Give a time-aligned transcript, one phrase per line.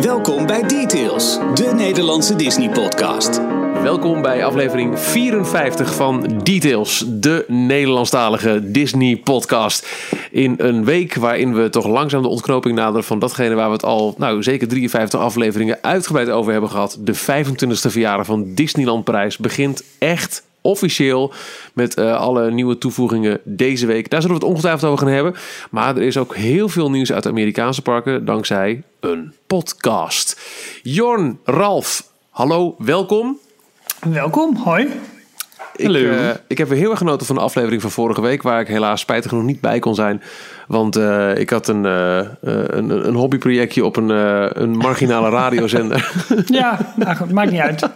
[0.00, 3.40] Welkom bij Details, de Nederlandse Disney-podcast.
[3.82, 9.86] Welkom bij aflevering 54 van Details, de Nederlandstalige Disney-podcast.
[10.30, 13.84] In een week waarin we toch langzaam de ontknoping naderen van datgene waar we het
[13.84, 16.98] al, nou zeker 53 afleveringen uitgebreid over hebben gehad.
[17.00, 21.32] De 25e verjaardag van Disneyland Parijs begint echt officieel
[21.74, 24.10] met uh, alle nieuwe toevoegingen deze week.
[24.10, 25.34] Daar zullen we het ongetwijfeld over gaan hebben.
[25.70, 30.40] Maar er is ook heel veel nieuws uit de Amerikaanse parken dankzij een podcast.
[30.82, 33.38] Jorn, Ralf, hallo, welkom.
[34.00, 34.88] Welkom, hoi.
[35.76, 38.60] Ik, uh, ik heb weer heel erg genoten van de aflevering van vorige week, waar
[38.60, 40.22] ik helaas spijtig genoeg niet bij kon zijn.
[40.66, 44.08] Want uh, ik had een, uh, een, een hobbyprojectje op een,
[44.62, 46.12] een marginale radiozender.
[46.46, 47.88] ja, nou goed, maakt niet uit.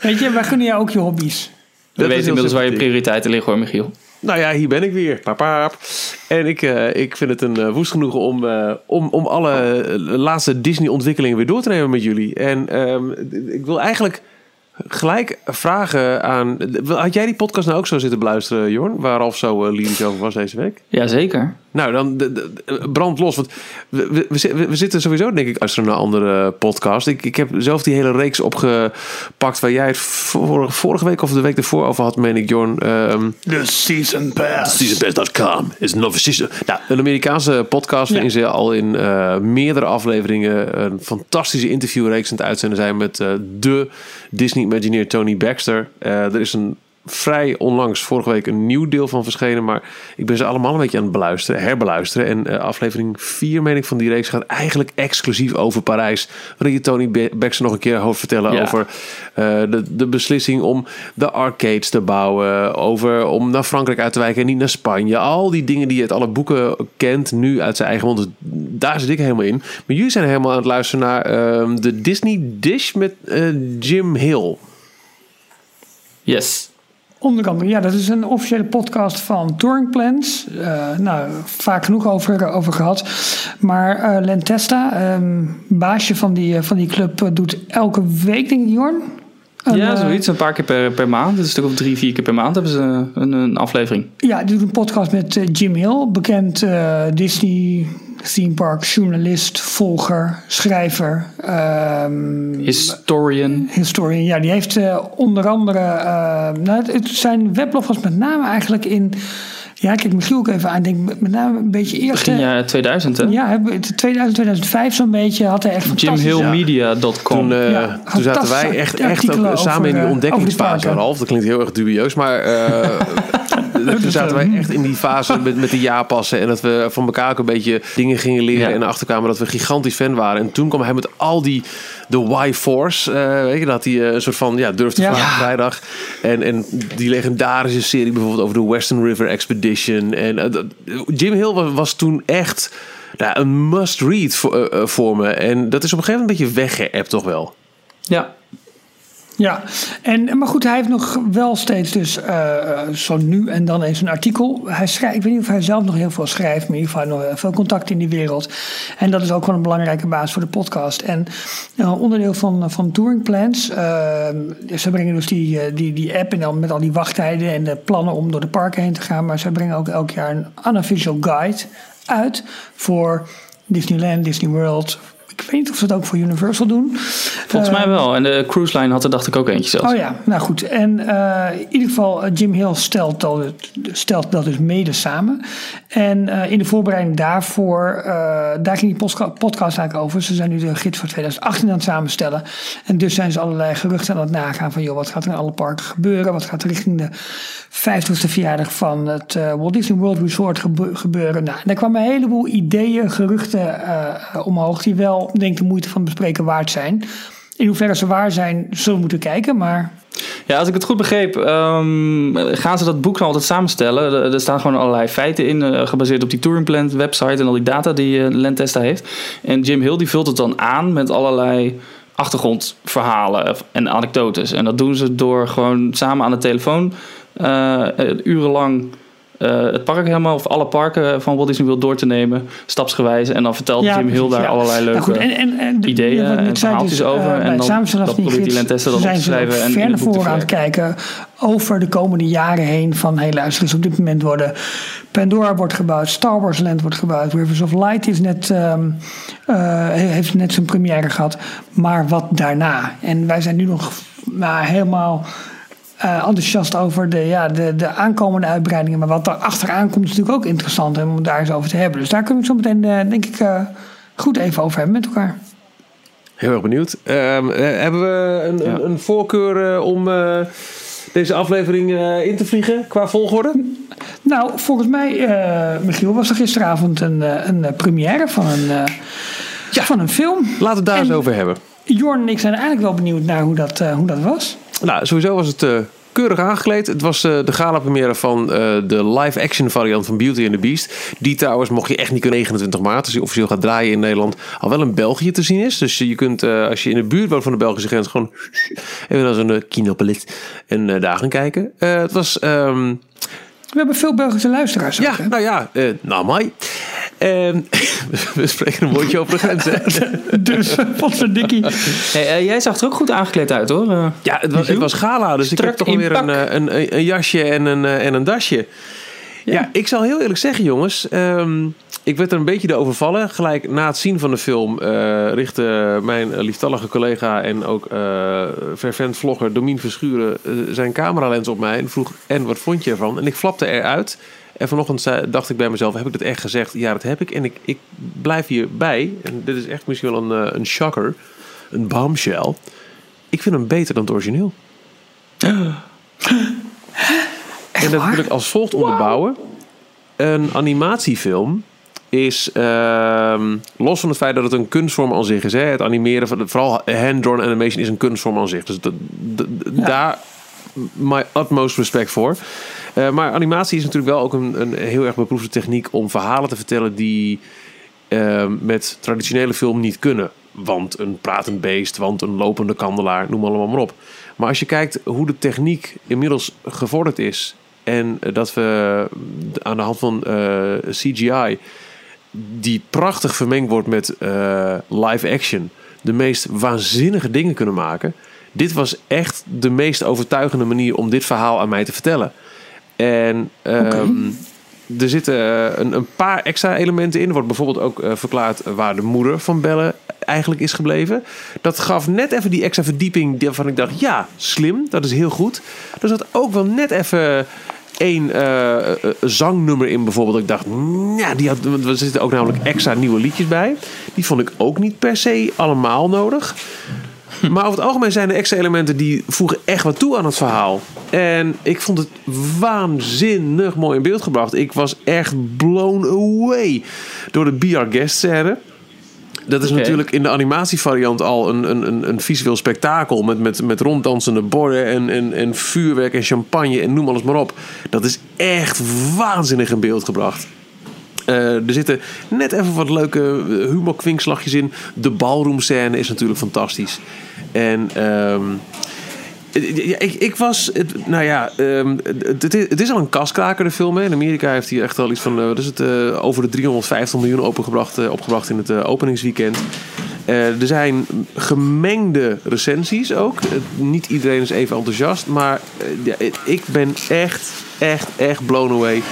[0.00, 1.50] Weet je, wij gunnen jou ook je hobby's.
[1.94, 3.90] We weten inmiddels waar je prioriteiten liggen hoor, Michiel.
[4.20, 5.20] Nou ja, hier ben ik weer.
[5.20, 5.78] Paap, paap.
[6.28, 9.84] En ik, uh, ik vind het een uh, woest genoegen om, uh, om, om alle
[9.98, 12.34] laatste Disney-ontwikkelingen weer door te nemen met jullie.
[12.34, 13.12] En um,
[13.48, 14.22] ik wil eigenlijk
[14.88, 16.56] gelijk vragen aan.
[16.86, 18.96] Had jij die podcast nou ook zo zitten beluisteren, Jorn?
[18.96, 20.82] Waar Ralf zo uh, lyrisch over was deze week?
[20.88, 21.56] Jazeker.
[21.72, 22.50] Nou, dan de, de,
[22.92, 23.36] brand los.
[23.36, 23.48] Want
[23.88, 27.06] we, we, we, we, zitten sowieso, denk ik, luisteren naar een andere podcast.
[27.06, 31.32] Ik, ik heb zelf die hele reeks opgepakt waar jij het vorige, vorige week of
[31.32, 32.88] de week ervoor over had, meen ik, Jorn.
[32.88, 34.76] Um, the Season Pass.
[34.76, 36.48] Seasonpass.com is een season.
[36.66, 38.38] Nou, een Amerikaanse podcast waarin ja.
[38.38, 43.28] ze al in uh, meerdere afleveringen een fantastische interviewreeks aan het uitzenden zijn met uh,
[43.58, 43.88] de
[44.30, 45.88] Disney Imagineer Tony Baxter.
[46.02, 49.64] Uh, er is een vrij onlangs, vorige week, een nieuw deel van verschenen.
[49.64, 49.82] Maar
[50.16, 52.26] ik ben ze allemaal een beetje aan het beluisteren, herbeluisteren.
[52.26, 56.28] En uh, aflevering 4, meen ik, van die reeks gaat eigenlijk exclusief over Parijs.
[56.58, 58.62] Waarin je Tony Baxter nog een keer hoort vertellen ja.
[58.62, 58.86] over uh,
[59.70, 62.74] de, de beslissing om de arcades te bouwen.
[62.74, 65.18] Over om naar Frankrijk uit te wijken en niet naar Spanje.
[65.18, 68.18] Al die dingen die je uit alle boeken kent, nu uit zijn eigen mond.
[68.18, 68.28] Dus
[68.78, 69.62] daar zit ik helemaal in.
[69.86, 74.14] Maar jullie zijn helemaal aan het luisteren naar uh, de Disney Dish met uh, Jim
[74.14, 74.56] Hill.
[76.22, 76.71] Yes.
[77.22, 80.46] Onder andere, ja, dat is een officiële podcast van Touring Plans.
[80.58, 83.04] Uh, nou, vaak genoeg over, over gehad.
[83.58, 88.62] Maar uh, Len Testa, um, baasje van die, van die club, doet elke week, denk
[88.62, 89.02] ik, Jorn?
[89.74, 90.26] Ja, zoiets.
[90.26, 91.36] Een paar keer per, per maand.
[91.36, 94.04] Dus een stuk of drie, vier keer per maand hebben ze een, een aflevering.
[94.16, 96.66] Ja, die doet een podcast met uh, Jim Hill, bekend
[97.14, 97.86] Disney
[98.22, 101.26] theme park journalist, volger, schrijver.
[102.04, 103.68] Um, historian.
[103.70, 104.38] Historian, ja.
[104.38, 105.78] Die heeft uh, onder andere...
[105.78, 109.12] Uh, nou, het, zijn weblog was met name eigenlijk in...
[109.82, 110.82] Ja, kijk Michiel ook even aan.
[110.82, 112.24] Denk met name een beetje eerst.
[112.24, 113.24] Begin jaar 2000, hè?
[113.24, 113.60] Ja,
[113.96, 117.38] 2000, 2005 zo'n beetje had hij echt Jimhillmedia.com.
[117.38, 121.18] Toen, uh, ja, toen zaten wij echt, echt ook samen in die ontdekkingsfase, Ralf.
[121.18, 122.46] Dat klinkt heel erg dubieus, maar...
[122.46, 122.88] Uh,
[123.84, 126.40] toen zaten wij echt in die fase met, met de jaarpassen.
[126.40, 128.68] En dat we van elkaar ook een beetje dingen gingen leren.
[128.68, 128.74] Ja.
[128.74, 130.40] En achterkwamen dat we gigantisch fan waren.
[130.40, 131.62] En toen kwam hij met al die
[132.08, 133.10] de Y-Force.
[133.10, 135.14] Uh, weet je dat hij uh, een soort van ja, durfde ja.
[135.14, 135.80] vragen vrijdag.
[136.22, 136.64] En, en
[136.96, 140.14] die legendarische serie bijvoorbeeld over de Western River Expedition.
[140.14, 142.74] En uh, Jim Hill was, was toen echt
[143.16, 145.28] nou, een must-read voor, voor me.
[145.28, 147.54] En dat is op een gegeven moment een beetje weggeëpt toch wel.
[148.00, 148.34] Ja,
[149.42, 149.62] ja,
[150.02, 154.00] en, maar goed, hij heeft nog wel steeds dus uh, zo nu en dan eens
[154.00, 154.60] een artikel.
[154.64, 157.00] Hij schrijft, ik weet niet of hij zelf nog heel veel schrijft, maar in ieder
[157.00, 158.52] geval nog veel contact in die wereld.
[158.98, 161.00] En dat is ook wel een belangrijke basis voor de podcast.
[161.02, 161.26] En
[161.76, 163.66] uh, onderdeel van, van Touring Plans,
[164.76, 167.76] ze brengen dus die, die, die app en dan met al die wachttijden en de
[167.76, 169.24] plannen om door de parken heen te gaan.
[169.24, 171.62] Maar ze brengen ook elk jaar een unofficial guide
[172.06, 172.44] uit
[172.74, 173.28] voor
[173.66, 174.98] Disneyland, Disney World,
[175.36, 176.96] ik weet niet of ze het ook voor Universal doen.
[177.46, 178.14] Volgens uh, mij wel.
[178.14, 179.92] En de cruise line had er dacht ik ook eentje zelfs.
[179.92, 180.62] Oh ja, nou goed.
[180.62, 183.54] En uh, in ieder geval, Jim Hill stelt dat,
[183.92, 185.40] stelt dat dus mede samen.
[185.88, 188.02] En uh, in de voorbereiding daarvoor,
[188.62, 190.22] daar ging die podcast eigenlijk over.
[190.22, 192.42] Ze zijn nu de gids voor 2018 aan het samenstellen.
[192.86, 194.82] En dus zijn ze allerlei geruchten aan het nagaan van...
[194.82, 196.32] joh, wat gaat er in alle parken gebeuren?
[196.32, 197.08] Wat gaat er richting de
[197.70, 201.44] 50ste verjaardag van het Walt Disney World Resort gebeuren?
[201.44, 203.80] Nou, daar kwamen een heleboel ideeën, geruchten
[204.44, 204.82] omhoog...
[204.82, 207.04] die wel denk de moeite van bespreken waard zijn.
[207.56, 209.92] In hoeverre ze waar zijn, zullen we moeten kijken, maar...
[210.46, 214.32] Ja, als ik het goed begreep, um, gaan ze dat boek nou altijd samenstellen.
[214.32, 217.52] Er, staan gewoon allerlei feiten in, uh, gebaseerd op die Touring Plan website en al
[217.52, 219.08] die data die uh, Lentesta heeft.
[219.42, 221.80] En Jim Hill die vult het dan aan met allerlei
[222.14, 224.52] achtergrondverhalen en anekdotes.
[224.52, 226.92] En dat doen ze door gewoon samen aan de telefoon
[227.36, 227.86] uh,
[228.24, 228.88] urenlang
[229.42, 233.28] eh, het park helemaal, of alle parken van Walt Disney World door te nemen, stapsgewijs.
[233.28, 234.46] En dan vertelt Ja, Jim Hill daar ja.
[234.48, 237.30] allerlei leuke Nou goed, en, en, en, de- ideeën en verhaaltjes dus, over.
[237.30, 239.88] eh, En dan- dat probeert die gids Len Testa dan op te schrijven en ver
[239.88, 240.94] naar voren aan het kijken
[241.40, 242.94] over de komende jaren heen.
[242.96, 244.52] Van, hey luister eens, op dit moment worden
[245.10, 248.90] Pandora wordt gebouwd, Star Wars Land wordt gebouwd, Rivers of Light is net, ehm,
[249.46, 251.36] eh, heeft net zijn première gehad.
[251.72, 252.94] Maar wat daarna?
[253.00, 253.92] En wij zijn nu nog
[254.24, 255.24] maar helemaal
[256.02, 258.98] eh, enthousiast over de, ja, de, de aankomende uitbreidingen.
[258.98, 261.76] Maar wat daar achteraan komt is natuurlijk ook interessant om het daar eens over te
[261.76, 262.00] hebben.
[262.00, 263.60] Dus daar kunnen we het zo meteen, eh, denk ik, eh,
[264.14, 265.38] goed even over hebben met elkaar.
[266.34, 266.96] Heel erg benieuwd.
[267.02, 268.64] Ehm, eh, hebben we een, Ja.
[268.64, 270.38] een, een voorkeur om eh,
[271.12, 273.52] deze aflevering eh, in te vliegen qua volgorde?
[274.22, 278.84] Nou, volgens mij, eh, Michiel, was er gisteravond een, eh, een première van een, eh,
[279.82, 280.38] van een film.
[280.44, 281.56] Laten we het daar En- eens over hebben.
[281.84, 284.56] Jorn en ik zijn eigenlijk wel benieuwd naar hoe dat, hoe dat was.
[284.82, 285.78] Nou, sowieso was het eh,
[286.12, 286.86] keurig aangekleed.
[286.86, 291.14] Het was eh, de gala-première van eh, de live-action variant van Beauty and the Beast.
[291.18, 294.00] Die trouwens, mocht je echt niet kunnen 29 maart, als die officieel gaat draaien in
[294.00, 295.78] Nederland, al wel in België te zien is.
[295.78, 298.32] Dus je kunt, als je in de buurt woont van de Belgische grens, gewoon
[299.08, 300.36] even naar zo'n kinopelit
[300.66, 301.72] en daar gaan kijken.
[301.78, 302.38] Het was...
[302.38, 302.94] ehm,
[303.70, 305.00] We hebben veel Belgische luisteraars.
[305.00, 305.70] ook, ja, nou ja,
[306.00, 306.52] nou mai.
[307.22, 307.60] Ehm,
[308.34, 310.06] we spreken een woordje over de grens, hè?
[310.40, 311.64] Dus, wat voor dikkie.
[312.12, 313.90] Hey, eh, jij zag er ook goed aangekleed uit hoor.
[313.90, 316.76] Eh, Ja, het was, het was gala, dus ik heb toch alweer een, eh, een,
[316.76, 318.66] een, een jasje en een, en een dasje.
[319.44, 319.68] Ja.
[319.72, 321.08] ik zal heel eerlijk zeggen, jongens.
[321.08, 321.66] ehm,
[322.02, 323.30] ik werd er een beetje door overvallen.
[323.30, 328.44] Gelijk na het zien van de film eh, richtte mijn lieftallige collega en ook eh
[328.76, 332.90] fervent vlogger Domien Verschuren eh, zijn cameralens op mij en vroeg: En wat vond je
[332.90, 333.18] ervan?
[333.18, 334.18] En ik flapte eruit.
[334.62, 336.72] En vanochtend dacht ik bij mezelf: Heb ik dit echt gezegd?
[336.72, 337.30] Ja, dat heb ik.
[337.30, 337.78] En ik, ik
[338.22, 339.12] blijf hierbij.
[339.22, 341.14] En dit is echt misschien wel een, eh, een shocker,
[341.70, 342.54] een bombshell.
[343.28, 344.52] Ik vind hem beter dan het origineel.
[347.72, 349.36] en dat wil ik als volgt onderbouwen.
[350.16, 351.64] Een animatiefilm
[352.08, 355.82] is, ehm, los van het feit dat het een kunstvorm aan zich is, hè, het
[355.82, 358.64] animeren, van vooral hand-drawn animation is een kunstvorm aan zich.
[358.64, 360.18] Dus dat, dat- daar
[360.92, 362.36] my utmost respect voor.
[362.94, 366.48] Eh, maar animatie is natuurlijk wel ook een, een heel erg beproefde techniek om verhalen
[366.48, 367.40] te vertellen die
[368.08, 370.30] ehm, met traditionele film niet kunnen.
[370.52, 373.94] Want een pratend beest, want een lopende kandelaar, noem allemaal maar op.
[374.36, 379.08] Maar als je kijkt hoe de techniek inmiddels gevorderd is en eh, dat we
[379.62, 381.58] aan de hand van eh, CGI
[382.58, 388.14] die prachtig vermengd wordt met eh, live action de meest waanzinnige dingen kunnen maken.
[388.52, 392.32] Dit was echt de meest overtuigende manier om dit verhaal aan mij te vertellen.
[392.96, 394.30] En ehm,
[394.98, 397.26] er zitten eh, een, een paar extra elementen in.
[397.26, 401.24] Er wordt bijvoorbeeld ook eh, verklaard waar de moeder van Belle eigenlijk is gebleven.
[401.60, 405.30] Dat gaf net even die extra verdieping waarvan ik dacht, ja, slim, dat is heel
[405.30, 405.62] goed.
[406.00, 407.46] Er zat ook wel net even
[407.96, 410.38] één eh, zangnummer in bijvoorbeeld.
[410.38, 410.64] Ik dacht,
[411.16, 413.76] ja, die had, er zitten ook namelijk extra nieuwe liedjes bij.
[414.14, 416.54] Die vond ik ook niet per se allemaal nodig.
[417.50, 420.36] Maar over het algemeen zijn er extra elementen die voegen echt wat toe aan het
[420.36, 420.80] verhaal.
[421.10, 422.08] En ik vond het
[422.58, 424.54] waanzinnig mooi in beeld gebracht.
[424.54, 426.82] Ik was echt blown away
[427.30, 428.58] door de BR guest scène.
[429.46, 433.22] Dat is natuurlijk in de animatievariant al een, een, een, een visueel spektakel.
[433.22, 437.34] Met, met, met ronddansende borden en, en, en vuurwerk en champagne en noem alles maar
[437.34, 437.52] op.
[437.90, 438.80] Dat is echt
[439.16, 440.46] waanzinnig in beeld gebracht.
[441.24, 444.72] Eh, er zitten net even wat leuke eh, humorkwinkslagjes in.
[444.94, 446.98] De ballroomscène is natuurlijk fantastisch.
[447.52, 448.42] En ehm,
[449.52, 451.96] eh, ik, ik was, het, nou ja, ehm,
[452.38, 453.96] het, is- al een kaskraker de film.
[453.96, 454.04] Hè.
[454.04, 455.80] In Amerika heeft hij echt al iets van, wat is het,
[456.20, 459.56] over de 350 miljoen opengebracht, opgebracht in het openingsweekend.
[460.24, 463.38] Er zijn gemengde recensies ook.
[463.76, 465.60] Niet iedereen is even enthousiast, maar
[466.44, 469.02] ik ben echt, echt, echt blown away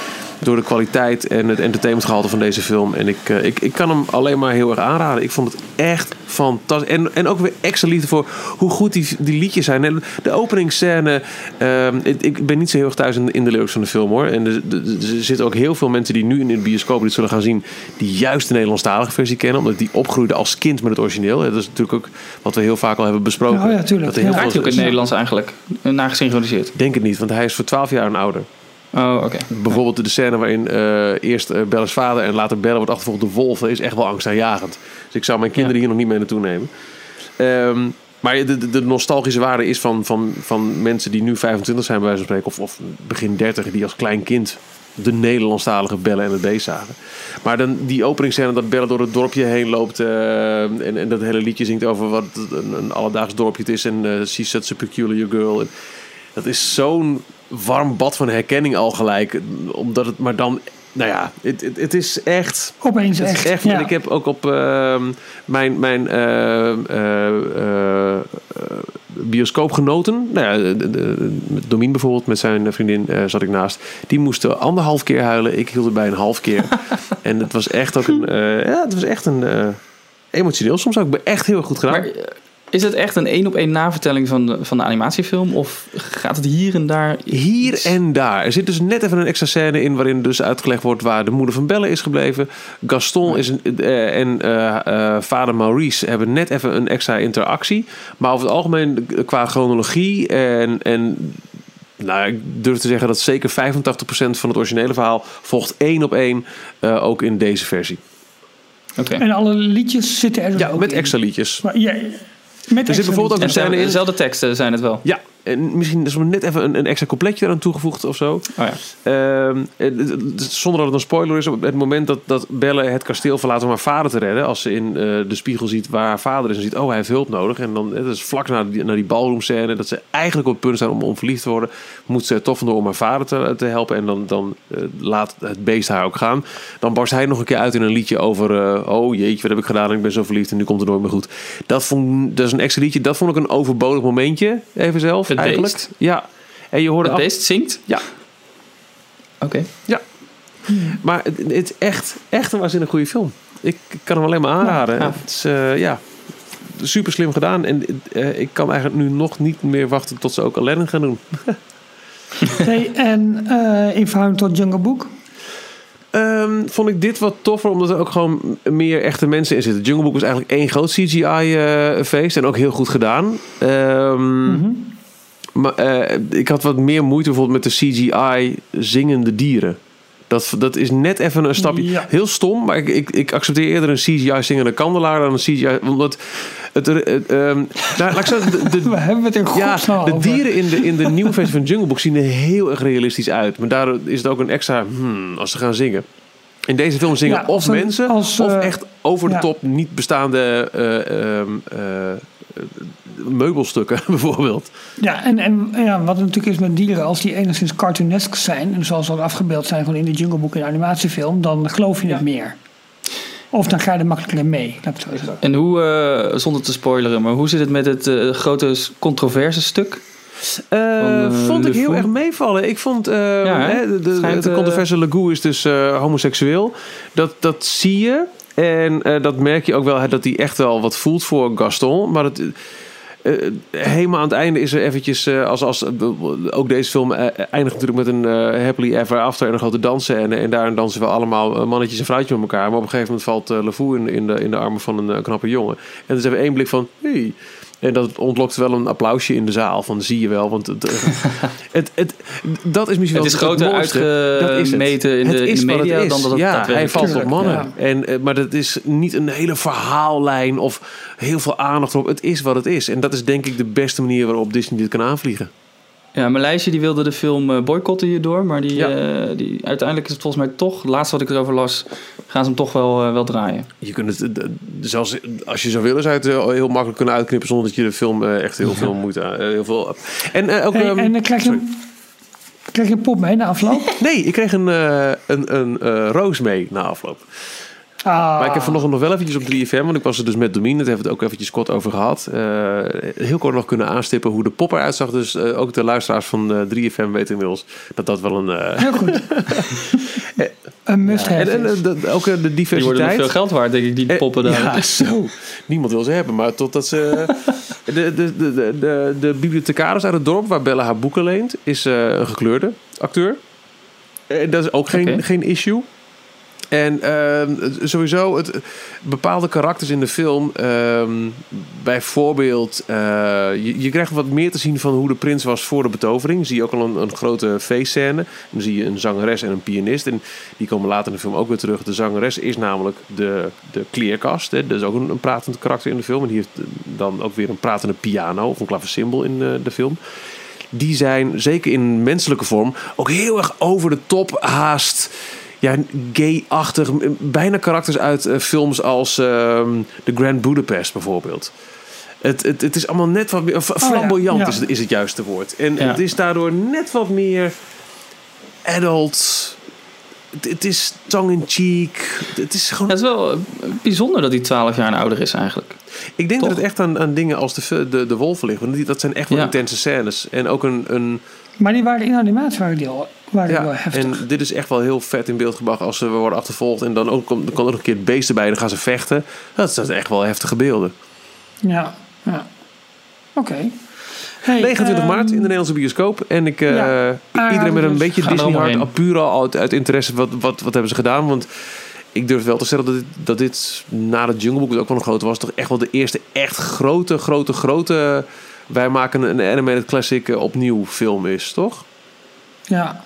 [0.42, 2.94] door de kwaliteit en het entertainmentgehalte van deze film.
[2.94, 5.22] En ik, eh, ik, ik kan hem alleen maar heel erg aanraden.
[5.22, 6.88] Ik vond het echt fantastisch.
[6.90, 8.26] En, en ook weer extra liefde voor
[8.58, 9.84] hoe goed die, die liedjes zijn.
[9.84, 11.22] En De openingsscène.
[11.58, 13.86] ehm, ik, ik ben niet zo heel erg thuis in, in de lyrics van de
[13.86, 14.26] film hoor.
[14.26, 17.12] En er, er- er zitten ook heel veel mensen die nu in de bioscoop dit
[17.12, 17.62] zullen gaan zien.
[17.96, 19.58] Die juist de Nederlandstalige versie kennen.
[19.58, 21.38] Omdat die opgroeiden als kind met het origineel.
[21.38, 22.08] Dat is natuurlijk ook
[22.42, 23.62] wat we heel vaak al hebben besproken.
[23.64, 24.06] Oh ja, tuurlijk.
[24.06, 24.36] Dat er heel Ja.
[24.36, 25.52] Draait hij ook in het Nederlands eigenlijk?
[25.82, 26.66] Naar gesynchroniseerd.
[26.68, 28.42] Ik denk het niet, want hij is voor 12 jaar en ouder.
[28.90, 29.38] Oh, oké.
[29.48, 33.70] Bijvoorbeeld de scène waarin eh, eerst Belle's vader en later Belle wordt achtervolgd door wolven,
[33.70, 34.78] is echt wel angstaanjagend.
[35.06, 36.68] Dus ik zou mijn kinderen hier nog niet mee naartoe nemen.
[37.36, 37.88] Ehm,
[38.20, 42.08] maar de, de, nostalgische waarde is van, van, van mensen die nu 25 zijn, bij
[42.08, 44.58] wijze van spreken, of, of begin 30, die als klein kind
[44.94, 46.94] de Nederlandstalige Bellen en het Beest zagen.
[47.42, 51.20] Maar dan die openingsscène dat Belle door het dorpje heen loopt eh, en, en dat
[51.20, 54.72] hele liedje zingt over wat een, een alledaags dorpje het is en eh she's such
[54.72, 55.60] a peculiar girl.
[55.60, 55.68] En
[56.32, 59.40] dat is zo'n warm bad van herkenning al gelijk.
[59.72, 60.60] Omdat het maar dan
[60.92, 62.74] nou ja, het, het, het, is echt.
[62.78, 63.44] Opeens het echt.
[63.44, 63.74] echt ja.
[63.74, 64.96] En ik heb ook op uh,
[65.44, 68.16] mijn, mijn uh, uh,
[69.06, 70.28] bioscoopgenoten.
[70.32, 71.38] Nou ja, de, de,
[71.68, 73.82] Domien bijvoorbeeld, met zijn vriendin zat ik naast.
[74.06, 75.58] Die moesten anderhalf keer huilen.
[75.58, 76.64] Ik hield het bij een half keer.
[77.22, 78.24] en het was echt ook een.
[78.66, 79.44] ja, het was echt een.
[80.30, 80.78] emotioneel.
[80.78, 82.00] Soms ook echt heel erg goed gedaan.
[82.00, 82.10] Maar,
[82.70, 85.56] is het echt een één op één navertelling van de, van de animatiefilm?
[85.56, 87.16] Of gaat het hier en daar?
[87.24, 88.44] Hier en daar.
[88.44, 91.30] Er zit dus net even een extra scène in waarin dus uitgelegd wordt waar de
[91.30, 92.48] moeder van Belle is gebleven.
[92.86, 97.84] Gaston is een, uh, en uh, uh, vader Maurice hebben net even een extra interactie.
[98.16, 101.32] Maar over het algemeen qua chronologie en, en
[101.96, 103.54] nou, ik durf te zeggen dat zeker 85%
[104.30, 106.44] van het originele verhaal volgt één op één
[106.80, 107.98] ook in deze versie.
[108.98, 109.18] Okay.
[109.18, 110.98] En alle liedjes zitten er dus ja, ook met in.
[110.98, 111.60] extra liedjes.
[111.60, 111.94] Maar, ja,
[112.68, 113.84] met er zit bijvoorbeeld ook een scène in.
[113.84, 115.00] Dezelfde teksten zijn het wel.
[115.02, 118.40] Ja, en misschien is er net even een, een extra coupletje eraan toegevoegd of zo.
[118.58, 118.66] Oh
[119.04, 119.50] ja.
[119.50, 119.56] uh,
[120.36, 123.62] zonder dat het een spoiler is, op het moment dat, dat Belle het kasteel verlaat
[123.62, 126.50] om haar vader te redden, als ze in uh, de spiegel ziet waar haar vader
[126.50, 127.58] is en ziet, oh hij heeft hulp nodig.
[127.58, 130.54] En dan, het is vlak naar die, naar die ballroom scène, dat ze eigenlijk op
[130.54, 131.70] het punt zijn om, om verliefd te worden,
[132.06, 133.96] moet ze toch vandoor om haar vader te, te helpen.
[133.96, 136.44] En dan, dan uh, laat het beest haar ook gaan.
[136.78, 139.50] Dan barst hij nog een keer uit in een liedje over, uh, oh jeetje, wat
[139.50, 141.28] heb ik gedaan en ik ben zo verliefd en nu komt het nooit meer goed.
[141.66, 145.28] Dat, vond, dat is een extra liedje, dat vond ik een overbodig momentje, even zelf.
[145.28, 145.72] Het eigenlijk.
[145.72, 145.88] beest?
[145.98, 146.24] Ja.
[146.70, 147.24] En je hoorde het af...
[147.24, 147.80] beest zingt?
[147.84, 148.00] Ja.
[149.34, 149.44] Oké.
[149.44, 149.66] Okay.
[149.84, 150.00] Ja.
[151.00, 153.32] Maar het, het, is echt, echt een waanzinnig goede film.
[153.60, 154.94] Ik, kan hem alleen maar aanraden.
[154.94, 155.12] Ja, ja.
[155.20, 156.00] Het is, uh, ja,
[156.82, 157.64] super slim gedaan.
[157.64, 161.00] En uh, ik kan eigenlijk nu nog niet meer wachten tot ze ook Aladdin gaan
[161.00, 161.18] doen.
[162.62, 165.06] hey, en uh, in verhouding tot Jungle Book?
[166.12, 169.82] Um, vond ik dit wat toffer, omdat er ook gewoon meer echte mensen in zitten.
[169.82, 173.38] Jungle Book was eigenlijk één groot CGI-feest en ook heel goed gedaan.
[173.62, 174.98] Um, mm -hmm.
[175.52, 179.78] Maar uh, ik had wat meer moeite bijvoorbeeld met de CGI zingende dieren.
[180.26, 181.90] Dat, dat is net even een stapje.
[181.90, 182.06] Ja.
[182.08, 185.78] Heel stom, maar ik, ik, ik accepteer eerder een CGI zingende kandelaar dan een CGI.
[185.82, 186.18] Omdat
[186.72, 186.86] het.
[186.86, 190.54] het um, nou, laat ik zeggen, de, de, We hebben het in ja, de dieren
[190.54, 193.58] in de, in de nieuwe versie van Jungle Book zien er heel erg realistisch uit.
[193.58, 194.84] Maar daar is het ook een extra.
[194.84, 196.04] Hmm, als ze gaan zingen.
[196.64, 199.40] In deze film zingen Ja, of een- mensen als, of eh, echt over de ja.
[199.40, 201.78] top niet bestaande eh, ehm, eh,
[203.14, 204.70] meubelstukken bijvoorbeeld.
[205.00, 208.74] Ja, en, en ja, wat het natuurlijk is met dieren, als die enigszins cartoonesk zijn,
[208.74, 212.02] en zoals ook afgebeeld zijn gewoon in de Jungle Book in de animatiefilm, dan geloof
[212.02, 212.56] je het meer.
[213.50, 214.80] Of dan ga je er makkelijker mee.
[215.40, 219.62] En hoe, eh, zonder te spoileren, maar hoe zit het met het eh, grote controverse
[219.62, 220.00] stuk?
[220.68, 221.96] Eh, eh, vond ik heel Fou?
[221.96, 222.68] erg meevallen.
[222.68, 223.52] Ik vond eh, hè?
[223.52, 226.72] hè, de, de, Schijnt, de eh, controverse Legou is dus eh, homoseksueel.
[227.12, 228.24] Dat, dat zie je.
[228.60, 232.10] En eh, dat merk je ook wel dat hij echt wel wat voelt voor Gaston.
[232.10, 232.42] Maar het,
[233.22, 233.32] eh,
[233.70, 235.90] helemaal aan het einde is er eventjes, eh, als, als eh,
[236.50, 239.80] ook deze film eh, eindigt natuurlijk met een eh, happily ever after en een grote
[239.80, 240.32] dansen.
[240.32, 242.68] En daarin dansen we allemaal eh, mannetjes en vrouwtjes met elkaar.
[242.68, 245.16] Maar op een gegeven moment valt uh, in, in, de, in de armen van een
[245.16, 245.76] eh, knappe jongen.
[245.76, 247.32] En dan is even één blik van, hey.
[247.80, 249.82] En dat ontlokt wel een applausje in de zaal.
[249.82, 250.50] Van zie je wel.
[250.50, 250.92] Want het, eh,
[251.72, 252.14] het, het,
[252.62, 253.98] dat is misschien Het wel is groter mooiste.
[253.98, 254.50] Dat is het.
[254.50, 257.24] uitgemeten in Het de, in de het media dan dat het ja, hij valt op
[257.24, 257.72] mannen.
[257.76, 260.80] En, eh, maar dat is niet een hele verhaallijn of
[261.16, 262.06] heel veel aandacht erop.
[262.06, 262.88] Het is wat het is.
[262.88, 265.50] En dat is denk ik de beste manier waarop Disney dit kan aanvliegen.
[266.12, 268.44] Ja, Maleisje die wilde de film eh, boycotten hierdoor.
[268.44, 268.88] Maar die, Ja.
[268.88, 271.84] eh, die, uiteindelijk is het volgens mij toch, laatst wat ik erover las,
[272.26, 273.64] gaan ze hem toch wel, eh, wel draaien.
[273.78, 274.40] Je kunt het,
[274.80, 277.82] zelfs als je zou willen, zou je het heel makkelijk kunnen uitknippen zonder dat je
[277.82, 279.32] de film echt heel veel moeite aan.
[279.32, 279.96] eh, heel veel.
[280.32, 280.72] En eh, ook.
[280.72, 281.60] Hey, ehm, en dan krijg je, sorry.
[281.62, 281.74] een,
[282.72, 283.80] krijg je een pop mee na afloop.
[284.00, 287.18] Nee, ik kreeg een, eh, een, een eh, roos mee na afloop.
[288.04, 290.36] Ah, Maar ik heb vanochtend nog wel eventjes op 3FM, want ik was er dus
[290.36, 292.28] met Domien, dat hebben we het ook eventjes kort over gehad.
[292.32, 292.78] eh,
[293.16, 295.10] heel kort nog kunnen aanstippen hoe de pop eruit zag.
[295.10, 297.64] Dus eh, ook de luisteraars van eh, 3FM weten inmiddels
[297.94, 298.48] dat dat wel een...
[298.48, 299.20] eh, Heel goed.
[300.84, 301.40] een must have.
[301.50, 301.82] en en is.
[301.82, 303.14] de- ook de Die worden diversiteit.
[303.14, 304.62] veel geld waard, denk ik, die poppen daar.
[304.62, 305.26] Ja, zo.
[305.66, 307.24] Niemand wil ze hebben, maar totdat ze...
[307.84, 311.54] de, de, de, de, de, de bibliothecaris uit het dorp waar Bella haar boeken leent,
[311.62, 313.36] is eh, een gekleurde acteur.
[314.26, 315.82] En dat is ook geen, geen issue.
[316.70, 318.58] En ehm, sowieso, het,
[319.02, 321.28] bepaalde karakters in de film, ehm,
[321.82, 322.96] bijvoorbeeld, eh,
[323.54, 326.46] je, je krijgt wat meer te zien van hoe de prins was voor de betovering.
[326.46, 328.24] Zie je ook al een, een grote feestscène.
[328.50, 330.06] Dan zie je een zangeres en een pianist.
[330.06, 330.22] En
[330.56, 331.82] die komen later in de film ook weer terug.
[331.82, 334.50] De zangeres is namelijk de, de kleerkast.
[334.50, 334.66] Hè.
[334.66, 336.22] Dat is ook een, een pratend karakter in de film.
[336.22, 339.70] En die heeft dan ook weer een pratende piano of een klaversymbol in eh, de
[339.70, 339.96] film
[340.70, 345.10] die zijn, zeker in menselijke vorm, ook heel erg over de top haast.
[345.60, 345.76] Ja,
[346.12, 346.90] gay-achtig.
[347.18, 349.68] Bijna karakters uit eh, films als ehm
[350.04, 351.52] The Grand Budapest bijvoorbeeld.
[352.20, 353.54] Het, het, het is allemaal net wat meer...
[353.54, 354.46] ja, Flamboyant ja.
[354.46, 355.56] Is, het, is het juiste woord.
[355.56, 355.82] En Ja.
[355.86, 357.52] het is daardoor net wat meer
[358.64, 359.56] adult...
[360.30, 362.20] Het, het is tongue-in-cheek.
[362.34, 362.88] Het is gewoon...
[362.90, 363.38] Het is wel eh,
[363.82, 365.74] bijzonder dat hij 12 jaar ouder is eigenlijk.
[366.14, 366.48] Ik denk Toch?
[366.48, 368.60] dat het echt aan, aan dingen als de, de, de wolven ligt.
[368.60, 370.26] Want die- dat zijn echt wel intense scènes.
[370.30, 370.84] En ook een...
[370.88, 371.20] een
[371.56, 374.04] Maar die waren in animatie waren die al waren die wel ja, heftig.
[374.04, 376.82] en dit is echt wel heel vet in beeld gebracht als ze worden achtervolgd.
[376.82, 378.58] En dan ook, komt- dan komt er nog een keer het beest erbij en dan
[378.58, 379.24] gaan ze vechten.
[379.54, 380.92] Dat zijn echt wel heftige beelden.
[381.60, 382.46] Ja, ja.
[383.32, 383.56] Oké.
[384.40, 386.24] Hey, 29 ehm, maart in de Nederlandse bioscoop.
[386.28, 387.18] En ik, eh, Ja.
[387.50, 390.60] iedereen met een dus beetje Disney hart, al puur al uit, uit interesse, wat, wat,
[390.60, 391.26] wat hebben ze gedaan?
[391.28, 391.46] Want
[392.12, 394.88] ik durf wel te stellen dat dit, dat dit na het Jungle Book, dat ook
[394.88, 398.24] wel een grote was, toch echt wel de eerste echt grote, grote, grote,
[398.66, 401.84] wij maken een animated classic eh, opnieuw film is, toch?
[402.62, 403.04] Ja.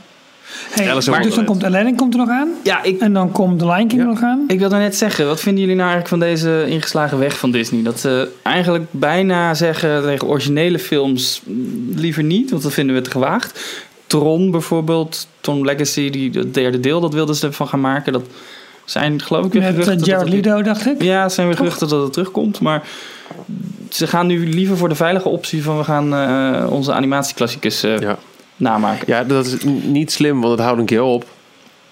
[0.71, 2.49] Hey, maar dus dan komt Aladdin komt er nog aan.
[2.63, 3.99] Ja, ik, En dan komt The Lion King Ja.
[4.01, 4.45] er nog aan.
[4.49, 7.83] ik wilde net zeggen, wat vinden jullie nou eigenlijk van deze ingeslagen weg van Disney?
[7.83, 13.03] Dat ze eigenlijk bijna zeggen tegen originele films mm, liever niet, want dat vinden we
[13.03, 13.61] te gewaagd.
[14.07, 18.13] Tron bijvoorbeeld, Tron Legacy, die, het derde deel, dat wilden ze ervan gaan maken.
[18.13, 18.25] Dat
[18.85, 19.99] zijn geloof ik weer Met eh, geruchten.
[19.99, 21.03] dat Jared dat- Leto, dacht ik.
[21.03, 22.61] Ja, het zijn weer geruchten dat het terugkomt.
[22.61, 22.83] Maar
[23.91, 27.99] ze gaan nu liever voor de veilige optie van we gaan eh, onze animatieklassiekers eh,
[27.99, 28.19] Ja.
[28.57, 29.05] Namaken.
[29.07, 31.23] Ja, dat is niet slim, want het houdt een keer op.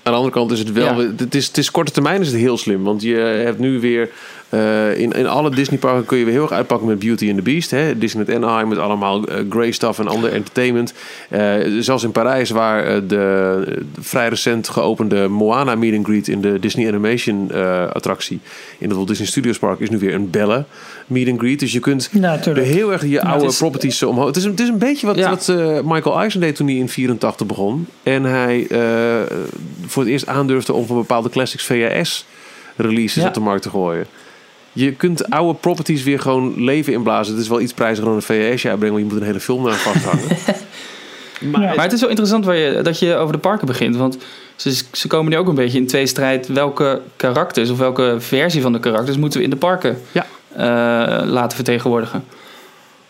[0.02, 1.00] Aan de andere kant is het wel.
[1.00, 1.12] Ja.
[1.16, 2.83] Het, is, het is korte termijn is het heel slim.
[2.83, 4.11] Want je hebt nu weer.
[4.52, 7.42] Eh, in, in alle Disneyparken kun je weer heel erg uitpakken met Beauty and the
[7.42, 7.71] Beast.
[7.71, 7.99] Hè?
[7.99, 10.92] Disney met Anaheim met allemaal eh, grey stuff en ander entertainment.
[11.28, 16.40] Eh, zelfs in Parijs, waar de, de vrij recent geopende Moana meet and greet in
[16.40, 17.50] de Disney Animation
[17.92, 18.40] attractie
[18.78, 20.64] in het Walt Disney Studios Park is nu weer een Belle
[21.06, 21.61] meet and greet.
[21.61, 22.66] Dus je kunt Ja, natuurlijk.
[22.66, 24.26] heel erg je oude is- properties omhoog.
[24.26, 25.30] Het is, een- het is een beetje wat, Ja.
[25.30, 25.47] wat
[25.85, 27.87] Michael Eisner deed toen hij in 84 begon.
[28.02, 28.66] En hij
[29.87, 32.25] voor het eerst aandurfde om van bepaalde classics VHS
[32.76, 33.28] releases Ja.
[33.28, 34.06] op de markt te gooien.
[34.73, 37.33] Je kunt oude properties weer gewoon leven inblazen.
[37.35, 39.64] Het is wel iets prijziger dan een VHS uitbrengen, want je moet een hele film
[39.64, 40.25] naar vasthangen.
[41.50, 41.75] maar Ja.
[41.75, 43.97] Maar het is wel interessant waar je, dat je over de parken begint.
[43.97, 44.19] Want
[44.57, 46.47] ze, ze komen nu ook een beetje in tweestrijd.
[46.49, 50.26] Welke karakters of welke versie van de karakters moeten we in de parken Ja.
[50.52, 52.25] eh, laten vertegenwoordigen?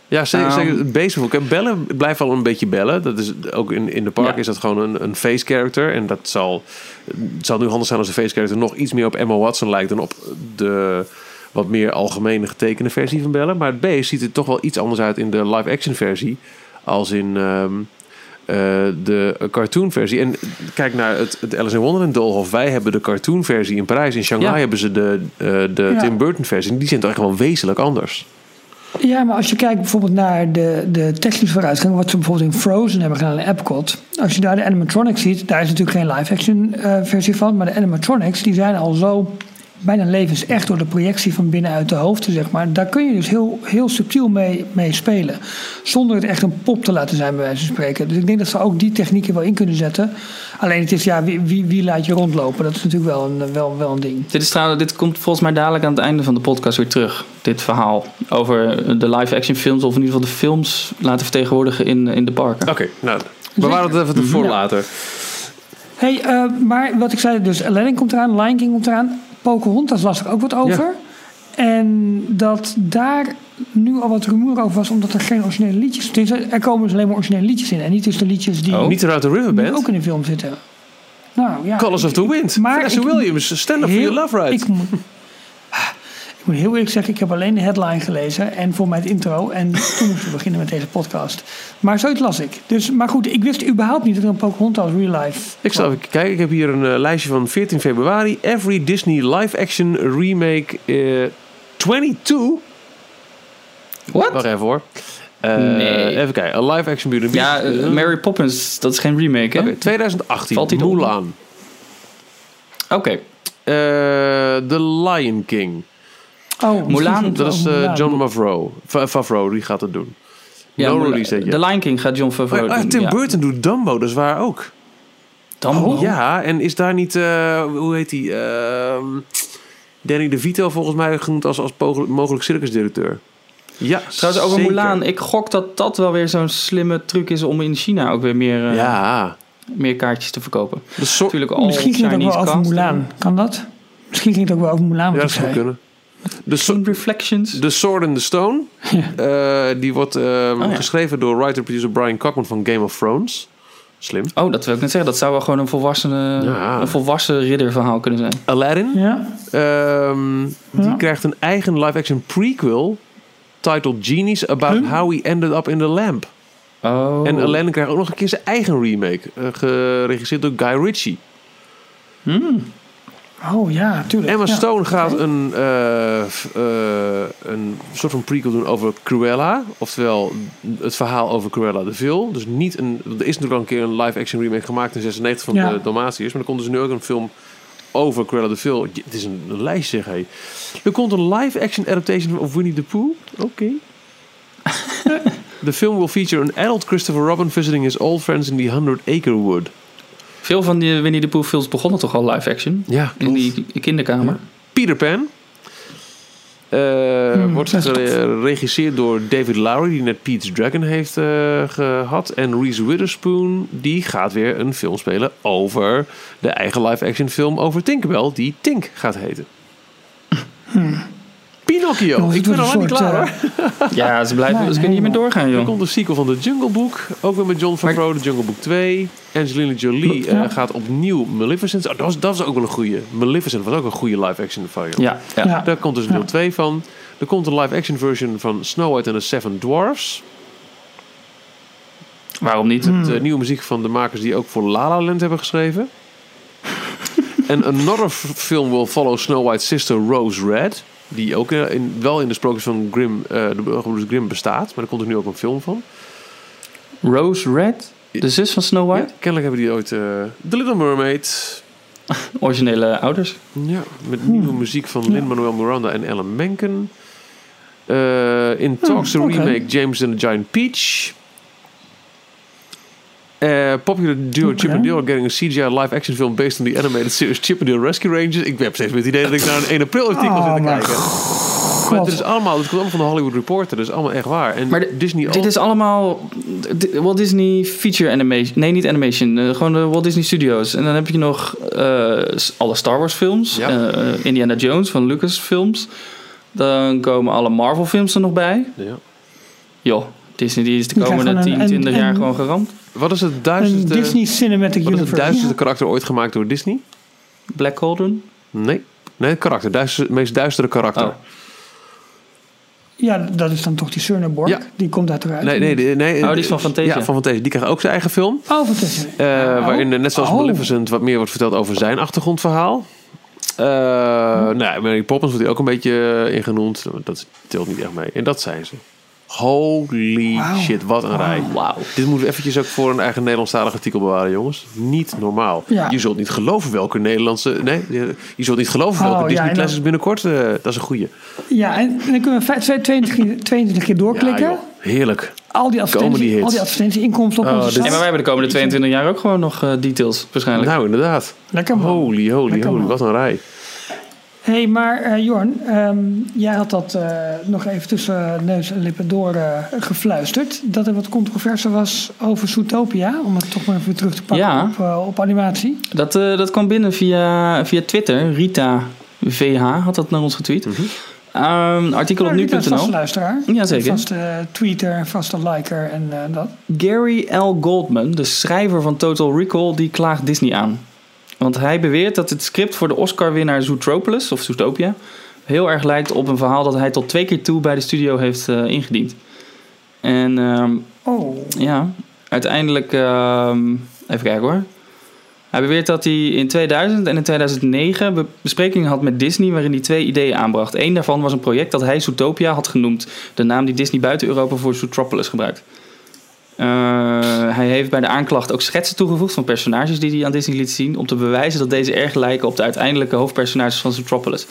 [0.09, 1.31] Ja, zeker, Ehm, zeker het beest bijvoorbeeld.
[1.49, 3.03] Kijk, Bellen blijft wel een beetje bellen.
[3.03, 4.37] Dat is ook in, in de park Ja.
[4.37, 5.93] is dat gewoon een, een face character.
[5.95, 6.63] En dat zal,
[7.37, 9.71] het zal nu handig zijn als een face character nog iets meer op Emma Watson
[9.71, 10.13] lijkt dan op
[10.57, 11.05] de
[11.53, 13.57] wat meer algemene getekende versie van Bellen.
[13.57, 16.37] Maar het beest ziet er toch wel iets anders uit in de live action versie
[16.85, 17.73] als in ehm,
[18.45, 18.57] eh,
[19.05, 20.21] de cartoon versie.
[20.21, 20.35] En
[20.75, 22.51] kijk naar het, het Alice in Wonderland Doolhof.
[22.51, 24.17] Wij hebben de cartoon versie in Parijs.
[24.17, 24.59] In Shanghai Ja.
[24.59, 26.01] hebben ze de, eh, de Ja.
[26.01, 26.79] Tim Burton versie.
[26.79, 28.27] Die zijn toch echt wel wezenlijk anders.
[29.01, 32.59] Ja, maar als je kijkt bijvoorbeeld naar de, de technische vooruitgang, wat ze bijvoorbeeld in
[32.61, 34.03] Frozen hebben gedaan in Epcot.
[34.21, 37.67] Als je daar de animatronics ziet, daar is natuurlijk geen live-action eh, versie van, maar
[37.67, 39.37] de animatronics die zijn al zo
[39.85, 42.73] bijna levensecht door de projectie van binnenuit de hoofden, zeg maar.
[42.73, 45.39] Daar kun je dus heel, heel subtiel mee, mee spelen,
[45.83, 48.09] zonder het echt een pop te laten zijn, bij wijze van spreken.
[48.09, 50.11] Dus ik denk dat ze ook die technieken wel in kunnen zetten.
[50.59, 52.65] Alleen het is, ja, wie, wie, wie laat je rondlopen?
[52.65, 54.27] Dat is natuurlijk wel een, wel, wel een ding.
[54.31, 56.89] Dit, is trouwens, dit komt volgens mij dadelijk aan het einde van de podcast weer
[56.89, 57.25] terug.
[57.43, 62.09] Dit verhaal over de live-action films, of in ieder geval de films laten vertegenwoordigen in,
[62.09, 62.69] in de parken.
[62.69, 63.21] Oké, nou,
[63.55, 64.51] we waren het even voor Ja.
[64.51, 64.85] later.
[65.97, 69.21] Hey, eh, maar wat ik zei, dus Aladdin komt eraan, Lion King komt eraan.
[69.43, 70.95] Pocahontas las ik ook wat over.
[71.55, 73.27] En dat daar
[73.71, 76.31] nu al wat rumoer over was, omdat er geen originele liedjes...
[76.51, 77.81] Er komen dus alleen maar originele liedjes in.
[77.81, 78.89] En niet dus de liedjes die Oh.
[78.89, 79.77] Niet eruit de nu Riverband.
[79.77, 80.55] ook in de film zitten.
[81.35, 81.77] Nou ja.
[81.77, 82.57] Colors of the Wind.
[82.57, 84.55] maar Vanessa Williams, Stand Up for Your Love Ride.
[84.55, 84.65] Ik
[86.43, 89.09] ik moet heel eerlijk zeggen, ik heb alleen de headline gelezen en voor mij het
[89.09, 89.51] intro.
[89.51, 91.43] En toen moesten we beginnen met deze podcast.
[91.81, 92.61] Maar zoiets las ik.
[92.67, 95.87] Dus, maar goed, ik wist überhaupt niet dat er een Pocahontas real life Ik zal
[95.87, 96.33] even kijken.
[96.33, 98.39] Ik heb hier een eh, lijstje van 14 februari.
[98.41, 101.31] Every Disney live action remake eh
[101.77, 102.39] 22.
[104.13, 104.33] What?
[104.33, 104.83] Wacht even hoor.
[105.41, 106.17] Eh, Nee.
[106.17, 106.59] Even kijken.
[106.59, 107.37] Een live action beauty.
[107.37, 109.65] Ja, Mary Poppins, dat is geen remake, hè?
[109.65, 110.57] Oké, 2018.
[110.57, 110.79] Valt die?
[110.79, 111.35] Mulan.
[112.89, 113.11] Oké.
[113.11, 113.75] Eh,
[114.69, 115.83] The Lion King.
[116.65, 117.91] Oh, Mulan, Dat is eh.
[117.95, 118.71] John Favreau.
[118.87, 120.15] Fa- Favreau, die gaat het doen.
[120.75, 121.39] Ja, no The.
[121.59, 122.89] Lion King gaat John Oh, Favreau ja, doen.
[122.89, 123.09] Tim ja.
[123.09, 124.71] Burton doet Dumbo, dat is waar ook.
[125.59, 125.97] Dumbo?
[126.01, 128.35] Ja, en is daar niet, eh, hoe heet die?
[128.35, 129.05] Ehm,
[130.01, 131.73] Danny DeVito volgens mij genoemd als, als
[132.09, 133.19] mogelijk circusdirecteur.
[133.77, 134.73] Ja, Trouwens, over zeker.
[134.75, 135.03] Mulan.
[135.03, 138.37] Ik gok dat dat wel weer zo'n slimme truc is om in China ook weer
[138.37, 140.83] meer, eh, Ja, meer kaartjes te verkopen.
[140.97, 142.61] de so Natuurlijk al Misschien ging het ook wel over.
[142.61, 143.07] Mulan.
[143.19, 143.65] Kan dat?
[144.09, 145.15] Misschien ging het ook wel over Mulan.
[145.15, 145.53] ja, dat zou zei.
[145.57, 145.79] kunnen.
[146.49, 147.59] Some Reflections.
[147.59, 148.61] The Sword and the Stone.
[149.17, 150.75] eh, die wordt ehm, Oh, ja.
[150.77, 153.49] geschreven door writer-producer Brian Cockman van Game of Thrones.
[153.99, 154.25] Slim.
[154.35, 155.11] Oh, dat wil ik net zeggen.
[155.11, 156.81] Dat zou wel gewoon een, volwassene, Ja.
[156.81, 158.33] een volwassen ridderverhaal kunnen zijn.
[158.45, 158.91] Aladdin.
[158.95, 159.27] Ja.
[159.51, 162.99] ehm, die krijgt een eigen live-action prequel
[163.61, 166.27] titled Genies about how he ended up in the lamp.
[166.81, 167.21] Oh.
[167.29, 169.21] En Aladdin krijgt ook nog een keer zijn eigen remake.
[169.35, 171.19] eh, geregisseerd door Guy Ritchie.
[173.55, 174.33] Oh ja, tuurlijk.
[174.33, 174.55] Emma ja.
[174.55, 179.63] Stone gaat een, eh, eh, een soort van prequel doen over Cruella.
[179.79, 180.33] Oftewel
[180.81, 182.33] het verhaal over Cruella de Vil.
[182.33, 183.01] Dus niet een.
[183.05, 185.71] Er is natuurlijk al een keer een live-action remake gemaakt in 96 van Ja.
[185.73, 186.33] de Dalmatiërs.
[186.33, 187.31] Maar er komt dus nu ook een film
[187.91, 188.83] over Cruella de Vil.
[188.83, 190.27] Het is een, een lijstje, zeg hé.
[190.85, 193.15] Er komt een live-action adaptation of Winnie the Pooh.
[193.39, 193.65] Oké.
[195.65, 199.01] The film will feature an adult Christopher Robin visiting his old friends in the Hundred
[199.07, 199.71] Acre Wood.
[200.43, 202.85] Veel van die Winnie the Pooh films begonnen toch al live action?
[202.87, 204.37] Ja, In die kinderkamer.
[204.73, 205.27] Peter Pan.
[206.69, 212.31] Eh, Hmm, wordt geregisseerd door David Lowery, die net Pete's Dragon heeft eh, gehad.
[212.31, 216.07] En Reese Witherspoon, die gaat weer een film spelen over
[216.39, 219.47] de eigen live-action film over Tinkerbell, die Tink gaat heten.
[221.79, 222.29] Pinocchio.
[222.31, 223.31] Ik het ben al lang niet klaar hoor.
[223.79, 225.65] eh, Ja, ze blijven, Nee, ze kunnen niet meer doorgaan, Er joh.
[225.65, 227.07] komt een sequel van The Jungle Book.
[227.21, 229.09] Ook weer met John Favreau, The Jungle Book 2.
[229.35, 231.87] Angelina Jolie eh, gaat opnieuw Maleficent.
[231.89, 233.01] Oh, dat, was, dat was ook wel een goede.
[233.11, 234.99] Maleficent was ook een goede live-action variant.
[235.01, 235.45] Ja, ja.
[235.45, 235.61] Ja.
[235.61, 236.25] Daar komt dus deel Ja.
[236.25, 236.83] 2 van.
[237.19, 240.23] Er komt een live-action version van Snow White and the Seven Dwarfs.
[242.41, 242.85] waarom niet?
[242.85, 243.05] Hmm.
[243.05, 245.89] De nieuwe muziek van de makers die ook voor La La Land hebben geschreven.
[247.47, 250.85] En another film will follow Snow White's sister Rose Red.
[251.15, 254.75] Die ook eh, in, wel in de sprookjes van Grimm, eh, de Burgerbroeders Grimm bestaat.
[254.75, 255.83] Maar er komt er nu ook een film van.
[257.01, 259.13] Rose Red, de zus van Snow Ja, White.
[259.19, 259.99] kennelijk hebben die ooit eh,
[260.49, 261.63] The Little Mermaid.
[262.41, 263.37] Originele ouders.
[263.53, 266.91] Ja, met nieuwe muziek van Lin-Manuel Miranda en Ellen Menken.
[267.87, 269.33] Eh, in talks to oké.
[269.33, 271.13] remake James and the Giant Peach.
[273.43, 274.59] Eh, popular duo Oké.
[274.59, 277.61] Chip and Dale are getting a CGI live-action film based on the animated series Chip
[277.61, 278.37] and Dale Rescue Rangers.
[278.37, 280.57] Ik heb steeds met het idee dat ik naar een 1 april artikel Oh, zit
[280.57, 280.95] te mijn kijken.
[281.91, 284.55] Maar het is allemaal, het komt allemaal van de Hollywood Reporter, dus allemaal echt waar.
[284.55, 286.29] En Maar de- Disney Dit is allemaal
[286.93, 288.53] Walt Disney Feature Animation.
[288.55, 289.39] Nee, niet animation.
[289.39, 290.75] eh, gewoon de Walt Disney Studios.
[290.75, 292.23] En dan heb je nog eh,
[292.57, 293.57] alle Star Wars films.
[293.57, 293.91] Ja.
[293.91, 295.89] eh, Indiana Jones van Lucas films.
[296.53, 298.65] Dan komen alle Marvel films er nog bij.
[298.77, 298.99] Ja.
[299.83, 300.05] Joh,
[300.37, 302.71] Disney die is de komende gewoon 10, een- 20 een- jaar gewoon geramd.
[302.93, 305.15] Wat is het Een duizendste, Disney Cinematic wat is het Universe.
[305.23, 306.79] duizendste karakter ooit gemaakt door Disney?
[307.57, 308.23] Black Cauldron.
[308.51, 308.85] Nee.
[309.17, 309.71] Nee, het karakter.
[309.71, 311.07] Duister, het meest duistere karakter.
[311.07, 311.15] Oh.
[312.97, 314.49] Ja, dat is dan toch die Surneborg.
[314.51, 314.59] Ja.
[314.77, 315.43] Die komt uiteraard.
[315.43, 316.23] Nee, nee, nee, nee.
[316.23, 316.97] Oh, die is van Fantasia.
[316.97, 317.41] Ja, van Fantasia.
[317.41, 318.41] Die krijgt ook zijn eigen film.
[318.49, 319.07] Oh, fantastisch.
[319.17, 319.27] Eh,
[319.65, 320.37] Waarin, eh, net zoals Oh.
[320.37, 322.85] Maleficent, wat meer wordt verteld over zijn achtergrondverhaal.
[323.57, 323.65] Eh
[324.51, 326.85] Nou Mary Poppins wordt hier ook een beetje eh, in genoemd.
[327.05, 328.11] Dat telt niet echt mee.
[328.13, 328.75] En dat zijn ze.
[329.37, 331.43] Holy shit, wat een rij.
[331.53, 331.75] Wauw.
[331.95, 334.67] Dit moeten we eventjes ook voor een eigen Nederlandstalig artikel bewaren, jongens.
[334.73, 335.65] Niet normaal.
[335.67, 335.87] Ja.
[335.91, 337.61] Je zult niet geloven welke Nederlandse...
[337.65, 340.25] Nee, je, zult niet geloven welke Oh, ja, Disney en dan- Classics binnenkort...
[340.25, 341.09] eh, dat is een goeie.
[341.49, 344.51] Ja, en dan kunnen we vijf- 22, keer- 22 keer doorklikken.
[344.51, 344.59] Ja.
[344.79, 345.33] Heerlijk.
[345.51, 345.95] al die hits.
[345.97, 347.77] al die advertentie-inkomsten op Oh, onze.
[347.77, 350.69] Ja, maar wij hebben de komende 22 jaar ook gewoon nog eh, details, waarschijnlijk.
[350.71, 351.35] Nou, inderdaad.
[351.51, 351.87] Lekker man.
[351.87, 352.81] Holy, holy, Lekker holy.
[352.81, 352.89] man.
[352.89, 353.39] Wat een rij.
[354.43, 355.97] Hé, hey, maar eh, Jorn, ehm,
[356.35, 357.11] jij had dat eh,
[357.45, 360.61] nog even tussen neus en lippen door eh, gefluisterd.
[360.65, 363.15] Dat er wat controverse was over Zootopia.
[363.25, 364.71] Om het toch maar even terug te pakken Ja.
[364.79, 365.79] op, op animatie.
[365.93, 368.33] Dat, eh, dat kwam binnen via, via Twitter.
[368.33, 368.83] Rita
[369.27, 370.67] VH had dat naar ons getweet.
[371.33, 372.91] Ehm, artikel op is vaste nu.nl.
[372.91, 373.39] luisteraar.
[373.47, 373.91] Jazeker.
[373.91, 376.49] Vaste tweeter, en vaste liker en eh, dat.
[376.79, 377.59] Gary L.
[377.61, 380.79] Goldman, de schrijver van Total Recall, die klaagt Disney aan.
[381.43, 384.95] Want hij beweert dat het script voor de Oscar-winnaar Zootropolis, of Zootopia,
[385.45, 388.17] heel erg lijkt op een verhaal dat hij tot twee keer toe bij de studio
[388.17, 389.15] heeft eh, ingediend.
[390.01, 390.71] En ehm,
[391.05, 391.91] Oh, ja,
[392.29, 393.73] uiteindelijk, ehm,
[394.09, 394.63] even kijken hoor.
[395.51, 399.73] Hij beweert dat hij in 2000 en in 2009 be- besprekingen had met Disney waarin
[399.73, 400.75] hij twee ideeën aanbracht.
[400.75, 404.29] Eén daarvan was een project dat hij Zootopia had genoemd, de naam die Disney buiten
[404.29, 405.63] Europa voor Zootropolis gebruikt.
[406.63, 410.57] Eh, hij heeft bij de aanklacht ook schetsen toegevoegd van personages die hij aan Disney
[410.57, 414.47] liet zien om te bewijzen dat deze erg lijken op de uiteindelijke hoofdpersonages van Zootropolis.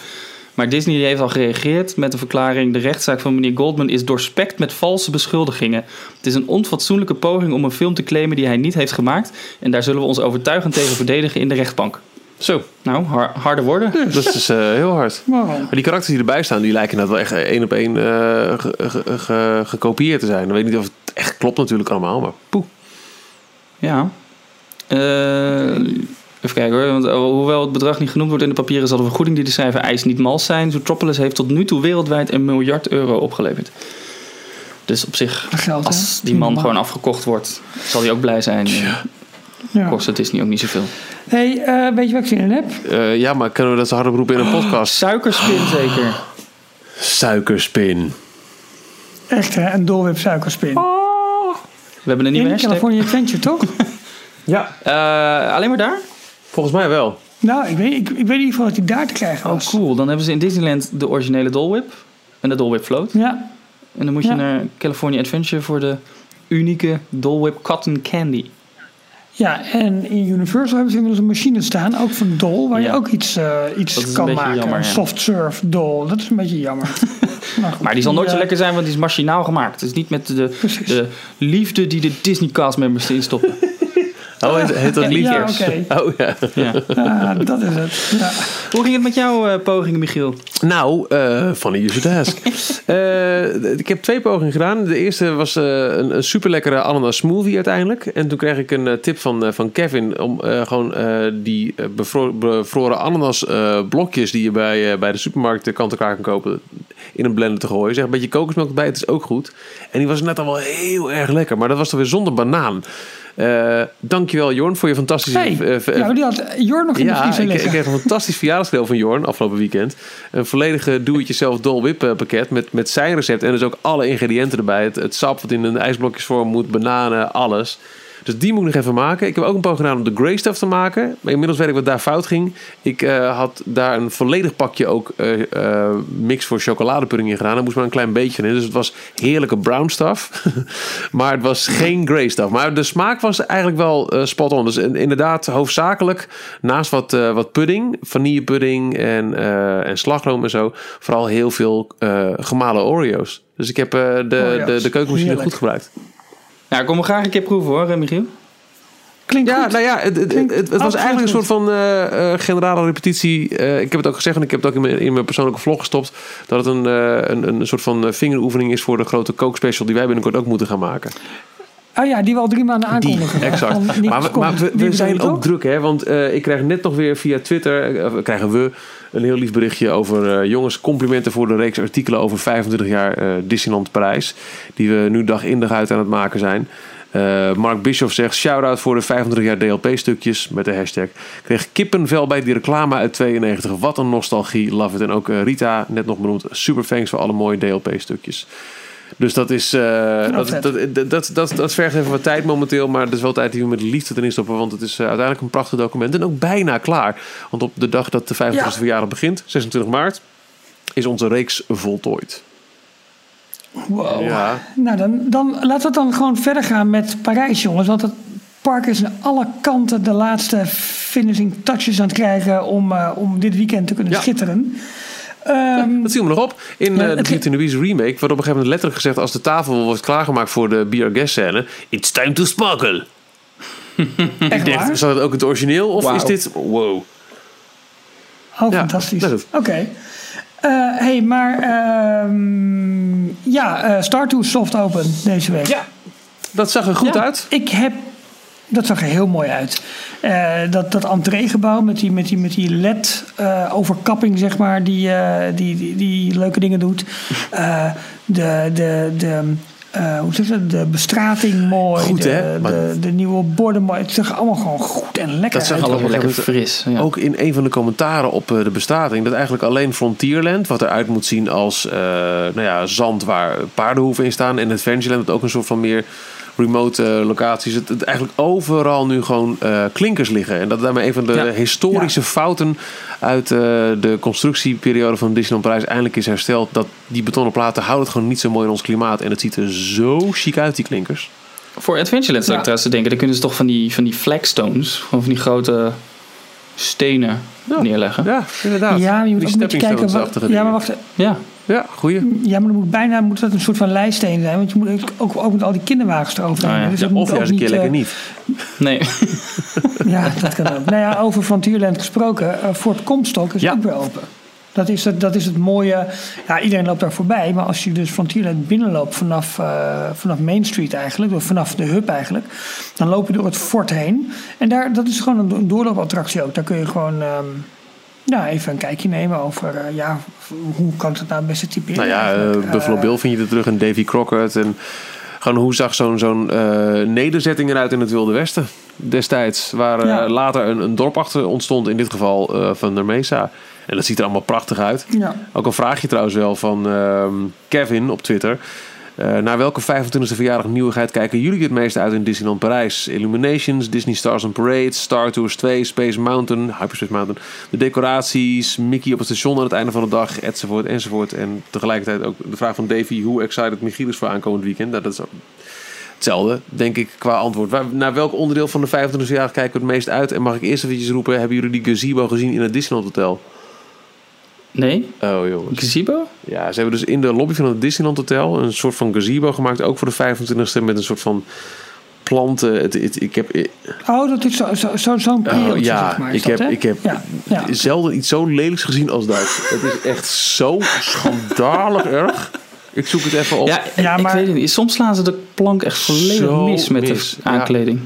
[0.54, 4.60] Maar Disney heeft al gereageerd met de verklaring: de rechtszaak van meneer Goldman is doorspekt
[4.60, 5.84] met valse beschuldigingen.
[6.18, 9.32] Het is een onfatsoenlijke poging om een film te claimen die hij niet heeft gemaakt.
[9.60, 12.00] En daar zullen we ons overtuigend tegen verdedigen in de rechtbank.
[12.38, 13.92] Zo, Nou, har- harde woorden.
[14.14, 15.22] dat is eh, heel hard.
[15.26, 15.48] wow.
[15.48, 18.54] Maar die karakters die erbij staan, die lijken net wel echt één op één eh,
[18.60, 20.46] ge- ge- ge- gekopieerd te zijn.
[20.48, 22.66] Ik weet niet of het echt klopt natuurlijk allemaal, maar poeh.
[23.80, 24.10] Ja.
[24.88, 25.76] Eh,
[26.42, 26.88] even kijken hoor.
[26.88, 29.46] Want, oh, hoewel het bedrag niet genoemd wordt in de papieren, zal de vergoeding die
[29.46, 30.72] de schrijver eist niet mals zijn.
[30.72, 33.72] Zootropolis heeft tot nu toe wereldwijd een miljard euro opgeleverd.
[34.86, 38.42] Dus op zich, geld, als die Niet man gewoon afgekocht wordt, zal hij ook blij
[38.42, 38.68] zijn.
[39.72, 39.88] Ja.
[39.90, 40.84] kost het Disney ook niet zoveel.
[41.30, 42.66] hey, eh, weet je wat ik zin in heb?
[42.90, 44.94] Eh, ja, maar kunnen we dat zo hard oproepen in een podcast?
[44.94, 46.22] Suikerspin zeker.
[47.00, 48.14] Suikerspin.
[49.32, 50.74] Echt hè, een Dole Whip suikerspin.
[50.74, 52.70] We hebben een nieuwe In hashtag.
[52.72, 53.62] California Adventure, toch?
[54.44, 55.98] Ja, Eh, alleen maar daar?
[56.50, 57.20] volgens mij wel.
[57.40, 59.56] nou, ik weet, ik, ik weet in ieder geval dat hij daar te krijgen Oh,
[59.56, 59.70] was.
[59.70, 59.96] cool.
[59.96, 61.94] Dan hebben ze in Disneyland de originele Dole Whip.
[62.40, 63.12] En de Dole Whip Float.
[63.14, 63.50] Ja,
[63.98, 64.36] En dan moet je Ja.
[64.36, 65.96] naar California Adventure voor de
[66.48, 68.46] unieke Dole Whip Cotton Candy.
[69.42, 72.88] Ja, en in Universal hebben ze inmiddels een machine staan, ook van Dol, waar Ja.
[72.88, 74.60] je ook iets, eh, iets een kan beetje maken.
[74.60, 76.88] jammer, een soft serve Dol, dat is een beetje jammer.
[77.62, 79.82] maar, goed, Maar die zal nooit zo eh, lekker zijn, want die is machinaal gemaakt.
[79.82, 83.54] Het is niet met de, de liefde die de Disney cast members erin stoppen.
[84.46, 85.62] Oh, heet, heet dat Ja, liefjes?
[85.62, 85.84] oké.
[86.02, 86.36] Oh ja.
[86.56, 86.74] ja.
[86.96, 88.20] Ah, dat is het.
[88.20, 88.30] Ja.
[88.72, 90.34] Hoe ging het met jouw eh, pogingen, Michiel?
[90.62, 92.38] Nou, eh funny you should ask.
[92.86, 94.84] Eh, ik heb twee pogingen gedaan.
[94.84, 98.06] De eerste was een, een super lekkere ananas smoothie uiteindelijk.
[98.06, 100.94] En toen kreeg ik een tip van, van Kevin om gewoon
[101.44, 103.46] die bevro- bevroren ananas
[103.90, 106.60] blokjes die je bij, bij de supermarkt eh, kant-en-klaar kan kopen
[107.14, 107.96] in een blender te gooien.
[107.96, 109.52] Zeg een beetje kokosmelk erbij, het is ook goed.
[109.92, 112.34] En die was net al wel heel erg lekker, maar dat was dan weer zonder
[112.34, 112.84] banaan.
[113.36, 115.40] Eh dankjewel Jorn voor je fantastische...
[115.40, 115.58] Hey,
[115.98, 119.26] ja, die had Jor nog in ja, ik, ik kreeg een fantastisch verjaardagscadeau van Jorn
[119.26, 119.96] afgelopen weekend.
[120.32, 121.04] Een volledige
[121.82, 123.44] Whip eh, pakket met, met zijn recept.
[123.44, 124.84] En dus ook alle ingrediënten erbij.
[124.84, 127.80] Het, het sap wat in een ijsblokjesvorm moet, bananen, alles.
[128.24, 129.28] Dus die moet ik nog even maken.
[129.28, 131.18] Ik heb ook een poging gedaan om de Grey Stuff te maken.
[131.22, 132.54] Maar inmiddels weet ik wat daar fout ging.
[132.82, 137.58] Ik eh, had daar een volledig pakje ook eh, eh, mix voor chocoladepudding in gedaan.
[137.58, 138.54] Er moest maar een klein beetje in.
[138.54, 140.46] Dus het was heerlijke brown stuff.
[141.12, 142.50] maar het was geen Grey Stuff.
[142.50, 144.66] Maar de smaak was eigenlijk wel spot on.
[144.66, 146.28] Dus in- inderdaad hoofdzakelijk
[146.62, 149.36] naast wat, wat pudding, vanillepudding en,
[149.86, 150.72] en slagroom en zo.
[151.00, 151.92] Vooral heel veel
[152.36, 153.44] gemalen Oreo's.
[153.58, 155.92] Dus ik heb de, de, de keukenmachine goed gebruikt.
[156.72, 158.26] Nou, ik kom me graag een keer proeven hoor, eh, Michiel.
[159.26, 159.72] Klinkt Ja, goed.
[159.72, 162.86] nou ja, het, het, Klinkt het, het was eigenlijk een soort van eh, eh, generale
[162.86, 163.58] repetitie.
[163.58, 165.26] Eh, ik heb het ook gezegd en ik heb het ook in mijn, in mijn
[165.26, 166.12] persoonlijke vlog gestopt.
[166.48, 169.96] Dat het een, eh, een, een soort van vingeroefening is voor de grote kookspecial die
[169.96, 171.12] wij binnenkort ook moeten gaan maken.
[171.98, 173.40] Oh ja, die we al drie maanden aankondigen.
[173.40, 173.74] Die, exact.
[173.74, 175.80] Van Maar, maar we, we zijn ook druk, hè?
[175.80, 178.72] Want eh, ik krijg net nog weer via Twitter, krijgen we
[179.12, 183.14] een heel lief berichtje over eh, jongens, complimenten voor de reeks artikelen over 25 jaar
[183.18, 184.36] eh, Disneyland Parijs.
[184.74, 186.68] Die we nu dag in dag uit aan het maken zijn.
[187.12, 191.08] Eh, Mark Bischoff zegt, shout-out voor de 25 jaar DLP-stukjes met de hashtag.
[191.44, 193.72] Kreeg kippenvel bij die reclame uit 92.
[193.72, 195.02] Wat een nostalgie, love it.
[195.02, 198.48] En ook Rita, net nog benoemd, super thanks voor alle mooie DLP-stukjes.
[199.18, 199.74] Dus dat is.
[199.74, 200.64] eh, dat, dat,
[200.96, 202.88] dat, dat, dat, dat vergt even wat tijd momenteel.
[202.88, 204.58] Maar het is wel tijd die we met liefde erin stoppen.
[204.58, 206.16] Want het is eh, uiteindelijk een prachtig document.
[206.16, 207.22] En ook bijna klaar.
[207.50, 208.72] Want op de dag dat de 25e Ja.
[208.72, 210.22] verjaardag begint, 26 maart,
[210.94, 212.44] is onze reeks voltooid.
[213.88, 214.22] Wow.
[214.22, 214.60] Ja.
[214.76, 217.88] Nou, dan, dan laten we dan gewoon verder gaan met Parijs, jongens.
[217.88, 218.12] Want het
[218.62, 223.40] park is aan alle kanten de laatste finishing touches aan het krijgen om, eh, om
[223.40, 224.20] dit weekend te kunnen Ja.
[224.20, 224.76] schitteren.
[225.44, 228.04] Ehm, Dat viel me nog op in Ja, eh, de Beauty and the Beast remake.
[228.04, 229.18] Wordt op een gegeven moment letterlijk gezegd...
[229.18, 231.66] als de tafel wordt klaargemaakt voor de Be Our Guest scène...
[231.90, 233.06] It's time to sparkle.
[234.50, 234.92] echt waar?
[234.92, 235.90] Is dat ook het origineel?
[235.90, 236.16] Of Wauw.
[236.16, 236.50] is dit...
[236.54, 237.04] Wow.
[238.60, 239.24] Oh, Ja, fantastisch.
[239.52, 239.88] Oké.
[240.62, 245.68] Eh, hey, maar ehm, ja, eh Star soft open deze week.
[245.68, 245.86] Ja,
[246.52, 247.46] dat zag er goed Ja, uit.
[247.50, 247.94] Ik heb.
[248.74, 249.82] Dat zag er heel mooi uit.
[250.20, 255.56] Eh, dat, dat entreegebouw met die, met die, met die LED-overkapping, zeg maar, die, eh,
[255.56, 257.06] die, die, die leuke dingen doet.
[257.50, 257.92] Eh,
[258.26, 259.54] de, de, de,
[259.92, 260.70] eh, hoe zeg je dat?
[260.70, 262.04] De bestrating mooi.
[262.04, 262.60] Goed, de, hè?
[262.60, 264.02] Maar- de, de nieuwe borden mooi.
[264.02, 265.86] Het zag allemaal gewoon goed en lekker Dat zag uit.
[265.86, 266.86] er Allemaal lekker fris.
[266.90, 267.00] Ja.
[267.00, 269.24] Ook in een van de commentaren op eh, de bestrating.
[269.24, 271.94] Dat eigenlijk alleen Frontierland, wat eruit moet zien als eh,
[272.54, 274.60] nou ja, zand waar paardenhoeven in staan.
[274.60, 276.06] En Adventureland, wat ook een soort van meer
[276.62, 277.74] remote eh, locaties.
[277.74, 280.60] Het, het eigenlijk overal nu gewoon eh, klinkers liggen.
[280.60, 281.46] En dat daarmee een van de Ja.
[281.52, 282.78] historische fouten
[283.20, 283.58] uit eh,
[284.00, 286.70] de constructieperiode van Disneyland Parijs eindelijk is hersteld.
[286.72, 289.22] Dat die betonnen platen houden het gewoon niet zo mooi in ons klimaat.
[289.22, 291.30] En het ziet er zo chic uit, die klinkers.
[291.78, 294.14] Voor Adventureland zou ik trouwens te denken, dan kunnen ze toch van die, van die
[294.14, 295.92] flagstones, gewoon van die grote
[296.76, 297.82] stenen Ja.
[297.82, 298.24] neerleggen.
[298.24, 299.00] Ja, Ja, inderdaad.
[299.00, 300.12] Ja, je moet Die een beetje kijken.
[300.12, 300.92] Wat, ja, maar wacht.
[301.16, 301.38] Ja,
[301.90, 302.40] goeie.
[302.44, 304.58] Ja, maar dan moet bijna moet dat een soort van lijststeen zijn.
[304.58, 306.76] Want je moet ook, ook met al die kinderwagens eroverheen.
[306.76, 306.90] Ah, ja.
[306.90, 308.14] Dus Ja, of juist een keer lekker eh, niet.
[308.78, 309.02] Nee.
[310.06, 310.86] Ja, dat kan ook.
[310.86, 312.62] nou ja, over Frontierland gesproken.
[312.62, 313.72] eh, Fort Comstock is Ja.
[313.72, 314.22] ook weer open.
[314.74, 316.06] Dat is, het, dat is het mooie.
[316.48, 317.54] Ja, iedereen loopt daar voorbij.
[317.54, 321.34] Maar als je dus Frontierland binnenloopt vanaf, eh, vanaf Main Street eigenlijk.
[321.34, 322.46] of Vanaf de hub eigenlijk.
[322.96, 324.32] Dan loop je door het fort heen.
[324.58, 326.56] En daar, dat is gewoon een, een doorloopattractie ook.
[326.56, 327.22] Daar kun je gewoon...
[327.22, 327.46] ehm,
[328.24, 330.20] ja, even een kijkje nemen over eh, ja,
[330.76, 332.08] hoe kan dat nou het beste typeren.
[332.08, 334.56] Nou ja, eh, Buffalo Bill vind je er terug en Davy Crockett.
[334.56, 334.78] En
[335.40, 336.46] gewoon hoe zag zo'n zo'n
[337.14, 339.72] nederzetting eruit in het Wilde Westen destijds.
[339.72, 340.30] Waar Ja.
[340.30, 343.52] later een, een dorp achter ontstond, in dit geval van der Mesa.
[343.86, 345.06] En dat ziet er allemaal prachtig uit.
[345.10, 345.36] Ja.
[345.52, 347.34] Ook een vraagje trouwens wel van ehm,
[347.68, 348.58] Kevin op Twitter.
[349.16, 353.08] Eh, naar welke 25e verjaardag nieuwigheid kijken jullie het meest uit in Disneyland Parijs?
[353.08, 357.42] Illuminations, Disney Stars on Parade, Star Tours 2, Space Mountain, Hyperspace Mountain.
[357.70, 361.34] De decoraties, Mickey op het station aan het einde van de dag, enzovoort, enzovoort.
[361.34, 364.92] En tegelijkertijd ook de vraag van Davy, hoe excited Michiel is voor aankomend weekend.
[364.92, 365.20] Nou, dat is
[366.16, 367.94] hetzelfde, denk ik, qua antwoord.
[367.94, 370.32] Naar welk onderdeel van de 25e verjaardag kijken we het meest uit?
[370.32, 373.42] En mag ik eerst eventjes roepen, hebben jullie die gazebo gezien in het Disneyland Hotel?
[374.72, 375.10] Nee?
[375.22, 375.80] Oh jongens.
[375.80, 376.28] Gazebo?
[376.40, 379.52] Ja, ze hebben dus in de lobby van het Disneyland Hotel een soort van gazebo
[379.54, 381.44] gemaakt, ook voor de 25e met een soort van
[382.24, 382.74] planten.
[382.74, 383.68] Het, het- ik heb,
[384.08, 386.34] Oh, dat is zo'n zo, zo, zo'n oh, ja, zeg maar.
[386.36, 387.66] ik dat, heb, ik heb Ja, ja.
[387.74, 389.38] zelden iets zo lelijks gezien als dat.
[389.70, 392.52] het is echt zo schandalig erg.
[392.94, 393.68] Ik zoek het even op.
[393.68, 394.72] Ja, Ja, ik maar- weet het niet.
[394.72, 398.00] Soms slaan ze de plank echt volledig Zo mis met mis, de aankleding.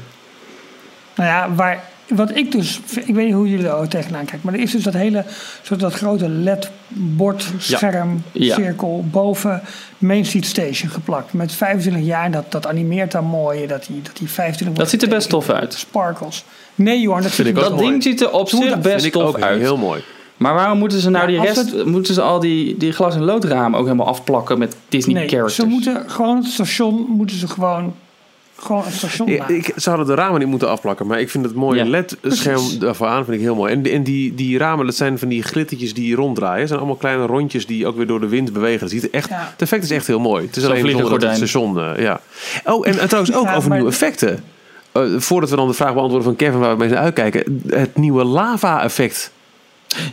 [1.14, 4.54] Nou ja, waar, wat ik dus, ik weet niet hoe jullie er tegenaan kijken, maar
[4.54, 5.24] er is dus dat hele,
[5.62, 8.54] soort dat grote LED-bord, scherm, Ja.
[8.54, 9.62] cirkel boven
[9.98, 11.32] Main Street Station geplakt.
[11.32, 15.02] Met 25 jaar, dat, dat animeert dan mooi, dat die, dat die 25 Dat ziet
[15.02, 15.74] er best tof uit.
[15.74, 16.44] Sparkles.
[16.74, 19.12] Nee Jorn, dat Vind ik ook Dat ding ziet er op zich best Vind ik
[19.12, 19.60] tof ook uit.
[19.60, 20.02] heel mooi.
[20.36, 23.22] Maar waarom moeten ze nou Ja, die rest, moeten ze al die, die glas- en
[23.24, 25.54] loodramen ook helemaal afplakken met Disney Nee, characters?
[25.54, 27.94] ze moeten gewoon het station, moeten ze gewoon,
[28.58, 31.44] gewoon het station Ja, ik, ze hadden de ramen niet moeten afplakken, maar ik vind
[31.44, 33.72] het mooie Ja, LED-scherm daarvoor aan vind ik heel mooi.
[33.72, 36.58] En, en die, die ramen, dat zijn van die glittertjes die ronddraaien.
[36.58, 38.80] Het zijn allemaal kleine rondjes die ook weer door de wind bewegen.
[38.80, 39.48] Het, ziet er echt, Ja.
[39.52, 40.46] het effect is echt heel mooi.
[40.46, 41.80] Het is Zo'n alleen zonder dat het station...
[41.80, 42.20] eh, ja.
[42.64, 44.44] Oh, en, en trouwens ook Ja, over nieuwe effecten.
[44.92, 47.62] Eh, voordat we dan de vraag beantwoorden van Kevin waar we mee zijn uitkijken.
[47.68, 49.30] Het nieuwe lava-effect.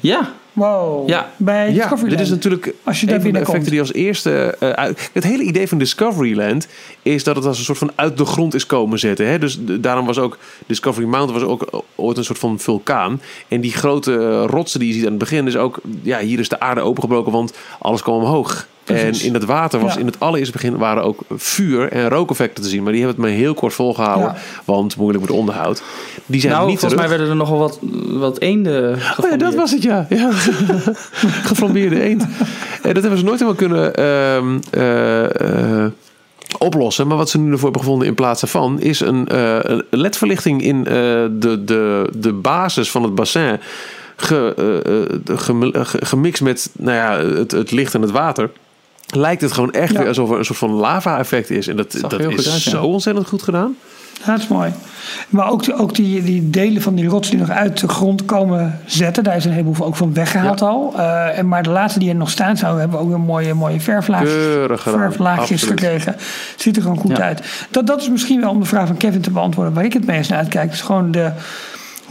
[0.01, 1.09] Ja, Wow.
[1.09, 1.29] Ja.
[1.37, 2.09] Bij Ja, Discoveryland.
[2.17, 4.55] dit is natuurlijk Als je een van de effecten die als eerste...
[4.59, 6.67] eh, uit- het hele idee van Discoveryland
[7.01, 9.27] is dat het als een soort van uit de grond is komen zetten.
[9.27, 9.39] Hè?
[9.39, 10.37] Dus daarom was ook
[10.67, 13.21] Discovery Mountain was ook ooit een soort van vulkaan.
[13.47, 15.79] En die grote eh, rotsen die je ziet aan het begin is ook...
[16.01, 18.67] Ja, hier is de aarde opengebroken, want alles kwam omhoog.
[18.83, 19.21] Precies.
[19.21, 19.99] En in het water was Ja.
[19.99, 22.83] in het allereerste begin waren ook vuur en rookeffecten te zien.
[22.83, 24.27] Maar die hebben het maar heel kort volgehouden.
[24.27, 24.35] Ja.
[24.65, 25.83] Want moeilijk met onderhoud.
[26.25, 29.55] Die zijn nou niet volgens mij werden er nogal wat, wat eenden Oh ja, dat
[29.55, 30.05] was het, ja.
[30.09, 30.29] ja.
[31.51, 32.21] Geflambeerde eend.
[32.81, 35.91] En dat hebben ze nooit helemaal kunnen ehm, eh, eh,
[36.57, 37.07] oplossen.
[37.07, 38.79] Maar wat ze nu ervoor hebben gevonden in plaats daarvan...
[38.81, 43.59] is een eh, een ledverlichting in de, de, de basis van het bassin...
[44.15, 48.49] Ge- gemixt met nou ja, het, het licht en het water...
[49.15, 49.99] lijkt het gewoon echt Ja.
[49.99, 51.67] weer alsof er een soort van lava-effect is.
[51.67, 52.69] En dat, dat is goed uit, ja.
[52.71, 53.75] zo ontzettend goed gedaan.
[54.25, 54.71] Ja, dat is mooi.
[55.29, 58.25] Maar ook, die, ook die, die delen van die rots die nog uit de grond
[58.25, 60.93] komen zetten, daar is een heleboel ook van weggehaald al.
[60.97, 63.53] Eh, en maar de laatste die er nog staan zouden, hebben we ook weer mooie,
[63.53, 64.33] mooie verflaagjes,
[64.81, 66.15] verflaagjes gekregen.
[66.55, 67.23] Ziet er gewoon goed Ja.
[67.23, 67.67] uit.
[67.71, 70.05] Dat, dat is misschien wel om de vraag van Kevin te beantwoorden, waar ik het
[70.05, 70.71] meest naar uitkijk.
[70.71, 71.31] is gewoon de,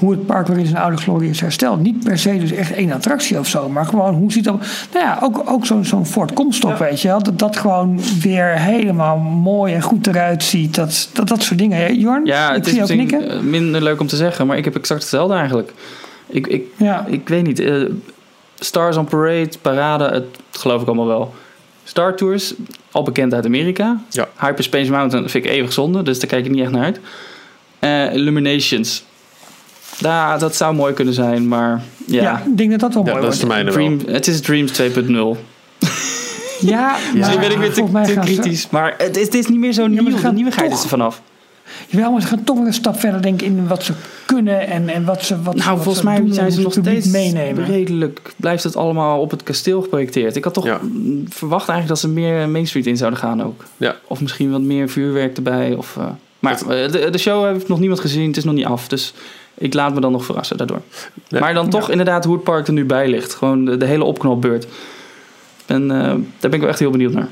[0.03, 1.81] hoe het park weer in zijn oude glorie is hersteld.
[1.81, 4.55] Niet per se dus echt één attractie of zo, maar gewoon hoe ziet dat.
[4.93, 7.23] Nou ja, ook, ook zo'n zo'n Fort Comstock, weet je wel.
[7.23, 10.75] Dat dat gewoon weer helemaal mooi en goed eruit ziet.
[10.75, 11.79] Dat, dat, dat soort dingen.
[11.79, 12.25] hè, Jorn?
[12.27, 13.31] Ja, ik het is misschien knikken.
[13.31, 15.73] eh, minder leuk om te zeggen, maar ik heb exact hetzelfde eigenlijk.
[16.27, 17.05] Ik, ik, Ja.
[17.09, 17.59] ik weet niet.
[17.61, 17.83] eh,
[18.59, 21.35] Stars on Parade, Parade, het geloof ik allemaal wel.
[21.85, 22.55] Star Tours,
[22.91, 24.01] al bekend uit Amerika.
[24.11, 24.29] Ja.
[24.41, 27.01] Hyperspace Mountain vind ik eeuwig zonde, dus daar kijk ik niet echt naar uit.
[27.79, 29.05] Eh, Illuminations.
[29.99, 32.23] Ja, dat zou mooi kunnen zijn, maar ja.
[32.23, 33.63] Ja, ik denk dat dat wel Ja, mooi dat is wordt.
[33.63, 33.73] wel.
[33.73, 35.39] Dream, het is Dreams 2.0.
[36.61, 39.73] Ja, Misschien ben ik weer te, ze- kritisch, maar het is, het is niet meer
[39.73, 40.05] zo nieuw.
[40.21, 41.23] De nieuwigheid toch- is er vanaf.
[41.89, 43.93] Jawel, maar ze gaan toch een stap verder denken in wat ze
[44.27, 46.73] kunnen en, en wat ze wat, Nou, wat volgens ze mij doen zijn ze nog
[46.73, 47.65] steeds meenemen.
[47.65, 48.21] redelijk.
[48.37, 50.37] Blijft het allemaal op het kasteel geprojecteerd?
[50.37, 50.81] Ik had toch Ja.
[51.29, 53.65] verwacht eigenlijk dat ze meer Main Street in zouden gaan ook.
[53.77, 53.97] Ja.
[54.07, 55.75] Of misschien wat meer vuurwerk erbij.
[55.75, 56.05] Of, eh,
[56.39, 58.27] maar eh, de, de show heeft nog niemand gezien.
[58.27, 58.89] Het is nog niet af.
[58.89, 59.15] Dus
[59.55, 60.81] ik laat me dan nog verrassen daardoor.
[61.29, 61.41] Ja.
[61.41, 63.35] Maar dan toch inderdaad hoe het park er nu bij ligt.
[63.35, 64.67] Gewoon de, de hele opknopbeurt.
[65.67, 67.29] En eh, daar ben ik wel echt heel benieuwd naar.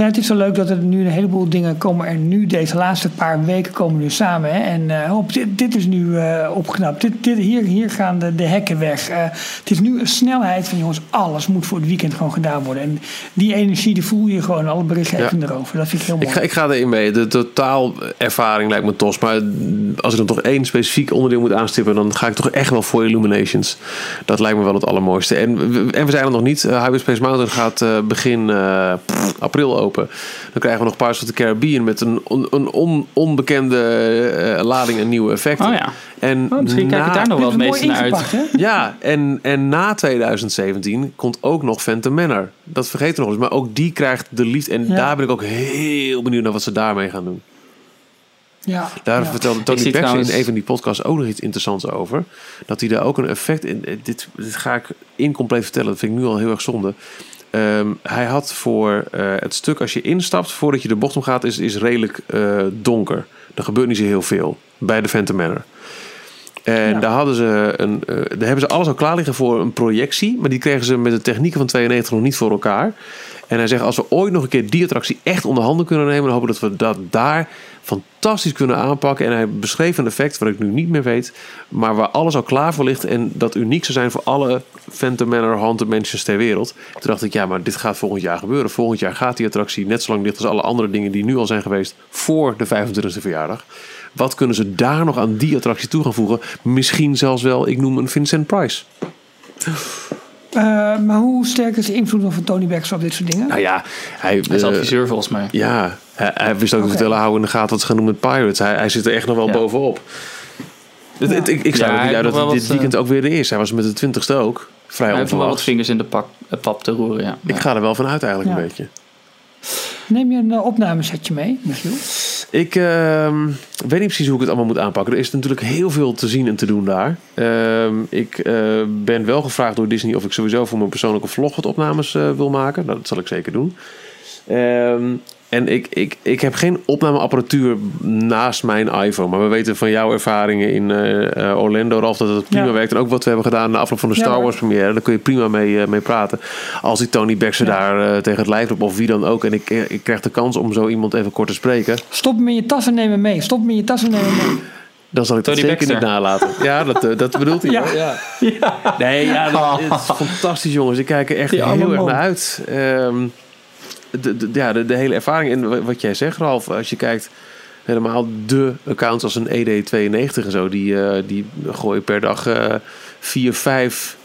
[0.00, 2.76] Ja, het is zo leuk dat er nu een heleboel dingen komen er nu, deze
[2.76, 4.50] laatste paar weken komen nu samen.
[4.52, 4.58] Hè?
[4.60, 7.00] En eh, hop, dit, dit is nu eh, opgeknapt.
[7.00, 9.08] Dit, dit, hier, hier gaan de, de hekken weg.
[9.08, 9.22] Eh,
[9.58, 12.82] het is nu een snelheid van jongens, alles moet voor het weekend gewoon gedaan worden.
[12.82, 12.98] En
[13.32, 15.76] die energie die voel je gewoon, alle berichtgeving erover.
[15.76, 16.28] Dat vind ik heel mooi.
[16.28, 17.10] Ik ga, ik ga erin mee.
[17.10, 19.18] De totaalervaring lijkt me tos.
[19.18, 19.40] Maar
[20.00, 21.94] als ik dan toch één specifiek onderdeel moet aanstippen...
[21.94, 23.76] dan ga ik toch echt wel voor Illuminations.
[24.24, 25.34] Dat lijkt me wel het allermooiste.
[25.36, 26.64] En, we- en we zijn er nog niet.
[26.64, 28.50] Uh, Hyperspace Mountain gaat begin
[29.38, 29.89] april open.
[29.94, 30.08] Dan
[30.58, 31.84] krijgen we nog Pirates of the Caribbean...
[31.84, 33.78] met een, on- een on- onbekende
[34.58, 35.66] eh, lading en nieuwe effecten.
[35.66, 35.92] Oh ja.
[36.18, 38.30] En Oh, misschien kijk ik na- daar nog wel het meeste naar uit.
[38.30, 38.42] hè?
[38.52, 42.50] Ja, en, en na 2017 komt ook nog Phantom Manor.
[42.64, 43.38] Dat vergeten we nog eens.
[43.38, 44.72] Maar ook die krijgt de liefde.
[44.72, 44.94] En Ja.
[44.94, 47.42] daar ben ik ook heel benieuwd naar wat ze daarmee gaan doen.
[48.64, 49.30] Ja, Daar ja.
[49.30, 52.24] vertelde Tony trouwens- in een van die podcasts ook nog iets interessants over.
[52.66, 53.84] Dat hij daar ook een effect in.
[54.02, 56.94] Dit, dit ga ik incompleet vertellen, dat vind ik nu al heel erg zonde.
[57.50, 61.44] Ehm, hij had voor eh, het stuk als je instapt, voordat je de bocht omgaat,
[61.44, 63.26] is, is redelijk eh, donker.
[63.54, 65.62] Er gebeurt niet zo heel veel bij de Phantom Manor.
[66.62, 67.00] En Ja.
[67.00, 70.36] daar, hadden ze een, eh, daar hebben ze alles al klaar liggen voor een projectie.
[70.40, 72.92] Maar die kregen ze met de technieken van 92 nog niet voor elkaar.
[73.46, 76.06] En hij zegt, als we ooit nog een keer die attractie echt onder handen kunnen
[76.06, 76.22] nemen...
[76.22, 77.48] dan hopen we dat we dat daar
[77.82, 79.26] fantastisch kunnen aanpakken.
[79.26, 81.32] En hij beschreef een effect wat ik nu niet meer weet...
[81.68, 83.04] maar waar alles al klaar voor ligt...
[83.04, 84.62] en dat uniek zou zijn voor alle
[84.92, 86.74] Phantom Manor Haunted Mansions ter wereld.
[86.92, 88.70] Toen dacht ik, ja, maar dit gaat volgend jaar gebeuren.
[88.70, 91.12] Volgend jaar gaat die attractie net zo lang dicht als alle andere dingen...
[91.12, 93.64] die nu al zijn geweest voor de 25e verjaardag.
[94.12, 96.40] Wat kunnen ze daar nog aan die attractie toe gaan voegen?
[96.62, 98.82] Misschien zelfs wel, ik noem een Vincent Price.
[100.50, 103.48] Eh, maar hoe sterk is de invloed van Tony Baxter op dit soort dingen?
[103.48, 103.82] Nou ja,
[104.18, 105.48] hij, Hij is eh, adviseur volgens mij.
[105.50, 106.96] Ja, hij, hij wist ook te Oké.
[106.96, 108.58] vertellen, hou in de gaten wat ze gaan doen met Pirates.
[108.58, 109.52] Hij, hij zit er echt nog wel Ja.
[109.52, 110.00] bovenop.
[111.18, 113.30] Het- het- ik, ik Ja, hij niet uit dat het dit weekend ook weer de
[113.30, 113.50] is.
[113.50, 114.70] Hij was met de twintigste ook.
[114.86, 115.62] Vrij Hij heeft nog wel wat onverwachts.
[115.62, 117.38] vingers in de pak, eh, pap te roeren, ja.
[117.46, 118.62] Ik ga er wel van uit eigenlijk Ja.
[118.62, 118.88] een beetje.
[120.06, 121.90] Neem je een uh, opnamesetje mee, Michiel?
[122.50, 123.46] Ik ehm,
[123.86, 125.12] weet niet precies hoe ik het allemaal moet aanpakken.
[125.12, 127.16] Er is natuurlijk heel veel te zien en te doen daar.
[127.34, 128.54] Ehm, ik eh,
[128.88, 132.30] ben wel gevraagd door Disney of ik sowieso voor mijn persoonlijke vlog wat opnames eh,
[132.30, 132.84] wil maken.
[132.86, 133.76] Nou, dat zal ik zeker doen.
[135.50, 139.28] En ik, ik, ik heb geen opnameapparatuur naast mijn iPhone.
[139.28, 142.72] Maar we weten van jouw ervaringen in eh, eh, Orlando, Ralf, dat het prima Ja.
[142.72, 142.92] werkt.
[142.92, 144.42] En ook wat we hebben gedaan na afloop van de Star.
[144.42, 144.92] Wars première.
[144.92, 146.40] Daar kun je prima mee, eh, mee praten.
[146.82, 147.72] Als ik Tony Baxter Ja.
[147.92, 149.44] daar tegen het lijf roep of wie dan ook.
[149.44, 151.98] En ik, ik krijg de kans om zo iemand even kort te spreken.
[152.08, 153.40] Stop hem in je tas en neem hem mee.
[153.40, 154.60] Stop hem in je tas en neem hem mee.
[155.10, 155.94] Dan zal ik dat zeker Baxter.
[155.94, 156.48] niet nalaten.
[156.62, 157.70] Ja, dat, dat bedoelt hij.
[157.70, 157.82] Ja.
[157.82, 157.92] hoor,
[158.40, 158.76] Ja.
[158.98, 160.98] Nee, ja, dat, het is fantastisch jongens.
[160.98, 162.62] Ik kijk er echt Die heel erg naar uit.
[162.68, 163.14] Ehm,
[164.20, 165.52] de, de, ja, de, de hele ervaring.
[165.52, 166.68] En wa- wat jij zegt, Ralf.
[166.70, 167.30] Als je kijkt
[167.84, 170.68] helemaal de accounts als een ED92 en zo.
[170.68, 172.74] Die, eh, die gooien per dag eh,
[173.18, 174.16] vier, vijf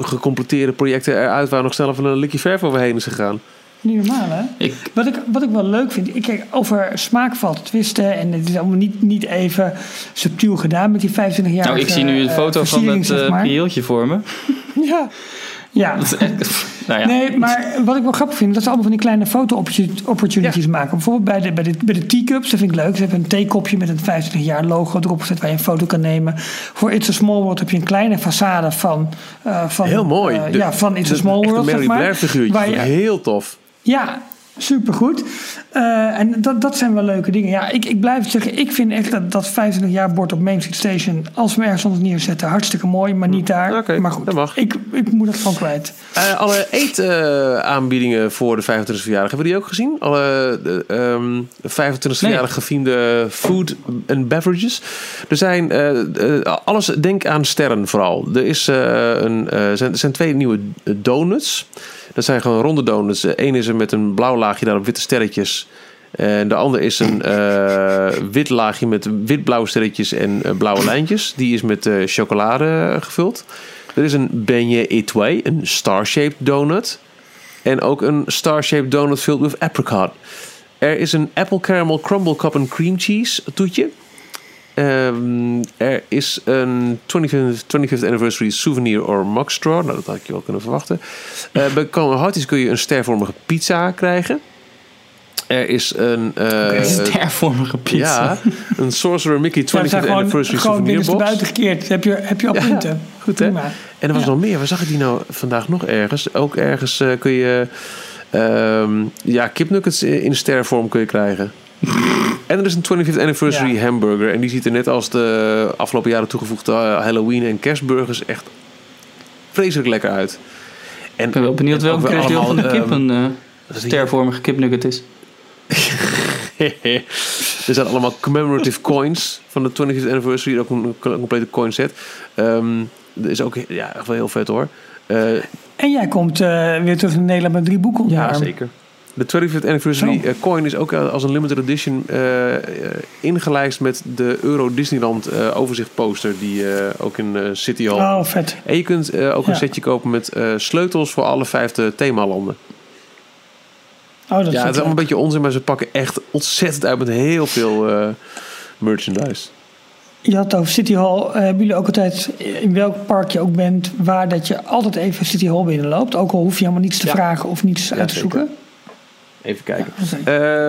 [0.00, 1.48] gecompleteerde projecten eruit...
[1.48, 3.40] waar nog sneller van een likje verf overheen is gegaan.
[3.80, 4.42] Niet normaal, hè?
[4.64, 8.14] Ik, Wat ik, wat ik wel leuk vind, ik kijk over smaak valt te twisten
[8.14, 9.72] en het is allemaal niet, niet even
[10.12, 11.66] subtiel gedaan met die 25 jaar.
[11.66, 13.70] nou, ik zie nu een foto van het zeg eh maar.
[13.82, 14.18] voor me.
[14.90, 15.08] Ja,
[15.72, 15.94] ja.
[15.96, 17.06] Dat is echt- nou ja.
[17.06, 20.90] Nee, maar wat ik wel grappig vind, dat ze allemaal van die kleine foto-opportunities maken.
[20.90, 22.94] Bijvoorbeeld bij de, bij de, bij de teacups, dat vind ik leuk.
[22.96, 25.86] Ze hebben een theekopje met een 25 jaar logo erop gezet waar je een foto
[25.86, 26.34] kan nemen.
[26.72, 29.08] Voor It's a Small World heb je een kleine façade van...
[29.42, 30.36] eh, van Heel mooi.
[30.36, 31.96] eh, De- ja, van It's a Small World, een Mary zeg maar.
[31.96, 32.78] Blair figuurtje.
[32.78, 33.58] Heel tof.
[33.82, 34.22] Ja,
[34.58, 35.24] supergoed.
[35.70, 37.50] Eh en dat, dat zijn wel leuke dingen.
[37.50, 40.60] Ja, ik, ik blijf zeggen, ik vind echt dat, dat 25 jaar bord op Main
[40.60, 41.26] Street Station...
[41.34, 43.76] als we ergens anders neerzetten, hartstikke mooi, maar niet daar.
[43.76, 44.56] Oké, maar goed, mag.
[44.56, 45.92] Ik, ik moet dat gewoon kwijt.
[46.12, 49.96] Eh, alle eetaanbiedingen voor de 25e verjaardag, hebben we die ook gezien?
[49.98, 53.74] Alle ehm 25e verjaardag gefiende food
[54.06, 54.82] en beverages.
[55.28, 58.28] Er zijn eh, alles, denk aan sterren vooral.
[58.34, 61.66] Er is, een, zijn, er zijn twee nieuwe donuts.
[62.14, 63.26] Dat zijn gewoon ronde donuts.
[63.36, 65.68] Eén is er met een blauw laagje daarop witte sterretjes.
[66.12, 71.32] En de andere is een eh, wit laagje met wit-blauwe sterretjes en eh, blauwe lijntjes.
[71.36, 73.44] Die is met eh, chocolade gevuld.
[73.94, 76.98] Er is een beignet étoile, een star-shaped donut.
[77.62, 80.10] En ook een star-shaped donut filled with apricot.
[80.78, 83.90] Er is een apple caramel crumble cup en cream cheese toetje.
[84.74, 89.84] Ehm, er is een 25th, 25th anniversary souvenir or mug straw.
[89.84, 91.00] Nou, dat had ik je wel kunnen verwachten.
[91.52, 94.40] Eh, bij Colin Harties kun je een stervormige pizza krijgen.
[95.46, 96.32] Er is een...
[96.34, 98.38] eh, Een stervormige pizza.
[98.44, 101.18] ja, een Sorcerer Mickey 25th Ja, we zijn gewoon, anniversary gewoon souvenir box.
[101.18, 101.88] buiten gekeerd.
[101.88, 103.00] Heb je, heb je al Ja, punten.
[103.18, 103.44] goed, hè?
[103.44, 103.72] Prima.
[103.98, 104.28] En er was Ja.
[104.28, 104.58] nog meer.
[104.58, 106.34] Waar zag ik die nou vandaag nog ergens?
[106.34, 107.66] Ook ergens eh, kun je...
[108.30, 108.92] ehm,
[109.24, 111.52] ja, kipnuggets in in stervorm kun je krijgen.
[112.46, 113.82] En er is een 25th anniversary Ja.
[113.82, 114.32] hamburger.
[114.32, 118.44] En die ziet er net als de afgelopen jaren toegevoegde eh, Halloween en kerstburgers echt
[119.50, 120.38] vreselijk lekker uit.
[121.16, 123.10] En Ik ben wel benieuwd en ook welk weer deel van de kip ehm, een
[123.10, 123.24] eh,
[123.66, 125.02] dat stervormige kipnugget is.
[127.66, 130.58] er zijn allemaal commemorative coins van de 25th anniversary.
[130.58, 131.92] Ook een complete coin set.
[132.34, 132.80] Ehm
[133.22, 134.68] er is ook ja, echt wel heel vet hoor.
[135.06, 135.32] Eh,
[135.76, 138.68] En jij komt eh, weer terug naar Nederland met drie boeken onder Ja, zeker.
[139.14, 142.62] De 25th anniversary eh, coin is ook als een limited edition eh, eh,
[143.20, 146.64] ingelijst met de Euro Disneyland eh, overzicht poster die
[146.98, 147.98] ook in City Hall.
[148.18, 148.56] Oh, vet.
[148.64, 152.56] En je kunt ook een setje kopen met sleutels voor alle vijfde themalanden.
[154.30, 156.86] Oh, dat is ja, het is allemaal een beetje onzin, maar ze pakken echt ontzettend
[156.86, 157.86] uit met heel veel
[158.78, 159.48] merchandise.
[160.20, 161.28] Je had het over City Hall.
[161.32, 165.26] Hebben jullie ook altijd, in welk park je ook bent, waar dat je altijd even
[165.26, 166.14] City Hall binnenloopt?
[166.14, 167.12] Ook al hoef je helemaal niets te Ja.
[167.12, 168.30] vragen of niets uit te zeker.
[168.30, 168.56] zoeken.
[169.42, 169.92] Even kijken.
[170.24, 170.68] Ja.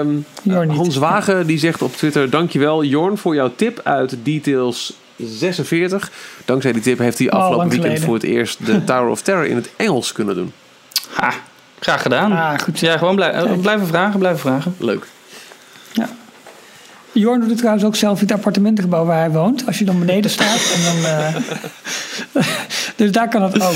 [0.50, 0.68] Ehm.
[0.70, 6.12] Hans Wagen die zegt op Twitter: Dankjewel Jorn voor jouw tip uit Details 46.
[6.46, 8.06] Dankzij die tip heeft hij Oh, afgelopen weekend geleden.
[8.06, 10.54] voor het eerst de Tower of Terror in het Engels kunnen doen.
[11.14, 11.34] Ha,
[11.80, 12.32] Graag gedaan.
[12.32, 12.80] Ah, goed.
[12.80, 14.76] Ja, gewoon blij- eh, blijven vragen, blijven vragen.
[14.78, 15.08] Leuk.
[15.92, 16.10] Ja.
[17.14, 19.66] Jorn doet het trouwens ook zelf in het appartementengebouw waar hij woont.
[19.68, 20.74] Als je dan beneden staat.
[20.76, 21.36] En dan, eh,
[22.96, 23.74] dus daar kan het ook.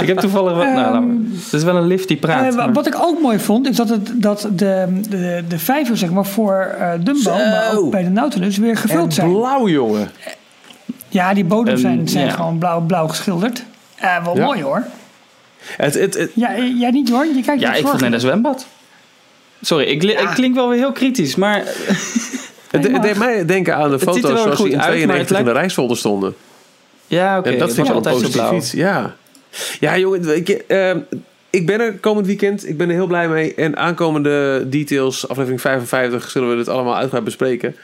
[0.00, 0.64] Ik heb toevallig wat...
[0.64, 1.16] nou, maar.
[1.44, 2.56] Het is wel een lift die praat.
[2.56, 6.10] Eh, wat ik ook mooi vond, is dat, het, dat de, de, de vijver zeg
[6.10, 9.32] maar, voor eh Dumbo, maar ook bij de Nautilus, weer gevuld zijn.
[9.32, 10.10] blauw, jongen.
[11.08, 12.32] Ja, die bodems En, zijn, zijn ja.
[12.32, 13.62] gewoon blauw, blauw geschilderd.
[13.94, 14.44] Eh, wel Ja.
[14.44, 14.84] mooi hoor.
[15.76, 18.20] Het, het, het, Ja, jij niet hoor, je kijkt Ja, naar ik vond net een
[18.20, 18.66] zwembad.
[19.62, 21.62] Sorry, ik, ik klink wel weer heel kritisch, maar
[22.70, 25.28] het, het deed mij denken aan de er foto's zoals die in uit, maar 92
[25.28, 26.34] het in de reisfolder stonden.
[27.06, 27.48] ja, oké.
[27.48, 28.72] en dat het vind ik altijd zo positief iets.
[28.72, 29.16] Ja,
[29.80, 30.98] ja jongen, je, ehm,
[31.50, 32.68] ik ben er komend weekend.
[32.68, 33.54] Ik ben er heel blij mee.
[33.54, 37.76] En aankomende details, aflevering 55, zullen we dit allemaal uitgebreid bespreken.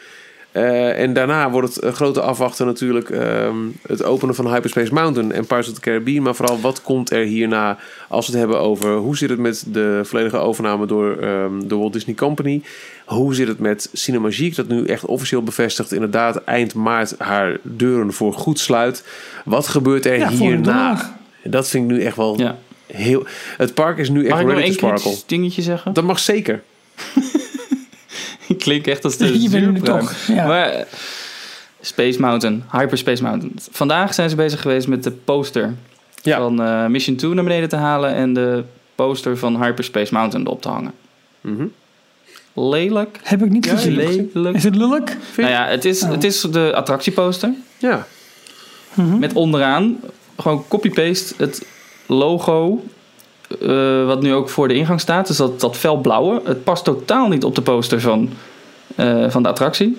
[0.57, 3.57] Eh, en daarna wordt het een grote afwachten natuurlijk ehm,
[3.87, 6.23] het openen van Hyperspace Mountain en Pirates of the Caribbean.
[6.23, 7.79] Maar vooral wat komt er hierna
[8.09, 11.77] als we het hebben over hoe zit het met de volledige overname door ehm, de
[11.77, 12.63] Walt Disney Company.
[13.07, 18.13] Hoe zit het met Cinemagique dat nu echt officieel bevestigt inderdaad eind maart haar deuren
[18.13, 19.05] voor goed sluit.
[19.45, 21.17] Wat gebeurt er Ja, hierna?
[21.45, 22.59] Dat vind ik nu echt wel Ja.
[22.87, 23.27] heel...
[23.57, 25.01] Het park is nu echt Mag ready to sparkle.
[25.03, 25.93] kritisch dingetje zeggen?
[25.93, 26.63] Dat mag zeker.
[28.49, 30.47] Ik klink echt als de Je bent toch, ja.
[30.47, 30.85] Maar eh,
[31.81, 33.55] Space Mountain, Hyperspace Mountain.
[33.71, 35.75] Vandaag zijn ze bezig geweest met de poster
[36.23, 36.37] Ja.
[36.39, 40.63] van eh, Mission 2 naar beneden te halen en de poster van Hyperspace Mountain erop
[40.63, 40.93] te hangen.
[41.41, 41.67] Mhm.
[42.57, 43.19] Lelijk.
[43.23, 43.95] Heb ik niet gezien.
[44.33, 44.57] Lelijk.
[44.57, 45.03] Is het lullig?
[45.37, 46.11] Nou ja, het is, Oh.
[46.11, 47.51] het is de attractieposter.
[47.79, 48.07] Ja.
[48.95, 50.01] Met onderaan
[50.39, 51.67] gewoon copy-paste het
[52.07, 52.85] logo.
[53.63, 55.27] eh, wat nu ook voor de ingang staat.
[55.27, 56.41] Dus dat, dat felblauwe.
[56.45, 58.31] Het past totaal niet op de poster van,
[58.95, 59.97] eh, van de attractie.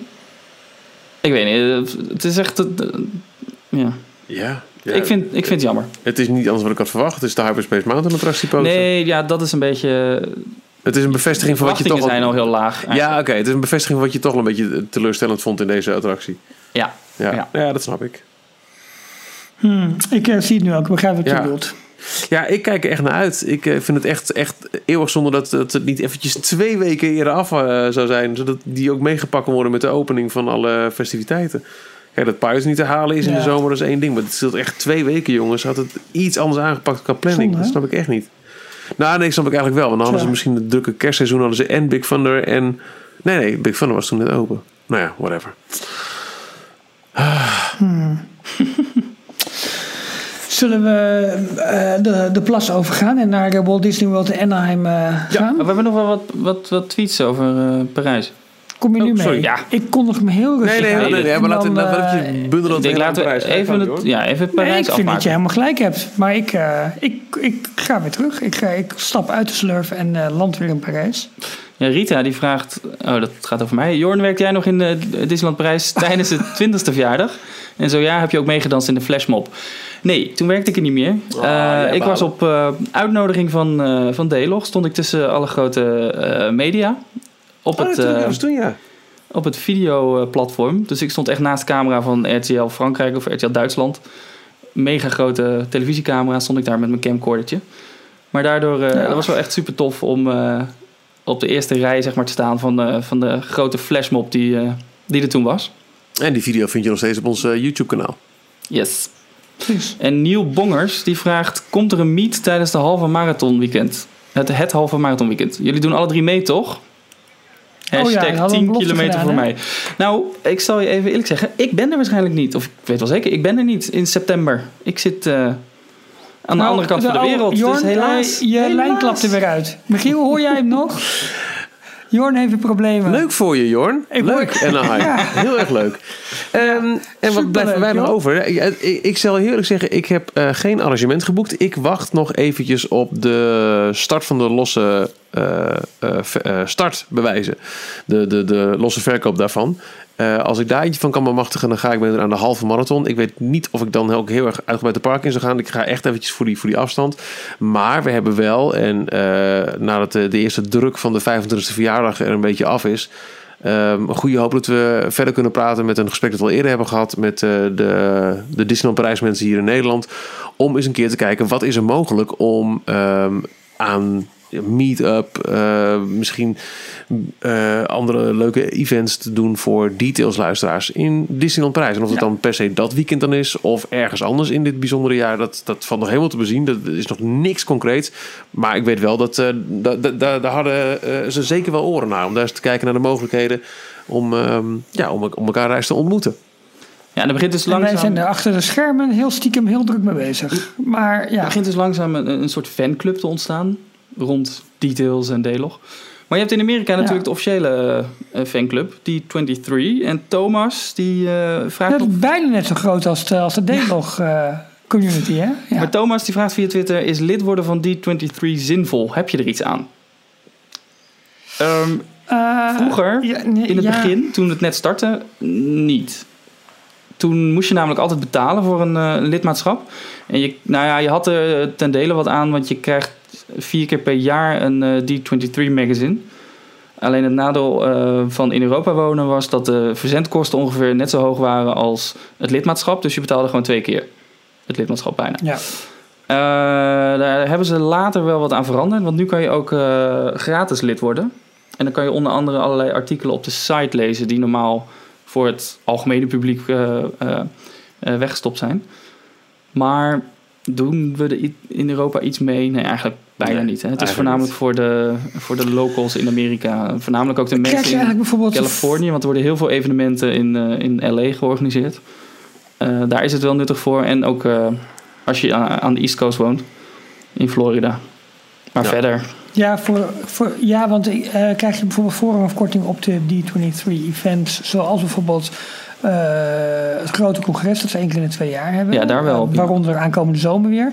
[1.20, 1.88] Ik weet niet.
[1.88, 2.64] eh, Het is echt.
[3.68, 3.92] ja.
[4.26, 4.62] Ja.
[4.82, 4.92] ja.
[4.92, 5.84] Ik, vind, ik vind het jammer.
[6.02, 7.14] Het is niet anders wat ik had verwacht.
[7.14, 8.72] Het is de Hyperspace Mountain attractieposter.
[8.76, 10.22] Nee, ja, dat is een beetje.
[10.82, 12.02] Het is een De bevestiging van wat je toch...
[12.02, 12.94] zijn al heel laag.
[12.94, 13.32] Ja, oké.
[13.32, 15.94] Het is een bevestiging van wat je toch wel een beetje teleurstellend vond in deze
[15.94, 16.38] attractie.
[16.72, 16.94] ja.
[17.16, 17.48] Ja, Ja.
[17.52, 17.72] ja.
[17.72, 18.22] dat snap ik.
[19.56, 21.42] Hmm, ik eh, zie het nu ook, ik begrijp wat je Ja.
[21.42, 21.74] bedoelt.
[22.28, 23.44] Ja, ik kijk er echt naar uit.
[23.46, 24.54] Ik eh, vind het echt, echt
[24.84, 27.58] eeuwig zonde dat, dat het niet eventjes twee weken eerder af eh,
[27.88, 28.36] zou zijn.
[28.36, 31.64] Zodat die ook meegepakt worden met de opening van alle festiviteiten.
[32.14, 33.38] Kijk, dat Pirates niet te halen is in Ja.
[33.38, 34.14] de zomer, dat is één ding.
[34.14, 35.62] Maar het scheelt echt twee weken, jongens.
[35.62, 37.42] Had het iets anders aangepakt qua planning.
[37.52, 38.28] Zonde, dat snap ik echt niet.
[38.96, 39.88] Nou, nee, snap ik eigenlijk wel.
[39.88, 42.80] Want dan hadden ze misschien het drukke kerstseizoen hadden ze en Big Thunder en...
[43.22, 44.62] Nee, nee, Big Thunder was toen net open.
[44.86, 45.54] Nou ja, whatever.
[50.48, 51.24] Zullen we
[51.56, 55.56] eh, de, de plas overgaan en naar eh, Walt Disney World in Anaheim eh, gaan?
[55.56, 58.32] We hebben nog wel wat, wat, wat tweets over eh, Parijs.
[58.78, 59.22] Kom je nu Oh, mee?
[59.22, 59.42] sorry.
[59.42, 59.58] Ja.
[59.68, 61.10] Ik kondig hem heel rustig Nee, nee, aan.
[61.10, 61.22] nee.
[61.22, 64.46] nee, En maar laten we we eh, bundelen Ik laten we even, het, ja, even
[64.46, 66.08] Nee, Parijs ik vind dat je helemaal gelijk hebt.
[66.14, 68.40] Maar ik, eh, ik, ik ga weer terug.
[68.40, 71.28] Ik, ga, ik stap uit de slurf en eh, land weer in Parijs.
[71.76, 73.96] Ja, Rita die vraagt, oh dat gaat over mij.
[73.96, 77.32] Jorn, werkt jij nog in de Disneyland Parijs tijdens de 20ste verjaardag?
[77.76, 79.48] En zo ja, heb je ook meegedanst in de flashmob?
[80.02, 81.14] Nee, toen werkte ik er niet meer.
[81.36, 85.46] Oh, ja, ik was op eh, uitnodiging van, eh van Delog, stond ik tussen alle
[85.46, 86.98] grote eh, media.
[87.68, 88.76] Op Oh, het, eh, dat was toen, ja.
[89.26, 90.84] op het videoplatform.
[90.86, 94.00] Dus ik stond echt naast de camera van RTL Frankrijk of RTL Duitsland.
[94.72, 97.58] Mega grote televisiecamera stond ik daar met mijn camcordertje.
[98.30, 99.02] Maar daardoor, eh Ja.
[99.06, 100.62] dat was wel echt super tof om eh,
[101.24, 104.58] op de eerste rij zeg maar, te staan van, de van de grote flashmob die,
[104.60, 104.70] eh,
[105.06, 105.72] die er toen was.
[106.22, 108.16] En die video vind je nog steeds op ons eh, YouTube-kanaal.
[108.68, 109.08] Yes.
[109.56, 109.96] Precies.
[109.98, 114.06] En Neil Bongers die vraagt, komt er een meet tijdens de halve marathon weekend?
[114.32, 115.58] Het, het halve marathon weekend.
[115.62, 116.80] Jullie doen alle drie mee, toch?
[117.92, 119.50] Oh ja, Hashtag we hadden een 10 belofte kilometer gedaan, voor hè?
[119.52, 119.56] mij.
[119.98, 121.50] Nou, ik zal je even eerlijk zeggen.
[121.56, 122.54] Ik ben er waarschijnlijk niet.
[122.54, 124.62] Of ik weet wel zeker, ik ben er niet in september.
[124.82, 125.56] Ik zit eh, aan
[126.46, 127.58] de Nou, andere kant van de oh, wereld.
[127.58, 128.40] Jorn, dus helaas.
[128.40, 128.74] eh, je helaas.
[128.74, 129.76] lijn klapt er weer uit.
[129.86, 130.98] Michiel, hoor jij hem nog?
[132.08, 133.10] Jorn heeft problemen.
[133.10, 134.04] Leuk voor je, Jorn.
[134.10, 134.50] Ik leuk.
[134.50, 134.84] En dan
[135.44, 135.98] Heel erg leuk.
[136.50, 138.52] Ehm, en wat superleuk, blijven wij nog over?
[138.52, 141.60] Ja, Ik, ik zal heel eerlijk zeggen, ik heb eh, geen arrangement geboekt.
[141.62, 145.10] Ik wacht nog eventjes op de start van de losse
[146.00, 147.54] ver- eh, startbewijzen.
[148.04, 149.78] De, de, de losse verkoop daarvan.
[150.18, 153.06] Eh, als ik daar eentje van kan bemachtigen, dan ga ik aan de halve marathon.
[153.06, 155.58] Ik weet niet of ik dan ook heel erg uitgebreid de park in zou gaan.
[155.58, 157.20] Ik ga echt eventjes voor die, voor die afstand.
[157.58, 162.20] Maar we hebben wel, en eh, nadat de, de eerste druk van de 25e verjaardag
[162.20, 163.10] er een beetje af is...
[163.62, 166.52] Ehm, een goede hoop dat we verder kunnen praten met een gesprek dat we al
[166.52, 170.08] eerder hebben gehad met eh, de, de Disneyland Parijs mensen hier in Nederland.
[170.56, 173.40] Om eens een keer te kijken wat is er mogelijk om ehm,
[173.76, 176.56] aan meet-up, eh, misschien
[177.38, 181.96] eh, andere leuke events te doen voor details-luisteraars in Disneyland Parijs.
[181.96, 182.26] En of het Ja.
[182.26, 185.60] dan per se dat weekend dan is of ergens anders in dit bijzondere jaar, dat,
[185.64, 186.64] dat valt nog helemaal te bezien.
[186.64, 188.10] Dat is nog niks concreets.
[188.50, 190.98] Maar ik weet wel dat eh, da- da- da- daar hadden
[191.32, 193.62] ze zeker wel oren naar om daar eens te kijken naar de mogelijkheden
[194.06, 196.36] om, ehm, ja, om, om elkaar reis te ontmoeten.
[197.12, 198.00] Ja, en er begint dus En wij langzaam...
[198.00, 200.70] zijn er achter de schermen heel stiekem heel druk mee bezig.
[200.76, 203.76] Maar Er ja, begint dus langzaam een, een soort fanclub te ontstaan
[204.18, 205.80] rond Details en Delog.
[206.26, 210.00] Maar je hebt in Amerika natuurlijk de officiële eh, fanclub, die 23.
[210.00, 213.64] En Thomas, die eh, vraagt dat is bijna net zo groot als de, als de
[213.64, 215.48] D-log eh, community, hè?
[215.68, 215.76] Ja.
[215.78, 219.14] Maar Thomas die vraagt via Twitter, is lid worden van D23 zinvol?
[219.14, 219.88] Heb je er iets aan?
[221.58, 221.90] Ehm,
[222.28, 223.90] Eh, vroeger, ja, nee, in het ja.
[223.90, 226.26] begin, toen het net startte, niet.
[227.16, 229.90] Toen moest je namelijk altijd betalen voor een eh, lidmaatschap.
[230.26, 233.10] En je, nou ja, je had er ten dele wat aan, want je krijgt
[233.56, 236.16] vier keer per jaar een eh, D23 magazine.
[236.98, 241.20] Alleen het nadeel eh, van in Europa wonen was dat de verzendkosten ongeveer net zo
[241.20, 243.02] hoog waren als het lidmaatschap.
[243.02, 244.06] Dus je betaalde gewoon twee keer
[244.66, 245.38] het lidmaatschap bijna.
[245.42, 245.56] Ja.
[246.26, 249.02] Eh, daar hebben ze later wel wat aan veranderd.
[249.02, 249.68] Want nu kan je ook
[250.40, 251.32] gratis lid worden.
[251.76, 254.28] En dan kan je onder andere allerlei artikelen op de site lezen...
[254.28, 254.86] die normaal
[255.24, 256.60] voor het algemene publiek
[257.98, 258.84] weggestopt zijn.
[259.70, 260.22] Maar
[260.70, 262.70] doen we er i- in Europa iets mee?
[262.70, 263.82] Nee, eigenlijk bijna Nee, niet.
[263.82, 263.88] Hè?
[263.88, 266.94] Het is voornamelijk voor de, voor de locals in Amerika.
[266.98, 268.54] Voornamelijk ook de Krijg je mensen in eigenlijk bijvoorbeeld...
[268.54, 269.10] Californië.
[269.10, 272.00] Want er worden heel veel evenementen in, eh, in LA georganiseerd.
[272.76, 274.02] Eh, daar is het wel nuttig voor.
[274.02, 274.66] En ook eh,
[275.24, 276.62] als je aan, aan de East Coast woont.
[277.32, 277.98] In Florida.
[278.72, 278.88] Maar Ja.
[278.88, 279.26] verder.
[279.52, 284.60] Ja, voor, voor, ja want eh, krijg je bijvoorbeeld voorrang of korting op de D23-events,
[284.62, 285.50] zoals bijvoorbeeld
[286.00, 286.10] eh,
[287.00, 288.94] het grote congres dat ze één keer in de twee jaar hebben.
[288.94, 289.48] Ja, daar wel.
[289.50, 290.92] Eh, waaronder aankomende zomer weer.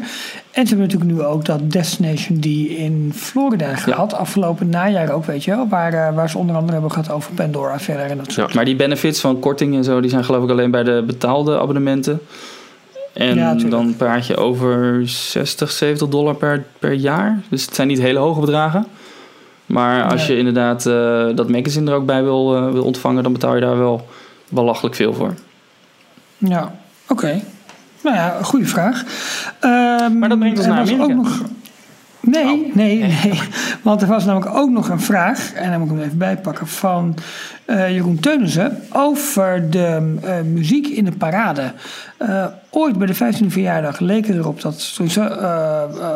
[0.52, 5.26] En ze hebben natuurlijk nu ook dat Destination D in Florida gehad, afgelopen najaar ook,
[5.26, 8.18] weet je wel, waar, eh, waar ze onder andere hebben gehad over Pandora verder en
[8.18, 10.84] dat soort Maar die benefits van korting en zo, die zijn geloof ik alleen bij
[10.84, 12.20] de betaalde abonnementen.
[13.14, 17.40] En Ja, dan praat je over 60, 70 dollar per, per jaar.
[17.50, 18.86] Dus het zijn niet hele hoge bedragen.
[19.66, 20.32] Maar als Nee.
[20.32, 20.84] je inderdaad
[21.38, 24.06] dat magazine er ook bij wil, wil ontvangen, dan betaal je daar wel
[24.56, 25.34] belachelijk veel voor.
[26.38, 26.76] Ja,
[27.08, 27.42] oké.
[28.04, 29.04] Nou ja, goede vraag.
[29.60, 31.04] Ehm, Maar dat brengt ons naar Amerika.
[31.04, 31.42] Ook nog...
[32.20, 33.42] Nee, nee, nee.
[33.82, 36.68] Want er was namelijk ook nog een vraag, en dan moet ik hem even bijpakken,
[36.68, 37.16] van
[37.66, 41.74] eh, Jeroen Teunissen over de eh, muziek in de parade.
[42.18, 45.22] Eh, ooit bij de 15e verjaardag leek het erop dat sowieso,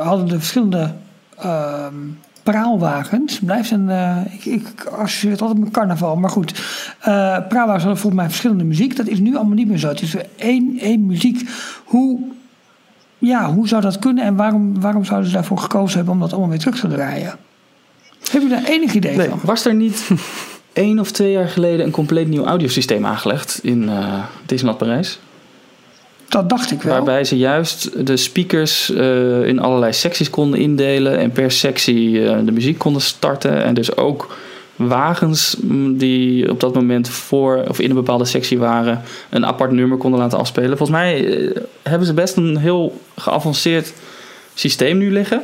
[0.04, 0.94] hadden de verschillende
[1.38, 1.96] ehm,
[2.44, 3.40] praalwagens.
[3.40, 6.52] Blijft een, eh, ik, ik associeer het altijd met carnaval, maar goed.
[7.00, 8.96] Eh praalwagens hadden volgens mij verschillende muziek.
[8.96, 9.88] Dat is nu allemaal niet meer zo.
[9.88, 11.50] Het is één, één muziek.
[11.86, 12.20] Hoe,
[13.18, 16.32] ja, hoe zou dat kunnen en waarom, waarom zouden ze daarvoor gekozen hebben om dat
[16.32, 17.36] allemaal weer terug te draaien?
[18.32, 19.30] Heb je daar enig idee Nee.
[19.30, 19.40] van?
[19.44, 20.10] Was er niet
[20.74, 25.20] één of twee jaar geleden een compleet nieuw audiosysteem aangelegd in eh Disneyland Parijs?
[26.30, 26.94] Dat dacht ik wel.
[26.94, 32.38] Waarbij ze juist de speakers eh, in allerlei secties konden indelen en per sectie eh,
[32.46, 33.64] de muziek konden starten.
[33.64, 34.36] En dus ook
[34.76, 39.72] wagens mm, die op dat moment voor of in een bepaalde sectie waren, een apart
[39.72, 40.78] nummer konden laten afspelen.
[40.78, 43.94] Volgens mij eh, hebben ze best een heel geavanceerd
[44.54, 45.42] systeem nu liggen.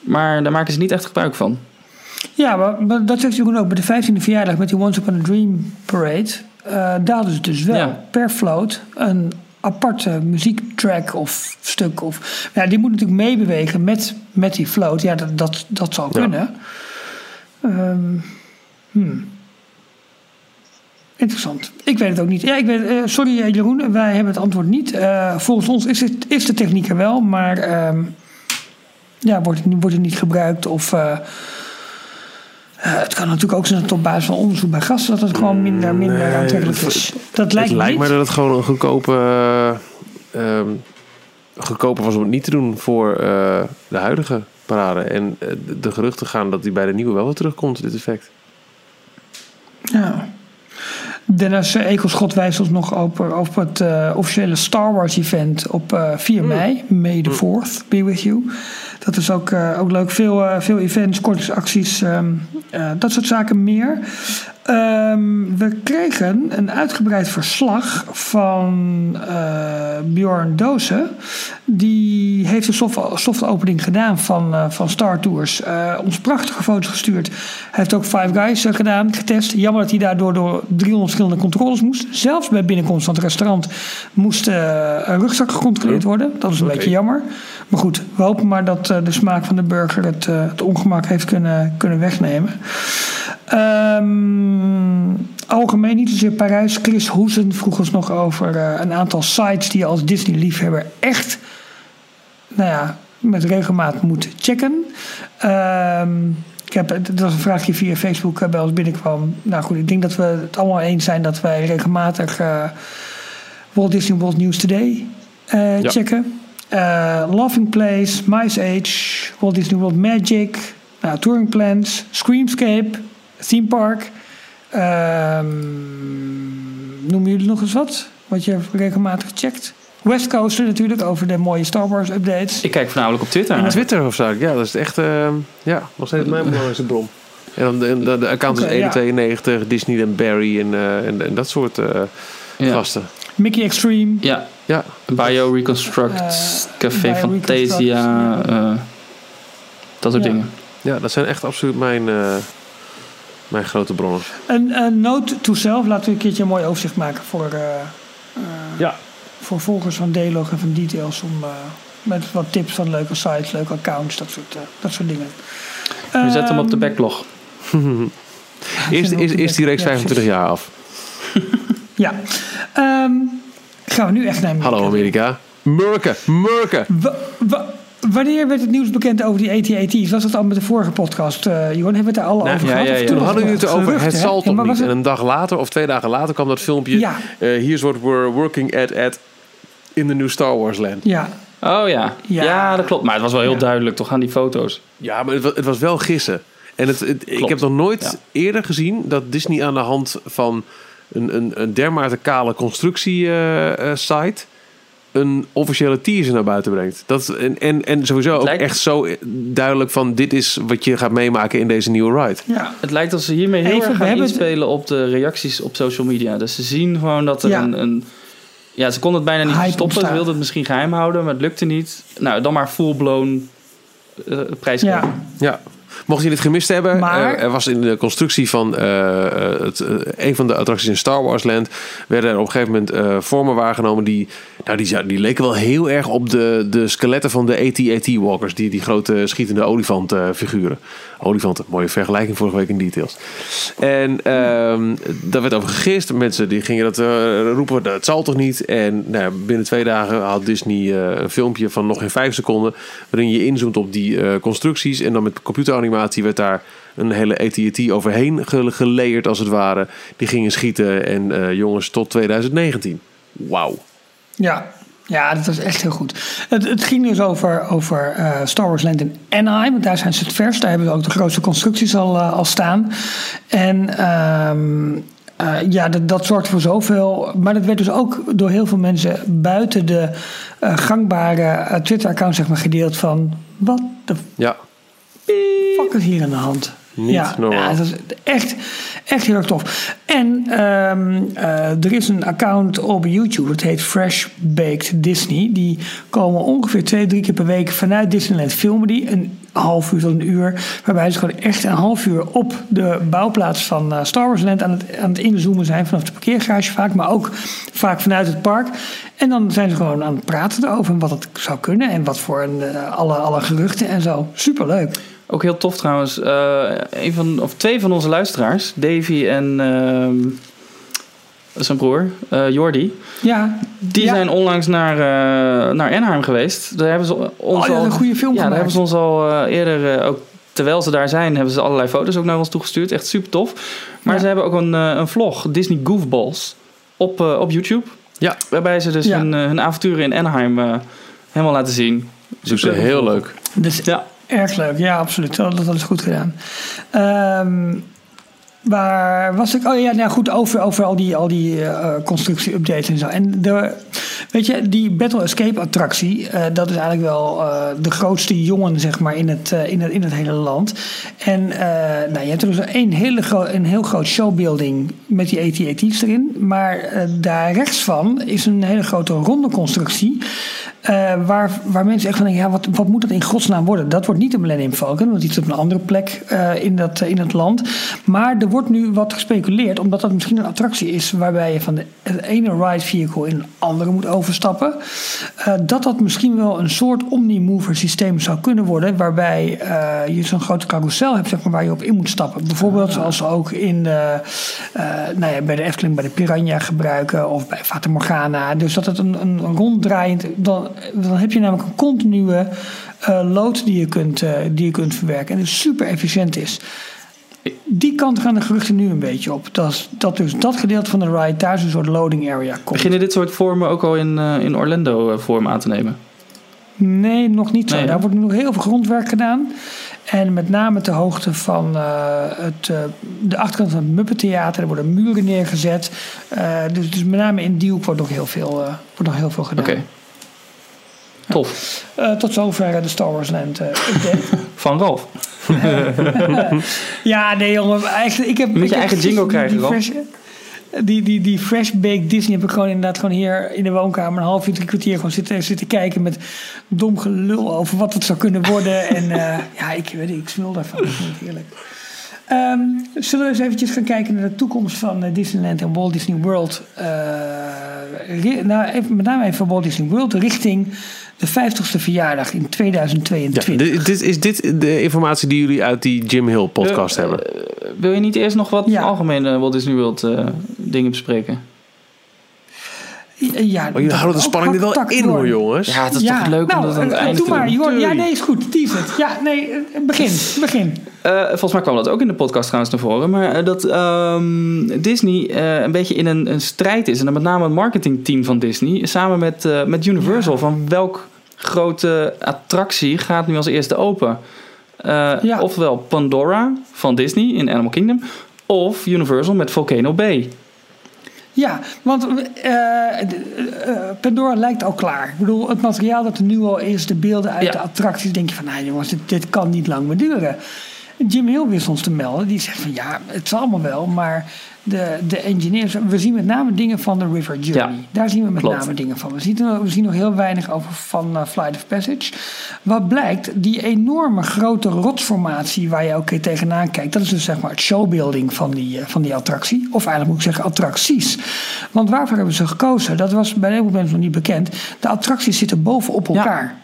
[0.00, 1.58] Maar daar maken ze niet echt gebruik van.
[2.34, 3.68] Ja, maar, maar dat zegt Jeroen ook.
[3.68, 6.30] Bij de 15e verjaardag met die Once Upon a Dream Parade...
[7.04, 8.04] daar hadden ze dus wel Ja.
[8.10, 12.02] per float een aparte muziektrack of stuk.
[12.02, 15.02] Of, ja, die moet natuurlijk meebewegen met, met die float.
[15.02, 16.20] Ja, dat, dat, dat zal Ja.
[16.20, 16.54] kunnen.
[17.62, 18.16] Ehm,
[18.90, 19.28] hmm.
[21.16, 21.72] Interessant.
[21.84, 22.40] Ik weet het ook niet.
[22.40, 24.92] Ja, ik weet, eh, sorry eh, Jeroen, wij hebben het antwoord niet.
[24.92, 28.02] Eh, volgens ons is, het, is de techniek er wel, maar ehm,
[29.18, 30.94] ja, wordt, het, niet- wordt het niet gebruikt of...
[32.80, 35.62] het kan natuurlijk ook zijn dat op basis van onderzoek bij gasten dat het gewoon
[35.62, 37.12] minder, minder Nee, aantrekkelijk is.
[37.32, 40.68] Dat lijkt het lijkt me dat het gewoon een goedkope, eh, ehm,
[41.56, 45.00] goedkoper was om het niet te doen voor eh, de huidige parade.
[45.00, 45.48] En eh,
[45.80, 48.30] de geruchten gaan dat die bij de nieuwe wel weer terugkomt, dit effect.
[49.82, 50.28] Ja.
[51.34, 55.92] Dennis uh, Ekelschot wijst ons nog over, over het eh, officiële Star Wars event op
[55.92, 56.84] eh, 4 mei.
[56.88, 58.50] May the 4th be with you.
[58.98, 60.10] Dat is ook, eh, ook leuk.
[60.10, 63.98] Veel, eh, veel events, kortingsacties, eh, dat soort zaken meer.
[64.62, 71.08] Ehm, we kregen een uitgebreid verslag van eh, Bjorn Dozen.
[71.72, 75.62] Die heeft een soft, soft opening gedaan van, eh, van Star Tours.
[75.62, 77.28] Eh, ons prachtige foto's gestuurd.
[77.28, 77.36] Hij
[77.70, 79.52] heeft ook Five Guys eh, gedaan, getest.
[79.52, 82.06] Jammer dat hij daardoor door 300 verschillende controles moest.
[82.10, 83.68] Zelfs bij binnenkomst van het restaurant
[84.12, 86.32] moest een rugzak gecontroleerd worden.
[86.38, 87.22] Dat is een beetje jammer.
[87.68, 91.24] Maar goed, we hopen maar dat de smaak van de burger het, het ongemak heeft
[91.24, 92.50] kunnen, kunnen wegnemen.
[93.44, 94.08] Ehm,
[95.46, 96.78] algemeen niet zozeer Parijs.
[96.82, 101.38] Chris Hoesen vroeg ons nog over een aantal sites die je als Disney-liefhebber echt
[102.54, 104.84] nou ja, met regelmaat moet checken.
[105.38, 106.28] Ehm,
[106.64, 109.34] ik heb, dat was een vraag die via Facebook eh, bij ons binnenkwam.
[109.42, 112.64] Nou goed, ik denk dat we het allemaal eens zijn dat wij regelmatig eh,
[113.72, 115.06] Walt Disney World News Today
[115.46, 115.90] eh, Ja.
[115.90, 116.40] checken.
[116.68, 116.78] Eh,
[117.30, 122.90] Laughing Place, Mice Age, Walt Disney World Magic, nou, Touring Plans, Screamscape,
[123.36, 124.10] Theme Park.
[124.70, 125.46] Ehm
[127.10, 128.08] noemen jullie nog eens wat?
[128.28, 129.72] Wat je regelmatig checkt?
[130.02, 132.60] West Coaster natuurlijk, over de mooie Star Wars updates.
[132.60, 133.54] Ik kijk voornamelijk op Twitter.
[133.56, 133.86] Eigenlijk.
[133.88, 134.28] Twitter of zo.
[134.38, 135.28] Ja, dat is echt eh,
[135.62, 137.08] ja, nog steeds mijn belangrijkste bron.
[137.54, 138.78] En dan de, de, de account is Oké, ja.
[138.80, 142.00] 192, Disney en Barry en, eh, en, en dat soort eh,
[142.56, 142.72] Ja.
[142.72, 143.02] gasten.
[143.34, 144.14] Mickey Extreme.
[144.20, 146.28] Ja, Ja, Bio Reconstruct, Eh,
[146.78, 148.72] Café Bio Fantasia, eh,
[149.98, 150.30] dat soort Ja.
[150.30, 150.50] dingen.
[150.80, 152.34] ja, dat zijn echt absoluut mijn, eh,
[153.48, 154.20] mijn grote bronnen.
[154.46, 157.60] Een, een note to self, laten we een keertje een mooi overzicht maken voor, eh,
[158.78, 158.94] Ja.
[159.40, 161.22] Voor volgers van Delog en van Details.
[161.22, 161.48] Om, eh,
[162.02, 165.26] met wat tips van leuke sites, leuke accounts, dat soort, eh, dat soort dingen.
[166.12, 167.24] We zetten hem op de Ehm, backlog.
[168.90, 170.70] Eerst, die reeks ja, 25 jaar af.
[171.94, 172.12] Ja.
[172.72, 173.10] Ehm,
[173.86, 174.70] gaan we nu echt naar Amerika.
[174.70, 175.38] Hallo Amerika.
[175.62, 176.84] Murken, murken.
[176.88, 177.66] Wa- wa-
[178.10, 180.10] wanneer werd het nieuws bekend over die AT-AT's?
[180.10, 181.94] Was dat al met de vorige podcast, eh Johan?
[181.94, 182.86] Hebben we het daar al Nou, over ja, gehad?
[182.88, 183.14] ja, ja.
[183.14, 184.80] Hadden we nog het over het zal toch niet.
[184.80, 186.98] En een dag later of twee dagen later kwam dat filmpje.
[186.98, 187.16] Ja.
[187.38, 189.18] Eh, here's what we're working at at
[189.92, 191.04] in the new Star Wars land.
[191.04, 191.28] Ja,
[191.62, 192.16] Oh ja.
[192.26, 192.42] Ja.
[192.44, 193.04] ja, dat klopt.
[193.04, 193.58] Maar het was wel heel Ja.
[193.58, 194.80] duidelijk toch aan die foto's.
[194.96, 196.42] Ja, maar het was, het was wel gissen.
[196.74, 198.40] En het, het- ik heb nog nooit Ja.
[198.40, 200.64] eerder gezien dat Disney aan de hand van
[201.12, 202.54] een, een, een dermate kale
[203.24, 204.44] constructie-site
[205.12, 207.02] een officiële teaser naar buiten brengt.
[207.06, 209.06] Dat, en, en, en sowieso ook lijkt- echt zo
[209.52, 212.40] duidelijk van dit is wat je gaat meemaken in deze nieuwe ride.
[212.44, 212.74] ja.
[212.80, 215.76] Het lijkt alsof ze hiermee heel Even, erg gaan het- inspelen op de reacties op
[215.76, 216.36] social media.
[216.38, 217.62] Dus ze zien gewoon dat er Ja.
[217.62, 218.04] een, een...
[218.74, 220.00] Ja, ze konden het bijna niet Hype stoppen.
[220.00, 222.04] Ze wilden het misschien geheim houden, maar het lukte niet.
[222.18, 223.50] Nou, dan maar full-blown
[224.28, 225.14] eh prijs ja.
[225.38, 225.60] Ja.
[226.06, 229.60] Mocht je dit gemist hebben, Maar- eh, er was in de constructie van eh, eh,
[229.60, 229.84] het,
[230.16, 231.68] een van de attracties in Star Wars Land,
[232.08, 234.28] werden er op een gegeven moment vormen waargenomen die,
[234.64, 238.54] nou, die, die leken wel heel erg op de, de skeletten van de AT-AT Walkers,
[238.54, 240.78] die, die grote schietende olifant eh, figuren.
[241.22, 243.16] Olifanten, mooie vergelijking vorige week in details.
[243.78, 246.12] En ehm, daar werd over gegist.
[246.12, 246.98] Mensen die gingen dat
[247.54, 248.64] roepen, dat zal toch niet?
[248.64, 252.74] En nou, binnen twee dagen had Disney een filmpje van nog geen vijf seconden...
[253.10, 255.00] waarin je inzoomt op die constructies.
[255.00, 255.42] En dan met
[255.80, 256.62] computeranimatie werd daar
[256.94, 259.86] een hele AT&T overheen ge- gelayerd als het ware.
[260.16, 263.00] Die gingen schieten en eh, jongens tot 2019.
[263.32, 263.78] Wauw.
[264.34, 264.66] Ja,
[265.06, 266.46] ja, dat was echt heel goed.
[266.48, 269.72] Het, het ging dus over, over eh, Star Wars Land in Anaheim.
[269.72, 270.60] Want daar zijn ze het vers.
[270.60, 272.92] Daar hebben ze ook de grootste constructies al, eh, al staan.
[273.48, 274.94] En ehm,
[275.36, 277.32] eh, ja, dat, dat zorgt voor zoveel.
[277.36, 280.08] Maar dat werd dus ook door heel veel mensen buiten de
[280.60, 283.32] gangbare Twitter-account zeg maar, gedeeld van...
[283.56, 284.56] Wat de Ja,
[285.82, 286.72] fuck is hier aan de hand?
[286.94, 287.70] Niet ja, normaal.
[287.70, 288.54] Ja, dat is echt,
[289.04, 289.96] echt heel erg tof.
[290.04, 295.50] En ehm, eh, er is een account op YouTube, dat heet Fresh Baked Disney.
[295.52, 295.78] Die
[296.10, 299.10] komen ongeveer twee, drie keer per week vanuit Disneyland filmen die.
[299.10, 300.80] Een half uur tot een uur.
[300.84, 304.62] Waarbij ze gewoon echt een half uur op de bouwplaats van eh, Star Wars Land
[304.62, 305.86] aan het, aan het inzoomen zijn.
[305.86, 307.30] Vanaf de parkeergarage vaak, maar ook
[307.72, 308.68] vaak vanuit het park.
[309.16, 311.90] En dan zijn ze gewoon aan het praten erover wat het zou kunnen.
[311.90, 314.26] En wat voor een, eh, alle, alle geruchten en zo.
[314.32, 314.98] Superleuk.
[315.30, 316.20] Ook heel tof trouwens.
[316.20, 320.28] eh, een van, of twee van onze luisteraars, Davy en ehm,
[321.64, 322.98] zijn broer, eh Jordi.
[323.22, 324.14] Ja, Die Ja.
[324.14, 326.78] zijn onlangs naar, eh, naar Anaheim geweest.
[326.78, 328.92] Daar hebben ze ons Oh, die al, een goede film Ja, daar hebben ze ons
[328.92, 330.18] al eh, eerder, ook
[330.52, 332.92] terwijl ze daar zijn, hebben ze allerlei foto's ook naar ons toegestuurd.
[332.92, 333.52] Echt super tof.
[334.02, 334.20] Maar Ja.
[334.20, 336.54] ze hebben ook een, een vlog, Disney Goofballs,
[336.96, 337.86] op, eh, op YouTube.
[338.18, 338.36] Ja.
[338.50, 339.18] Waarbij ze dus Ja.
[339.18, 340.74] hun, hun avonturen in Anaheim eh,
[341.32, 342.08] helemaal laten zien.
[342.40, 343.34] doen ze heel leuk.
[343.54, 344.06] Dus Ja.
[344.30, 344.78] Erg leuk.
[344.78, 345.36] Ja, absoluut.
[345.36, 346.34] Dat, is goed gedaan.
[346.90, 347.74] Ehm,
[348.60, 349.66] waar was ik?
[349.66, 353.06] Oh ja, nou goed, over, over al die, al die eh, constructie-updates en zo.
[353.06, 353.72] En de,
[354.30, 358.80] Weet je, die Battle Escape attractie, eh, dat is eigenlijk wel eh, de grootste jongen
[358.80, 360.74] zeg maar, in, het, in, het, in het hele land.
[361.18, 361.48] En
[362.12, 363.22] nou, je hebt er dus een, hele
[363.52, 366.36] een heel groot showbuilding met die AT-AT's erin.
[366.38, 370.18] Maar daar rechts van is een hele grote ronde constructie.
[370.80, 373.88] Eh, waar, waar mensen echt van denken, ja, wat, wat moet dat in godsnaam worden?
[373.88, 376.76] Dat wordt niet de Millennium Falcon, want die is op een andere plek eh, in,
[376.76, 377.62] dat, in het land.
[378.04, 381.74] Maar er wordt nu wat gespeculeerd, omdat dat misschien een attractie is waarbij je van
[381.74, 384.74] de, het ene ride vehicle in een andere moet overstappen.
[385.36, 390.22] eh, dat dat misschien wel een soort omnimover systeem zou kunnen worden, waarbij eh, je
[390.22, 392.46] zo'n grote carousel hebt zeg maar, waar je op in moet stappen.
[392.46, 394.20] Bijvoorbeeld zoals ze ook in de,
[394.72, 394.84] eh,
[395.16, 398.54] nou ja, bij de Efteling bij de Piranha gebruiken of bij Fata Morgana.
[398.54, 402.46] Dus dat het een, een ronddraaiend, dan, dan heb je namelijk een continue
[403.00, 406.60] eh, lood die je, kunt, eh, die je kunt verwerken en dus super efficiënt is.
[407.64, 409.48] Die kant gaan de geruchten nu een beetje op.
[409.52, 412.70] Dat, dat dus dat gedeelte van de ride thuis een soort loading area komt.
[412.70, 415.96] Beginnen dit soort vormen ook al in, eh, in Orlando vorm aan te nemen?
[416.74, 417.76] Nee, nog niet zo.
[417.76, 417.86] Nee?
[417.86, 419.52] Daar wordt nog heel veel grondwerk gedaan.
[420.04, 422.72] En met name ter hoogte van het,
[423.20, 424.60] de achterkant van het Muppet Theater.
[424.60, 425.90] Er worden muren neergezet.
[426.72, 428.50] Dus, dus met name in die hoek wordt nog heel veel,
[428.96, 429.64] wordt nog heel veel gedaan.
[429.64, 429.82] Oké.
[431.30, 431.84] Tof.
[431.94, 434.18] Eh, tot zover eh, de Star Wars Land eh, update.
[434.54, 435.06] Van Ralf.
[437.04, 437.84] ja, nee jongen.
[437.84, 439.90] Eigenlijk, ik heb, Je moet eigen jingle krijgen, fresh,
[440.84, 444.20] die, die, die Fresh Baked Disney heb ik gewoon inderdaad gewoon hier in de woonkamer
[444.20, 446.18] een half uur, drie kwartier gewoon zitten, zitten kijken met
[446.68, 448.88] dom gelul over wat het zou kunnen worden.
[448.96, 449.08] en
[449.56, 450.80] ja, ik weet niet, ik smul daarvan.
[450.80, 451.46] Het heerlijk.
[452.30, 452.60] Ehm,
[452.94, 456.16] zullen we eens eventjes gaan kijken naar de toekomst van eh, Disneyland en Walt Disney
[456.20, 456.62] World?
[456.74, 456.86] Eh,
[458.22, 460.66] ri- nou, even, met name even van Walt Disney World richting
[461.16, 463.44] de 50ste verjaardag in Ja, 2022.
[463.44, 467.26] dit, dit- is dit de informatie die jullie uit die Jim Hill podcast Eh, hebben?
[467.80, 468.82] wil je niet eerst nog wat Ja.
[468.82, 470.26] algemene Walt Disney World eh,
[470.56, 471.38] dingen bespreken?
[473.20, 475.12] Ja, Oh, jullie dat- houden de spanning er wel in door.
[475.16, 475.74] hoor, jongens.
[475.74, 477.46] Ja, het is toch leuk nou, om dat aan het eh, einde Doe te maar,
[477.50, 477.78] doen.
[477.78, 478.52] Ja, nee, is goed.
[478.52, 478.94] Tease het.
[478.98, 479.56] Ja, nee, eh,
[479.86, 480.40] begin.
[480.40, 480.76] Begin.
[481.02, 483.10] Eh, volgens mij kwam dat ook in de podcast trouwens naar voren.
[483.10, 486.98] Maar dat ehm, Disney eh, een beetje in een, een strijd is.
[486.98, 488.86] En dan met name het marketingteam van Disney.
[488.86, 490.38] Samen met, eh, met Universal.
[490.38, 491.06] Van welk
[491.36, 494.18] grote attractie gaat nu als eerste open?
[494.76, 495.40] Eh, Ja.
[495.40, 498.00] Ofwel Pandora van Disney in Animal Kingdom.
[498.46, 500.28] Of Universal met Volcano Bay.
[501.32, 502.12] Ja, want eh,
[503.08, 505.08] de- eh, Pandora lijkt al klaar.
[505.08, 507.50] Ik bedoel, het materiaal dat er nu al is, de beelden uit Ja.
[507.52, 510.36] de attracties, denk je van, nou jongens, dit, dit kan niet lang meer duren.
[511.08, 514.24] Jim Hill wist ons te melden, die zegt van ja, het zal allemaal wel, maar
[514.62, 517.76] de, de engineers, we zien met name dingen van de River Journey.
[517.76, 518.58] Ja, Daar zien we met klopt.
[518.58, 519.12] name dingen van.
[519.12, 522.12] We zien, we zien nog heel weinig over van eh, Flight of Passage.
[522.62, 527.40] Wat blijkt, die enorme grote rotsformatie waar je ook tegenaan kijkt, dat is dus zeg
[527.40, 529.68] maar het showbuilding van die, eh, van die attractie.
[529.70, 531.18] Of eigenlijk moet ik zeggen attracties.
[531.70, 532.96] Want waarvoor hebben ze gekozen?
[532.96, 534.50] Dat was bij heel veel mensen nog niet bekend.
[534.80, 536.54] De attracties zitten bovenop Ja.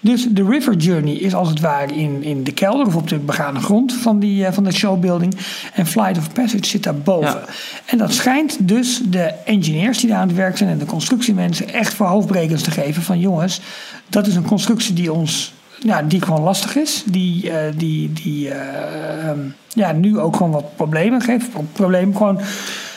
[0.00, 3.18] Dus de River Journey is als het ware in, in de kelder of op de
[3.18, 5.36] begane grond van, die, eh, van de showbuilding.
[5.74, 7.30] En Flight of Passage zit daarboven.
[7.30, 7.44] Ja.
[7.86, 11.68] En dat schijnt dus de engineers die daar aan het werk zijn en de constructiemensen
[11.68, 13.60] echt voor hoofdbrekens te geven van jongens,
[14.08, 15.52] dat is een constructie die ons.
[15.82, 17.02] Ja, die gewoon lastig is.
[17.06, 21.48] Die, eh, die, die eh, ehm, ja, nu ook gewoon wat problemen geeft.
[21.72, 22.34] Problemen gewoon.
[22.34, 22.44] Dat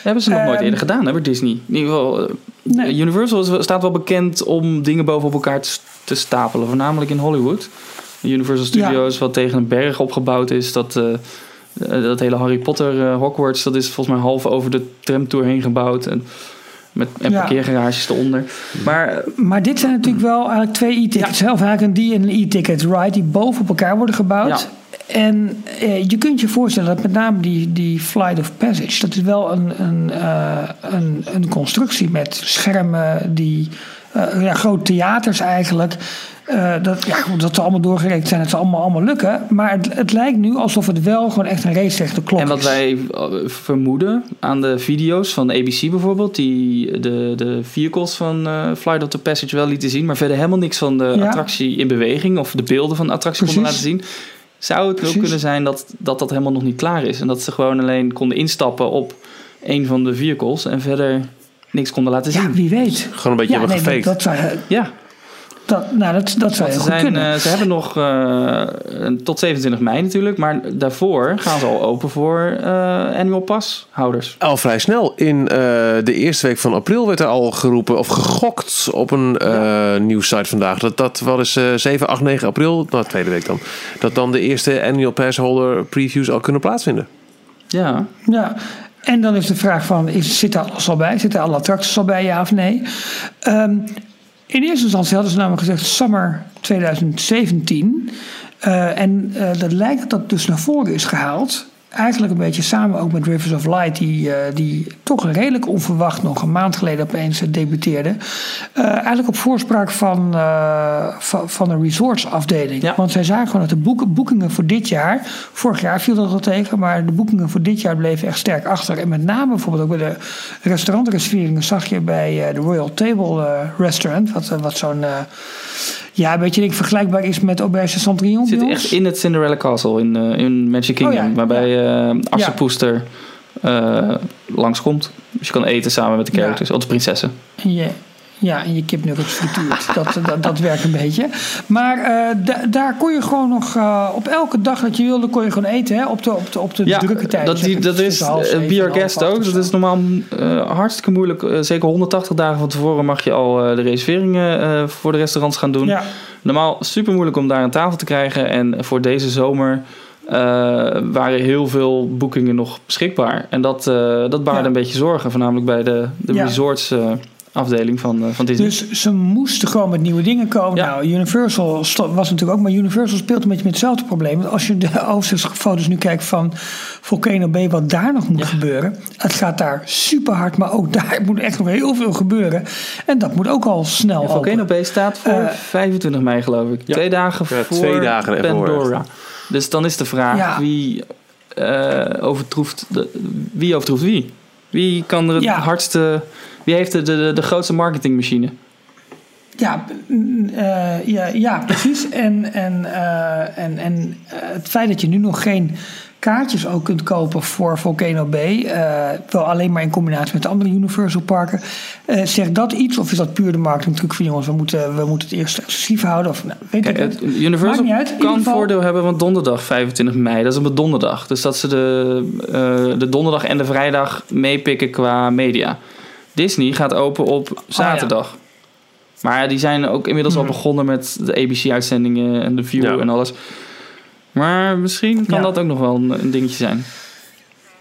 [0.02, 1.50] hebben ze nog nooit Ehm, eerder gedaan, hè, bij Disney.
[1.50, 2.28] In ieder geval,
[2.64, 2.96] Nee.
[2.96, 6.66] Universal staat wel bekend om dingen bovenop elkaar te, te stapelen.
[6.66, 7.68] Voornamelijk in Hollywood.
[8.22, 10.72] Universal Studios, wat tegen een berg opgebouwd is.
[10.72, 14.70] Dat, eh, eh, dat hele Harry Potter eh, Hogwarts, dat is volgens mij half over
[14.70, 16.06] de tramtour heen gebouwd.
[16.06, 16.22] En,
[16.92, 17.38] met, en Ja.
[17.40, 18.44] parkeergarages eronder.
[18.84, 21.42] Maar Maar dit zijn natuurlijk wel eigenlijk twee e-tickets.
[21.42, 24.68] Of eigenlijk een D- en een e-ticket ride die boven op elkaar worden gebouwd.
[25.06, 29.14] En eh, je kunt je voorstellen dat met name die, die Flight of Passage, dat
[29.14, 30.10] is wel een, een,
[30.94, 33.68] een, een constructie met schermen, die
[34.40, 35.96] ja, grote theaters eigenlijk.
[36.44, 39.42] Eh, dat, ja, dat ze allemaal doorgerekend zijn, het zal allemaal, allemaal lukken.
[39.50, 42.40] Maar het, het lijkt nu alsof het wel gewoon echt een race tegen de klok
[42.40, 42.64] En wat is.
[42.64, 48.70] wij eh, vermoeden aan de video's van ABC bijvoorbeeld, die de, de vehicles van eh,
[48.78, 51.26] Flight of the Passage wel lieten zien, maar verder helemaal niks van de Ja.
[51.26, 54.02] attractie in beweging of de beelden van de attractie konden laten zien.
[54.58, 55.14] Zou het Precies.
[55.14, 57.80] ook kunnen zijn dat, dat dat helemaal nog niet klaar is en dat ze gewoon
[57.80, 59.14] alleen konden instappen op
[59.64, 61.20] een van de vehicles en verder
[61.74, 62.42] niks konden laten zien?
[62.42, 63.08] Ja, wie weet.
[63.12, 64.04] Gewoon een beetje Ja, hebben nee, dat, gefaked.
[64.04, 64.90] dat zou, Ja,
[65.66, 67.32] dat, nou, dat, dat zou heel goed zijn, kunnen.
[67.32, 68.62] eh, ze hebben nog eh,
[69.24, 74.36] tot 27 mei natuurlijk, maar daarvoor gaan ze al open voor eh annual pass houders.
[74.38, 75.12] Al vrij snel.
[75.16, 75.56] In eh,
[76.04, 80.48] de eerste week van april werd er al geroepen of gegokt op een eh nieuwssite
[80.48, 80.78] vandaag.
[80.78, 83.58] Dat dat wel eens eh 7, 8, 9 april, nou tweede week dan.
[84.00, 87.06] Dat dan de eerste annual pass holder previews al kunnen plaatsvinden.
[87.68, 88.54] Ja, Ja,
[89.04, 91.18] En dan is de vraag van, is, zit daar alles al bij?
[91.18, 92.82] Zitten alle attracties al bij, ja of nee?
[93.48, 93.84] Um,
[94.46, 98.10] in eerste instantie hadden ze namelijk gezegd summer 2017.
[98.66, 102.62] Uh, en uh, dat lijkt dat dat dus naar voren is gehaald eigenlijk een beetje
[102.62, 106.76] samen ook met Rivers of Light, die, uh, die toch redelijk onverwacht nog een maand
[106.76, 108.16] geleden opeens uh, debuteerde.
[108.74, 110.32] Uh, eigenlijk op voorspraak van,
[111.18, 112.82] van, van, de resortsafdeling.
[112.82, 112.94] Ja.
[112.96, 115.20] Want zij zagen gewoon dat de boek, boekingen voor dit jaar,
[115.52, 118.66] vorig jaar viel dat al tegen, maar de boekingen voor dit jaar bleven echt sterk
[118.66, 118.98] achter.
[118.98, 120.16] En met name bijvoorbeeld ook bij de
[120.62, 125.04] restaurantreserveringen zag je bij de Royal Table Restaurant, wat, wat zo'n
[126.12, 128.46] ja, een beetje denk, vergelijkbaar is met Auberge Cendrillon.
[128.46, 131.18] Zit echt in het Cinderella Castle in, uh, in Magic Kingdom.
[131.18, 131.32] Oh, ja.
[131.34, 133.00] Waarbij uh, eh,
[133.64, 134.14] uh,
[134.46, 135.10] langskomt.
[135.30, 136.68] Dus je kan eten samen met de characters.
[136.68, 136.78] Ja.
[136.78, 137.32] De prinsessen.
[137.62, 137.86] Ja.
[138.38, 139.86] Ja, en je kipnuggets frituurt.
[139.94, 141.28] dat, dat, dat werkt een beetje.
[141.66, 145.44] Maar uh, daar kon je gewoon nog uh, op elke dag dat je wilde, kon
[145.44, 147.46] je gewoon eten hè, op de, op de, op de ja, drukke tijd.
[147.46, 148.18] Dat, die, dat is
[148.68, 149.44] Be Our Guest ook.
[149.44, 149.98] Dat is normaal
[150.38, 151.44] uh, hartstikke moeilijk.
[151.60, 155.86] zeker 180 dagen van tevoren mag je al de reserveringen voor de restaurants gaan doen.
[155.86, 156.02] Ja.
[156.42, 158.48] Normaal super moeilijk om daar aan tafel te krijgen.
[158.48, 159.82] En voor deze zomer
[161.02, 163.46] waren heel veel boekingen nog beschikbaar.
[163.50, 164.66] En dat, dat baarde ja.
[164.66, 166.94] een beetje zorgen, voornamelijk bij de, de resorts
[167.54, 168.68] afdeling van, uh, van Disney.
[168.68, 170.76] Dus ze moesten gewoon met nieuwe dingen komen.
[170.76, 170.86] Ja.
[170.86, 174.38] Nou, Universal was natuurlijk ook, maar Universal speelt een beetje met hetzelfde probleem.
[174.38, 176.52] Want als je de overzichtsfoto's nu kijkt van
[177.00, 178.46] Volcano Bay, wat daar nog moet ja.
[178.46, 178.96] gebeuren.
[179.16, 182.64] Het gaat daar super hard, maar ook daar moet echt nog heel veel gebeuren.
[183.06, 186.70] En dat moet ook al snel ja, Volcano Bay staat voor uh, 25 mei, geloof
[186.70, 186.82] ik.
[186.84, 189.04] Twee dagen voor twee dagen Pandora.
[189.48, 191.04] Dus dan is de vraag wie,
[191.58, 193.08] uh, overtroeft de,
[193.52, 194.32] wie overtroeft wie?
[194.70, 196.22] Wie kan er het hardste
[196.64, 198.50] wie heeft de, de, de grootste marketingmachine?
[199.56, 202.08] Ja, uh, ja, ja, precies.
[202.08, 205.76] en en, uh, en, en uh, het feit dat je nu nog geen
[206.18, 208.66] kaartjes ook kunt kopen voor Volcano Bay,
[209.30, 211.60] wel alleen maar in combinatie met de andere Universal parken,
[212.24, 215.04] zegt dat iets of is dat puur de marketing truc van jongens, we moeten, we
[215.04, 216.30] moeten het eerst exclusief houden?
[216.30, 217.22] Of, nou, weet Kijk, ik het.
[217.22, 217.84] Universal
[218.18, 218.54] kan geval...
[218.54, 221.26] voordeel hebben, want donderdag 25 mei, dat is een donderdag.
[221.26, 225.78] Dus dat ze de, de donderdag en de vrijdag meepikken qua media.
[226.34, 228.26] Disney gaat open op zaterdag.
[228.26, 228.42] Oh, ja.
[229.24, 230.50] Maar die zijn ook inmiddels al hmm.
[230.50, 233.32] begonnen met de ABC-uitzendingen en de View en alles.
[234.32, 236.84] Maar misschien kan dat ook nog wel een, een, dingetje zijn.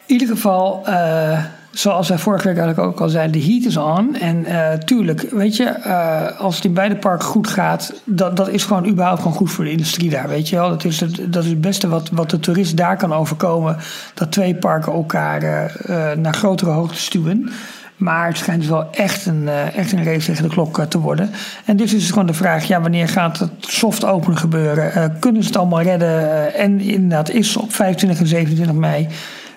[0.06, 3.78] In ieder geval, uh, zoals wij vorige week eigenlijk ook al zeiden, de heat is
[3.78, 4.16] on.
[4.16, 8.50] En uh, tuurlijk, weet je, uh, als het in beide parken goed gaat, dat, dat
[8.50, 10.70] is gewoon überhaupt gewoon goed voor de industrie daar, weet je wel.
[10.70, 13.78] Dat is het, dat is het beste wat, wat de toerist daar kan overkomen,
[14.14, 15.42] dat twee parken elkaar
[16.18, 17.52] naar grotere hoogte stuwen.
[18.04, 20.86] Maar het schijnt dus wel echt een, uh, echt een race tegen de klok uh,
[20.86, 21.30] te worden.
[21.66, 24.92] En dus is het gewoon de vraag: ja, wanneer gaat het soft open gebeuren?
[24.98, 26.54] Uh, kunnen ze het allemaal redden?
[26.54, 29.08] en inderdaad, is op 25 en 27 mei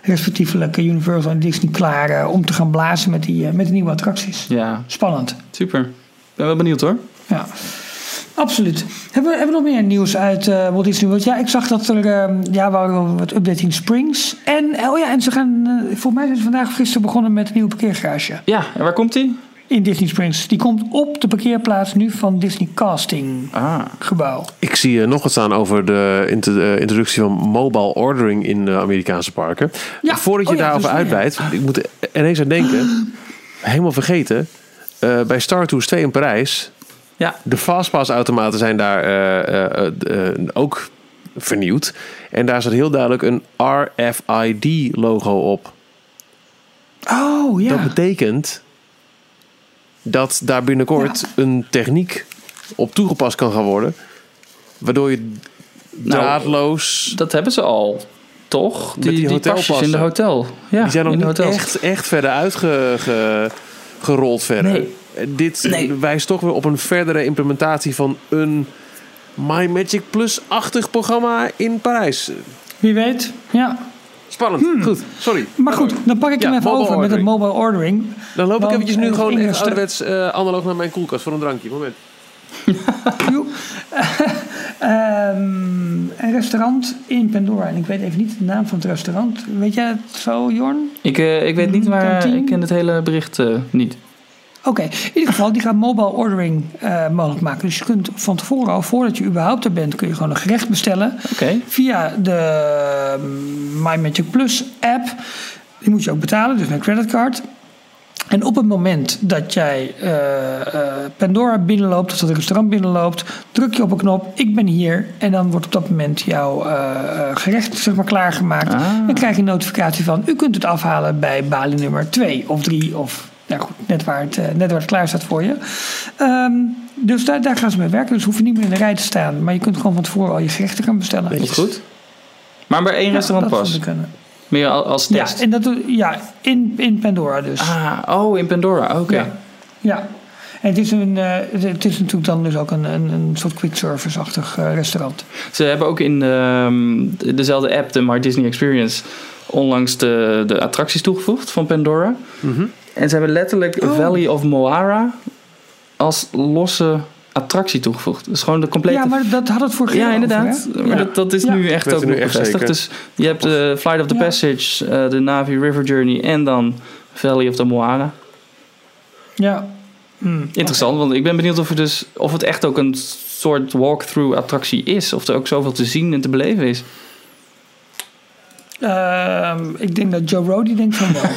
[0.03, 4.47] respectievelijk Universal en Disney klaar om te gaan blazen met die, met nieuwe attracties?
[4.49, 4.83] Ja.
[4.87, 5.37] Spannend.
[5.51, 5.91] Super.
[6.35, 6.97] Ben wel benieuwd hoor.
[7.27, 7.47] Ja.
[8.37, 8.84] Absoluut.
[9.12, 11.24] Hebben we, hebben we nog meer nieuws uit uh, Walt Disney World?
[11.24, 14.37] Ja, ik zag dat er uh, ja, waren wat updating Springs.
[14.45, 17.47] En, oh ja, en ze gaan, uh, volgens mij zijn ze vandaag gisteren begonnen met
[17.47, 18.41] een nieuwe parkeergarage.
[18.45, 19.39] Ja, en waar komt die?
[19.66, 20.49] In Disney Springs.
[20.49, 23.80] Die komt op de parkeerplaats nu van Disney Casting ah.
[23.99, 24.45] gebouw.
[24.59, 26.26] Ik zie nog wat staan over de
[26.80, 29.70] introductie van mobile ordering in de Amerikaanse parken.
[30.03, 30.16] Ja.
[30.16, 33.12] Voordat je oh, ja, daarover dus, uitbreidt, ik moet er ineens aan denken.
[33.61, 34.49] helemaal vergeten.
[35.26, 36.70] bij Star Tours 2 in Parijs
[37.17, 37.37] ja.
[37.43, 40.91] De Fastpass-automaten zijn daar uh, uh, ook
[41.37, 41.95] vernieuwd.
[42.31, 45.73] En daar zat heel duidelijk een RFID-logo op.
[47.11, 47.69] Oh ja.
[47.69, 48.62] Dat betekent
[50.03, 51.29] dat daar binnenkort ja.
[51.43, 52.25] een techniek
[52.75, 53.95] op toegepast kan gaan worden.
[54.79, 55.33] Waardoor je
[55.91, 57.12] nou, draadloos.
[57.17, 58.01] dat hebben ze al,
[58.49, 58.97] toch?
[58.99, 60.47] Die, die, die pasjes in de hotel.
[60.69, 64.73] Ja, die zijn nog niet echt, echt verder uitgerold verder.
[64.73, 64.95] Nee
[65.29, 65.69] dit
[66.01, 68.67] wijst toch weer op een verdere implementatie van een
[69.35, 72.31] My Magic Plus-achtig programma in Parijs.
[72.79, 73.79] Wie weet, ja.
[74.29, 74.62] Spannend.
[74.62, 74.83] Hmm.
[74.83, 75.47] Goed, sorry.
[75.55, 77.01] Maar goed, dan pak ik hem even over ordering.
[77.01, 78.05] met het mobile ordering.
[78.35, 81.39] Dan loop ik eventjes nu gewoon echt ouderwets uh, analoog naar mijn koelkast voor een
[81.39, 81.71] drankje.
[81.71, 81.95] Moment.
[84.83, 87.67] um, een restaurant in Pandora.
[87.67, 89.45] En ik weet even niet de naam van het restaurant.
[89.59, 90.91] Weet jij het zo, Jorn?
[91.01, 93.97] Ik, uh, ik weet niet, maar ik ken het hele bericht uh, niet.
[94.67, 97.61] Oké, in ieder geval, die gaat mobile ordering uh, mogelijk maken.
[97.61, 100.37] Dus je kunt van tevoren al, voordat je überhaupt er bent, kun je gewoon een
[100.37, 101.19] gerecht bestellen.
[101.33, 101.62] Okay.
[101.67, 103.19] Via de
[103.83, 105.14] My Magic Plus app.
[105.79, 107.43] Die moet je ook betalen, dus met creditcard.
[108.29, 113.25] En op het moment dat jij eh, eh, Pandora binnenloopt, of dat het restaurant binnenloopt,
[113.53, 115.07] druk je op een knop, ik ben hier.
[115.19, 118.75] En dan wordt op dat moment jouw eh, eh, gerecht zeg maar, klaargemaakt.
[118.75, 118.81] Ah.
[119.07, 122.62] Dan krijg je een notificatie van, u kunt het afhalen bij balie nummer 2 of
[122.62, 125.57] 3 of nou goed, net waar het, eh, net waar het klaar staat voor je.
[126.17, 126.53] Ehm,
[126.95, 128.15] dus daar, daar gaan ze mee werken.
[128.15, 129.45] Dus hoef je niet meer in de rij te staan.
[129.45, 131.31] Maar je kunt gewoon van tevoren al je gerechten gaan bestellen.
[131.31, 131.81] Dat is goed.
[132.67, 133.79] Maar bij één Ja, restaurant dat pas.
[134.49, 135.41] Meer al- als Ja, test.
[135.41, 137.61] en dat, ja in, in Pandora dus.
[137.61, 139.01] Ah, oh, in Pandora.
[139.01, 139.15] Oké.
[139.15, 139.27] Ja.
[139.81, 140.09] ja.
[140.61, 143.31] En het is, een, eh, het- het is natuurlijk dan dus ook een, een, een
[143.35, 145.25] soort quick service-achtig eh, restaurant.
[145.53, 147.05] Ze hebben ook in ehm,
[147.37, 149.03] dezelfde app, de My Disney Experience,
[149.47, 152.15] onlangs de, de attracties toegevoegd van Pandora.
[152.41, 152.65] Mhm.
[152.97, 153.97] En ze hebben letterlijk Oh.
[153.97, 155.15] Valley of Moara
[155.97, 156.99] als losse
[157.33, 158.25] attractie toegevoegd.
[158.29, 158.99] Dus gewoon de complete...
[158.99, 160.69] Ja, maar dat had het voor Ja, inderdaad.
[160.75, 160.95] maar Ja.
[160.97, 161.55] dat, dat is Ja.
[161.55, 162.51] nu echt ook nu nog bevestigd.
[162.51, 162.67] zeker.
[162.67, 164.21] Dus je hebt de Flight of the Ja.
[164.21, 166.75] Passage, eh, de Navi River Journey en dan
[167.13, 168.13] Valley of the Moana.
[169.35, 169.67] Ja.
[170.19, 172.95] Hm, Interessant, want ik ben benieuwd of, er dus, of het echt ook een
[173.39, 175.13] soort walkthrough attractie is.
[175.13, 176.83] Of er ook zoveel te zien en te beleven is.
[178.81, 181.31] Ehm, ik denk dat Joe Rody denkt van wel.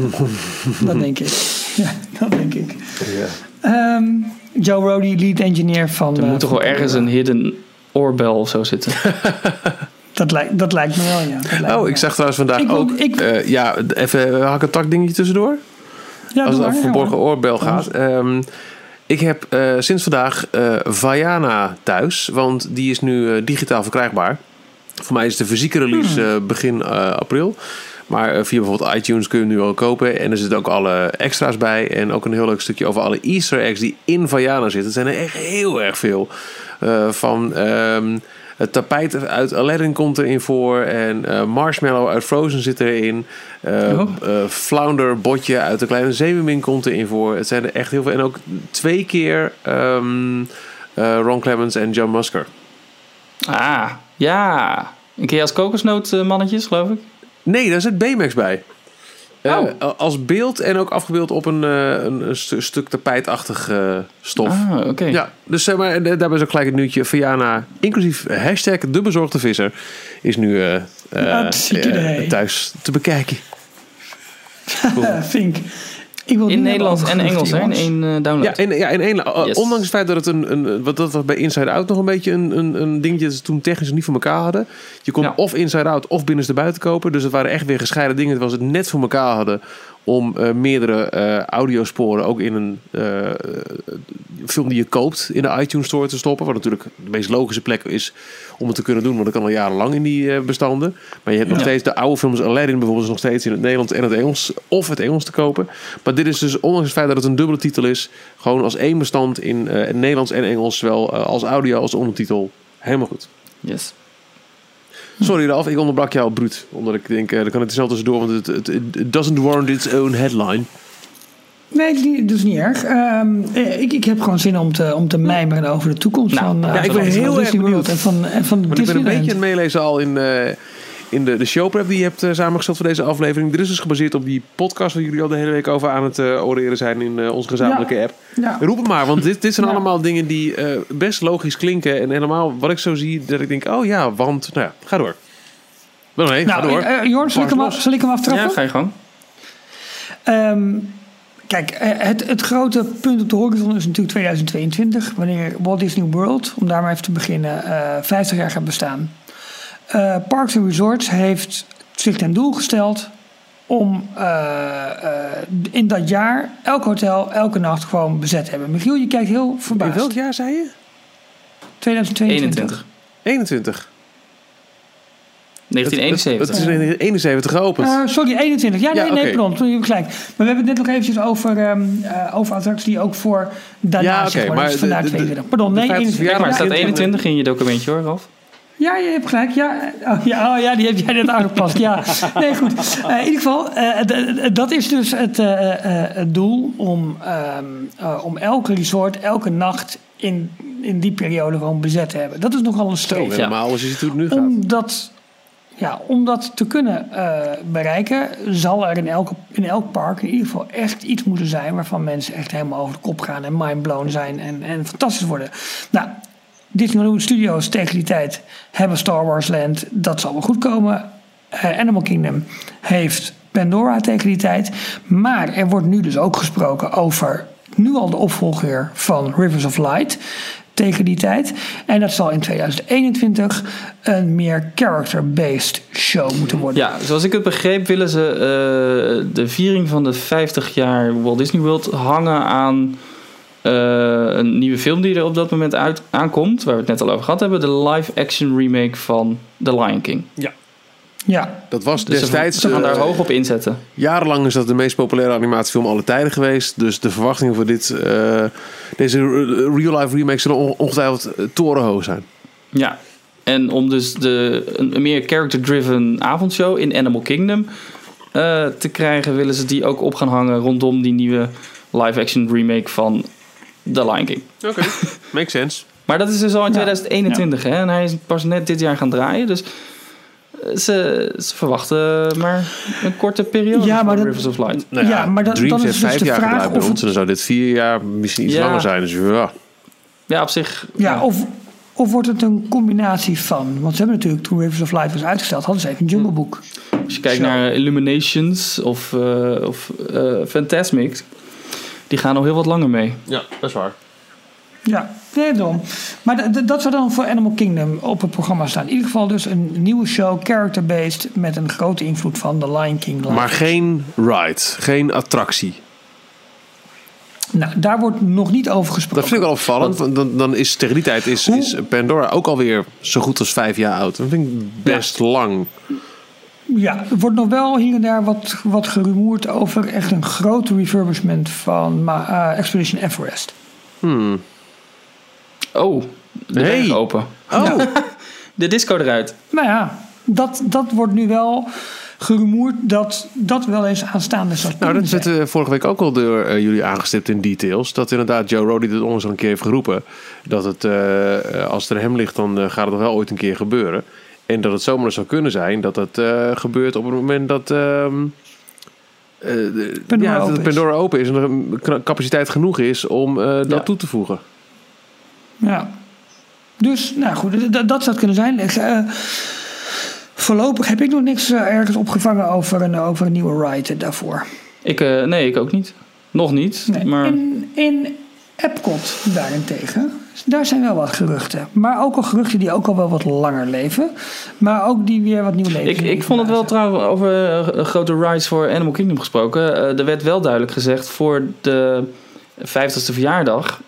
[0.92, 1.28] dat denk ik.
[1.76, 2.74] Ja, dat denk ik.
[3.18, 3.26] Ja.
[3.60, 4.04] Ehm,
[4.52, 6.16] Joe Rody, lead engineer van...
[6.16, 7.54] Er eh, moet toch wel ergens een hidden
[7.92, 8.92] oorbel of zo zitten.
[10.12, 11.38] Dat lijkt, dat lijkt me wel, ja.
[11.60, 11.88] Me Oh, wel.
[11.88, 12.90] ik zag trouwens vandaag Ik wil- ook...
[12.90, 15.56] ik- eh, ja, even hak een tak dingetje tussendoor.
[16.34, 17.26] Ja, als het over verborgen hoor.
[17.28, 17.86] oorbel gaat.
[17.86, 18.42] Ehm,
[19.06, 24.38] ik heb eh, sinds vandaag eh Vajana thuis, want die is nu eh, digitaal verkrijgbaar.
[25.02, 26.34] Voor mij is de fysieke release Hmm.
[26.34, 27.56] eh, begin eh, april.
[28.06, 30.18] Maar eh, via bijvoorbeeld iTunes kun je hem nu al kopen.
[30.18, 31.88] En er zitten ook alle extra's bij.
[31.90, 34.82] En ook een heel leuk stukje over alle Easter eggs die in Vajana zitten.
[34.84, 36.28] Het zijn er echt heel erg veel.
[37.10, 38.18] Van ehm,
[38.56, 40.80] het tapijt uit Aladdin komt erin voor.
[40.80, 43.26] En Marshmallow uit Frozen zit erin.
[43.60, 44.10] Eh, Oh.
[44.22, 47.36] eh, Flounder botje uit de Kleine Zeemermin komt erin voor.
[47.36, 48.12] Het zijn er echt heel veel.
[48.12, 48.36] En ook
[48.70, 50.40] twee keer ehm,
[50.94, 52.46] eh, Ron Clements en John Musker.
[53.48, 54.92] Ah, ja.
[55.16, 56.98] Een keer als kokosnootmannetjes, geloof ik.
[57.42, 58.62] Nee, daar zit Baymax bij.
[59.40, 59.92] Eh, Oh.
[59.96, 64.48] als beeld en ook afgebeeld op een, eh, een, een stu- stuk tapijtelijk eh, stof.
[64.48, 65.04] Ah, oké.
[65.04, 67.04] Ja, dus zeg maar, en daarbij is ook gelijk het nieuwtje.
[67.04, 69.72] Viana, inclusief hashtag de bezorgde visser,
[70.22, 70.74] is nu eh,
[71.08, 71.46] eh,
[72.20, 73.36] eh, thuis te bekijken.
[75.28, 75.56] Fink.
[76.30, 77.60] Ik wil In Nederlands en Engels, hè?
[77.60, 78.56] In één eh, download.
[78.56, 79.56] Ja, in, ja, in één, Yes.
[79.56, 82.04] ondanks het feit dat het een, een wat dat was bij Inside Out nog een
[82.04, 84.66] beetje een, een, een dingetje dat ze toen technisch niet voor elkaar hadden.
[85.02, 85.32] Je kon Ja.
[85.36, 87.12] of Inside Out of binnenste buiten kopen.
[87.12, 88.32] Dus het waren echt weer gescheiden dingen.
[88.32, 89.60] Het was het net voor elkaar hadden
[90.08, 93.30] om eh, meerdere eh, audiosporen ook in een eh,
[94.46, 96.46] film die je koopt in de iTunes Store te stoppen.
[96.46, 98.12] Wat natuurlijk de meest logische plek is
[98.58, 100.96] om het te kunnen doen, want dat kan al jarenlang in die bestanden.
[101.22, 101.64] Maar je hebt nog Ja.
[101.64, 104.52] steeds de oude films Aladdin bijvoorbeeld is nog steeds in het Nederlands en het Engels
[104.68, 105.68] of het Engels te kopen.
[106.04, 108.76] Maar dit is dus ondanks het feit dat het een dubbele titel is, gewoon als
[108.76, 112.50] één bestand in het Nederlands en Engels, zowel als audio als ondertitel.
[112.78, 113.28] Helemaal goed.
[113.60, 113.92] Yes.
[115.20, 116.66] Sorry Ralf, ik onderbrak jou bruut.
[116.70, 118.70] Omdat ik denk, eh dan kan het er snel tussendoor, want het,
[119.12, 120.62] doesn't warrant its own headline.
[121.68, 122.84] Nee, dat is niet- erg.
[122.84, 126.34] Ehm, eh, ik, ik heb gewoon zin om te, om te mijmeren over de toekomst
[126.34, 127.88] Nou, van, eh, ja, ik van ben van heel erg Disney World benieuwd.
[127.88, 130.24] En van, en van Maar ik ben een beetje aan het meelezen al in, eh,
[131.08, 133.50] in de, de showprep die je hebt eh, samengesteld voor deze aflevering.
[133.50, 136.04] Dit is dus gebaseerd op die podcast waar jullie al de hele week over aan
[136.04, 138.02] het eh, oreren zijn in eh, onze gezamenlijke Ja.
[138.02, 138.14] app.
[138.34, 138.56] Ja.
[138.60, 139.72] Roep het maar, want dit, dit zijn Ja.
[139.72, 142.00] allemaal dingen die eh, best logisch klinken.
[142.00, 144.96] En helemaal wat ik zo zie, dat ik denk, oh ja, want, nou ja, ga
[144.98, 145.14] door.
[146.14, 146.80] Nou, nee, ga Nou, door.
[146.80, 148.44] eh, Jorn, zal ik, hem, zal ik hem aftrappen?
[148.44, 148.90] Ja, ga je gang.
[150.22, 150.74] Ehm,
[151.46, 156.04] kijk, eh, het, het grote punt op de horizon is natuurlijk 2022, wanneer Walt Disney
[156.10, 159.10] World, om daar maar even te beginnen, eh 50 jaar gaat bestaan.
[159.88, 163.08] Eh, Parks and Resorts heeft zich ten doel gesteld
[163.66, 164.24] om eh,
[165.02, 168.70] eh, in dat jaar elk hotel elke nacht gewoon bezet te hebben.
[168.70, 169.94] Michiel, je kijkt heel In verbaasd.
[169.96, 170.66] welk jaar zei je?
[171.78, 172.84] 2022.
[173.22, 173.86] 21.
[173.88, 173.88] 21.
[175.68, 176.48] 1971.
[176.48, 177.88] Het, het is in 71 geopend.
[177.88, 178.80] Eh, sorry, 21.
[178.80, 179.36] Ja, nee, Ja, nee, oké.
[179.36, 179.66] pardon.
[179.68, 180.04] Je hebt gelijk.
[180.06, 183.52] Maar we hebben het net nog eventjes over, ehm eh, over attracties die ook voor
[183.80, 184.56] daarna, Ja, oké, zeg maar.
[184.56, 185.48] maar Dat is vandaag de- de- 22.
[185.48, 186.32] Pardon, de nee, 50 21.
[186.34, 188.28] ja, maar er staat ja, 21 in je documentje hoor, Ralf.
[188.78, 189.50] Ja, je hebt gelijk.
[189.50, 191.78] Ja, oh, ja, oh, ja die heb jij net aangepast.
[191.78, 192.02] Ja,
[192.34, 192.72] nee, goed.
[193.06, 195.72] Eh, in ieder geval, eh, dat is dus het, eh,
[196.04, 197.64] eh, het doel om, ehm,
[197.96, 200.50] eh, om elke resort, elke nacht in,
[200.82, 202.40] in die periode gewoon bezet te hebben.
[202.40, 203.36] Dat is nogal een streef.
[203.36, 204.38] helemaal als je ziet hoe het nu gaat.
[204.38, 205.10] Om dat,
[205.74, 210.28] ja, om dat te kunnen eh, bereiken, zal er in, elke, in elk park in
[210.28, 213.56] ieder geval echt iets moeten zijn waarvan mensen echt helemaal over de kop gaan en
[213.56, 215.50] mindblown zijn en, en fantastisch worden.
[215.90, 216.08] Nou,
[216.70, 218.40] Disney Hollywood Studios tegen die tijd
[218.70, 221.10] hebben Star Wars Land, dat zal wel goed komen.
[221.48, 222.44] Eh, Animal Kingdom
[222.80, 224.70] heeft Pandora tegen die tijd.
[225.06, 229.76] Maar er wordt nu dus ook gesproken over nu al de opvolger van Rivers of
[229.76, 230.18] Light
[230.74, 231.54] tegen die tijd.
[231.86, 233.62] En dat zal in 2021
[234.02, 236.82] een meer character-based show moeten worden.
[236.82, 241.38] Ja, zoals ik het begreep willen ze uh, de viering van de 50 jaar Walt
[241.38, 242.98] Disney World hangen aan
[243.62, 246.64] een nieuwe film die er op dat moment uit, aankomt.
[246.64, 247.60] Waar we het net al over gehad hebben.
[247.60, 250.22] De live-action remake van The Lion King.
[250.34, 250.52] Ja.
[251.26, 251.64] Ja.
[251.68, 252.60] Dat was dus destijds...
[252.60, 253.78] Ze gaan daar uh, hoog op inzetten.
[253.94, 256.80] Jarenlang is dat de meest populaire animatiefilm aller tijden geweest.
[256.80, 258.44] Dus de verwachtingen voor dit, uh,
[258.96, 259.18] deze
[259.74, 262.24] real-life remake zullen ongetwijfeld torenhoog zijn.
[262.68, 262.98] Ja.
[263.42, 267.66] En om dus de, een, meer character-driven avondshow in Animal Kingdom
[268.32, 269.36] uh, te krijgen...
[269.36, 271.48] willen ze die ook op gaan hangen rondom die nieuwe
[271.90, 273.24] live-action remake van
[273.92, 274.42] The Lion King.
[274.56, 274.84] Oké, okay.
[275.30, 275.82] makes sense.
[276.04, 277.70] Maar dat is dus al in 2021 ja.
[277.70, 277.76] hè?
[277.76, 279.46] En hij is pas net dit jaar gaan draaien.
[279.46, 279.62] Dus
[280.74, 284.84] ze, ze, verwachten maar een korte periode ja, maar dat, Rivers of Light.
[284.88, 286.88] Nou ja, ja, maar dat, Dreams dan is dus vijf de jaar vraag bij of
[286.88, 287.00] ons.
[287.00, 288.64] En dan zou dit vier jaar misschien iets Ja.
[288.64, 289.00] langer zijn.
[289.00, 289.52] Dus ja.
[290.26, 290.86] Ja, op zich.
[290.96, 291.44] Ja, of,
[291.92, 293.80] of wordt het een combinatie van?
[293.80, 296.32] Want ze hebben natuurlijk toen Rivers of Light was uitgesteld, hadden ze even een Jungle
[296.32, 296.60] Book.
[297.04, 297.42] Als je kijkt Zo.
[297.42, 301.24] naar Illuminations of, uh, of uh, Fantasmic,
[302.08, 303.14] die gaan al heel wat langer mee.
[303.24, 303.92] ja, dat is waar.
[304.82, 305.52] Ja, nee.
[306.22, 308.84] Maar dat zou dan voor Animal Kingdom op het programma staan.
[308.84, 312.98] In ieder geval dus een nieuwe show, character-based, met een grote invloed van The Lion
[312.98, 313.20] King.
[313.20, 313.32] live.
[313.32, 315.74] Maar geen ride, geen attractie.
[317.50, 319.20] Nou, daar wordt nog niet over gesproken.
[319.20, 319.96] Dat vind ik wel opvallend.
[319.96, 323.52] Want dan, dan is tegen die tijd is, is Pandora ook alweer zo goed als
[323.52, 324.16] vijf jaar oud.
[324.16, 325.66] Dat vind ik best lang.
[326.76, 330.74] Ja, er wordt nog wel hier en daar wat, wat gerumoerd over echt een grote
[330.76, 333.52] refurbishment van eh, Expedition Everest.
[333.98, 334.40] Hmm.
[335.72, 336.02] Oh,
[336.46, 336.82] de Hey.
[336.82, 337.24] deur open.
[337.52, 337.78] Oh,
[338.54, 339.34] De disco eruit.
[339.50, 341.68] Nou ja, dat, dat wordt nu wel
[342.18, 345.34] gerumoerd dat dat wel eens aanstaande zou nou kunnen dat zijn.
[345.34, 347.92] werd eh, vorige week ook al door eh, jullie aangestipt in details.
[347.92, 350.02] Dat inderdaad Joe Roddy dit onlangs al een keer heeft geroepen.
[350.44, 353.30] Dat het, eh, als het er hem ligt, dan eh, gaat het nog wel ooit
[353.30, 354.04] een keer gebeuren.
[354.48, 357.70] En dat het zomaar zou kunnen zijn dat het eh, gebeurt op het moment dat...
[357.70, 358.24] ehm,
[359.38, 360.74] eh, de- Pandora ja, dat open is.
[360.74, 363.80] Pandora open is en er een capaciteit genoeg is om eh, dat Ja.
[363.80, 364.38] toe te voegen.
[365.56, 365.90] Ja.
[366.76, 368.58] Dus, nou goed, dat zou het kunnen zijn.
[368.58, 368.98] Ik, eh,
[370.34, 374.46] voorlopig heb ik nog niks ergens opgevangen over een, over een nieuwe ride daarvoor.
[374.82, 375.94] Ik, eh, nee, ik ook niet.
[376.30, 376.88] Nog niet.
[376.92, 377.04] Nee.
[377.04, 378.16] Maar In, in
[378.56, 380.12] Epcot daarentegen,
[380.46, 381.68] daar zijn wel wat geruchten.
[381.72, 384.10] Maar ook al geruchten die ook al wel wat langer leven.
[384.58, 385.88] Maar ook die weer wat nieuw leven.
[385.88, 389.74] ik, ik vond het wel trouwens over grote rides voor Animal Kingdom gesproken.
[389.76, 392.04] Eh, er werd wel duidelijk gezegd voor de
[392.60, 393.80] 50ste verjaardag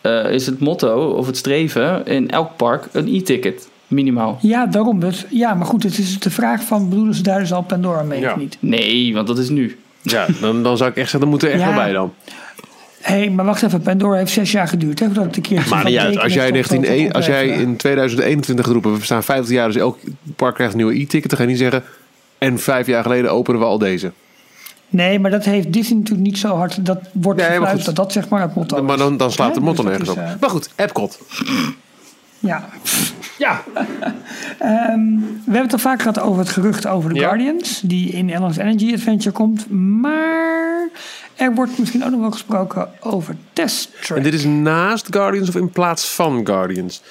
[0.00, 3.68] eh, is het motto of het streven in elk park een e-ticket.
[3.86, 4.38] Minimaal.
[4.40, 5.24] Ja, daarom dus.
[5.30, 8.20] Ja, maar goed, het is de vraag van bedoelen ze daar dus al Pandora mee
[8.20, 8.30] Ja.
[8.32, 8.56] of niet?
[8.60, 9.78] Nee, want dat is nu.
[10.02, 11.66] Ja, dan, dan zou ik echt zeggen, dan moet er echt Ja.
[11.66, 12.12] wel bij dan.
[13.00, 14.98] Hé, hey, maar wacht even, Pandora heeft zes jaar geduurd.
[14.98, 16.18] Hè, voordat het een keer Maar niet uit.
[16.18, 19.98] Als jij, 19, als jij in 2021 geroepen, we bestaan 50 jaar, dus elk
[20.36, 21.82] park krijgt een nieuwe e-ticket, dan ga je niet zeggen,
[22.38, 24.12] en vijf jaar geleden openen we al deze.
[24.88, 26.86] Nee, maar dat heeft Disney natuurlijk niet zo hard.
[26.86, 29.60] Dat wordt Nee, gefluit dat dat zeg maar het motto Maar dan, dan slaat de
[29.60, 30.34] motto Dus dat nergens op.
[30.34, 31.18] eh, Maar goed, Epcot.
[32.38, 32.68] ja.
[33.38, 33.62] Ja.
[34.58, 37.26] Ehm, we hebben het al vaak gehad over het gerucht over de Ja.
[37.26, 37.80] Guardians.
[37.84, 39.70] Die in Ellen's Energy Adventure komt.
[39.70, 40.88] Maar
[41.34, 44.16] er wordt misschien ook nog wel gesproken over Test Track.
[44.18, 47.02] En dit is naast Guardians of in plaats van Guardians?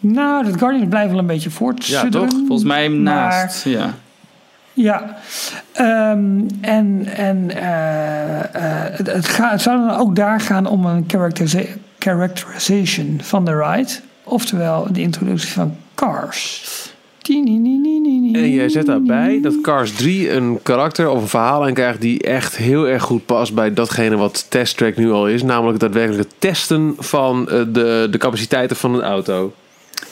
[0.00, 2.28] Nou, de Guardians blijven wel een beetje voortsudderen.
[2.28, 2.38] toch?
[2.38, 3.64] Volgens mij maar- naast.
[3.64, 3.94] Ja.
[4.72, 5.16] Ja,
[5.72, 10.86] Ehm, en, en eh, eh, het, het, gaat, het zou dan ook daar gaan om
[10.86, 13.90] een characterisa- characterization van de ride.
[14.28, 16.64] Oftewel de introductie van Cars.
[18.32, 22.56] En jij zet daarbij dat Cars 3 een karakter of een verhaallijn krijgt die echt
[22.56, 25.42] heel erg goed past bij datgene wat Test Track nu al is.
[25.42, 29.52] Namelijk het daadwerkelijk het testen van eh, de, de capaciteiten van een auto.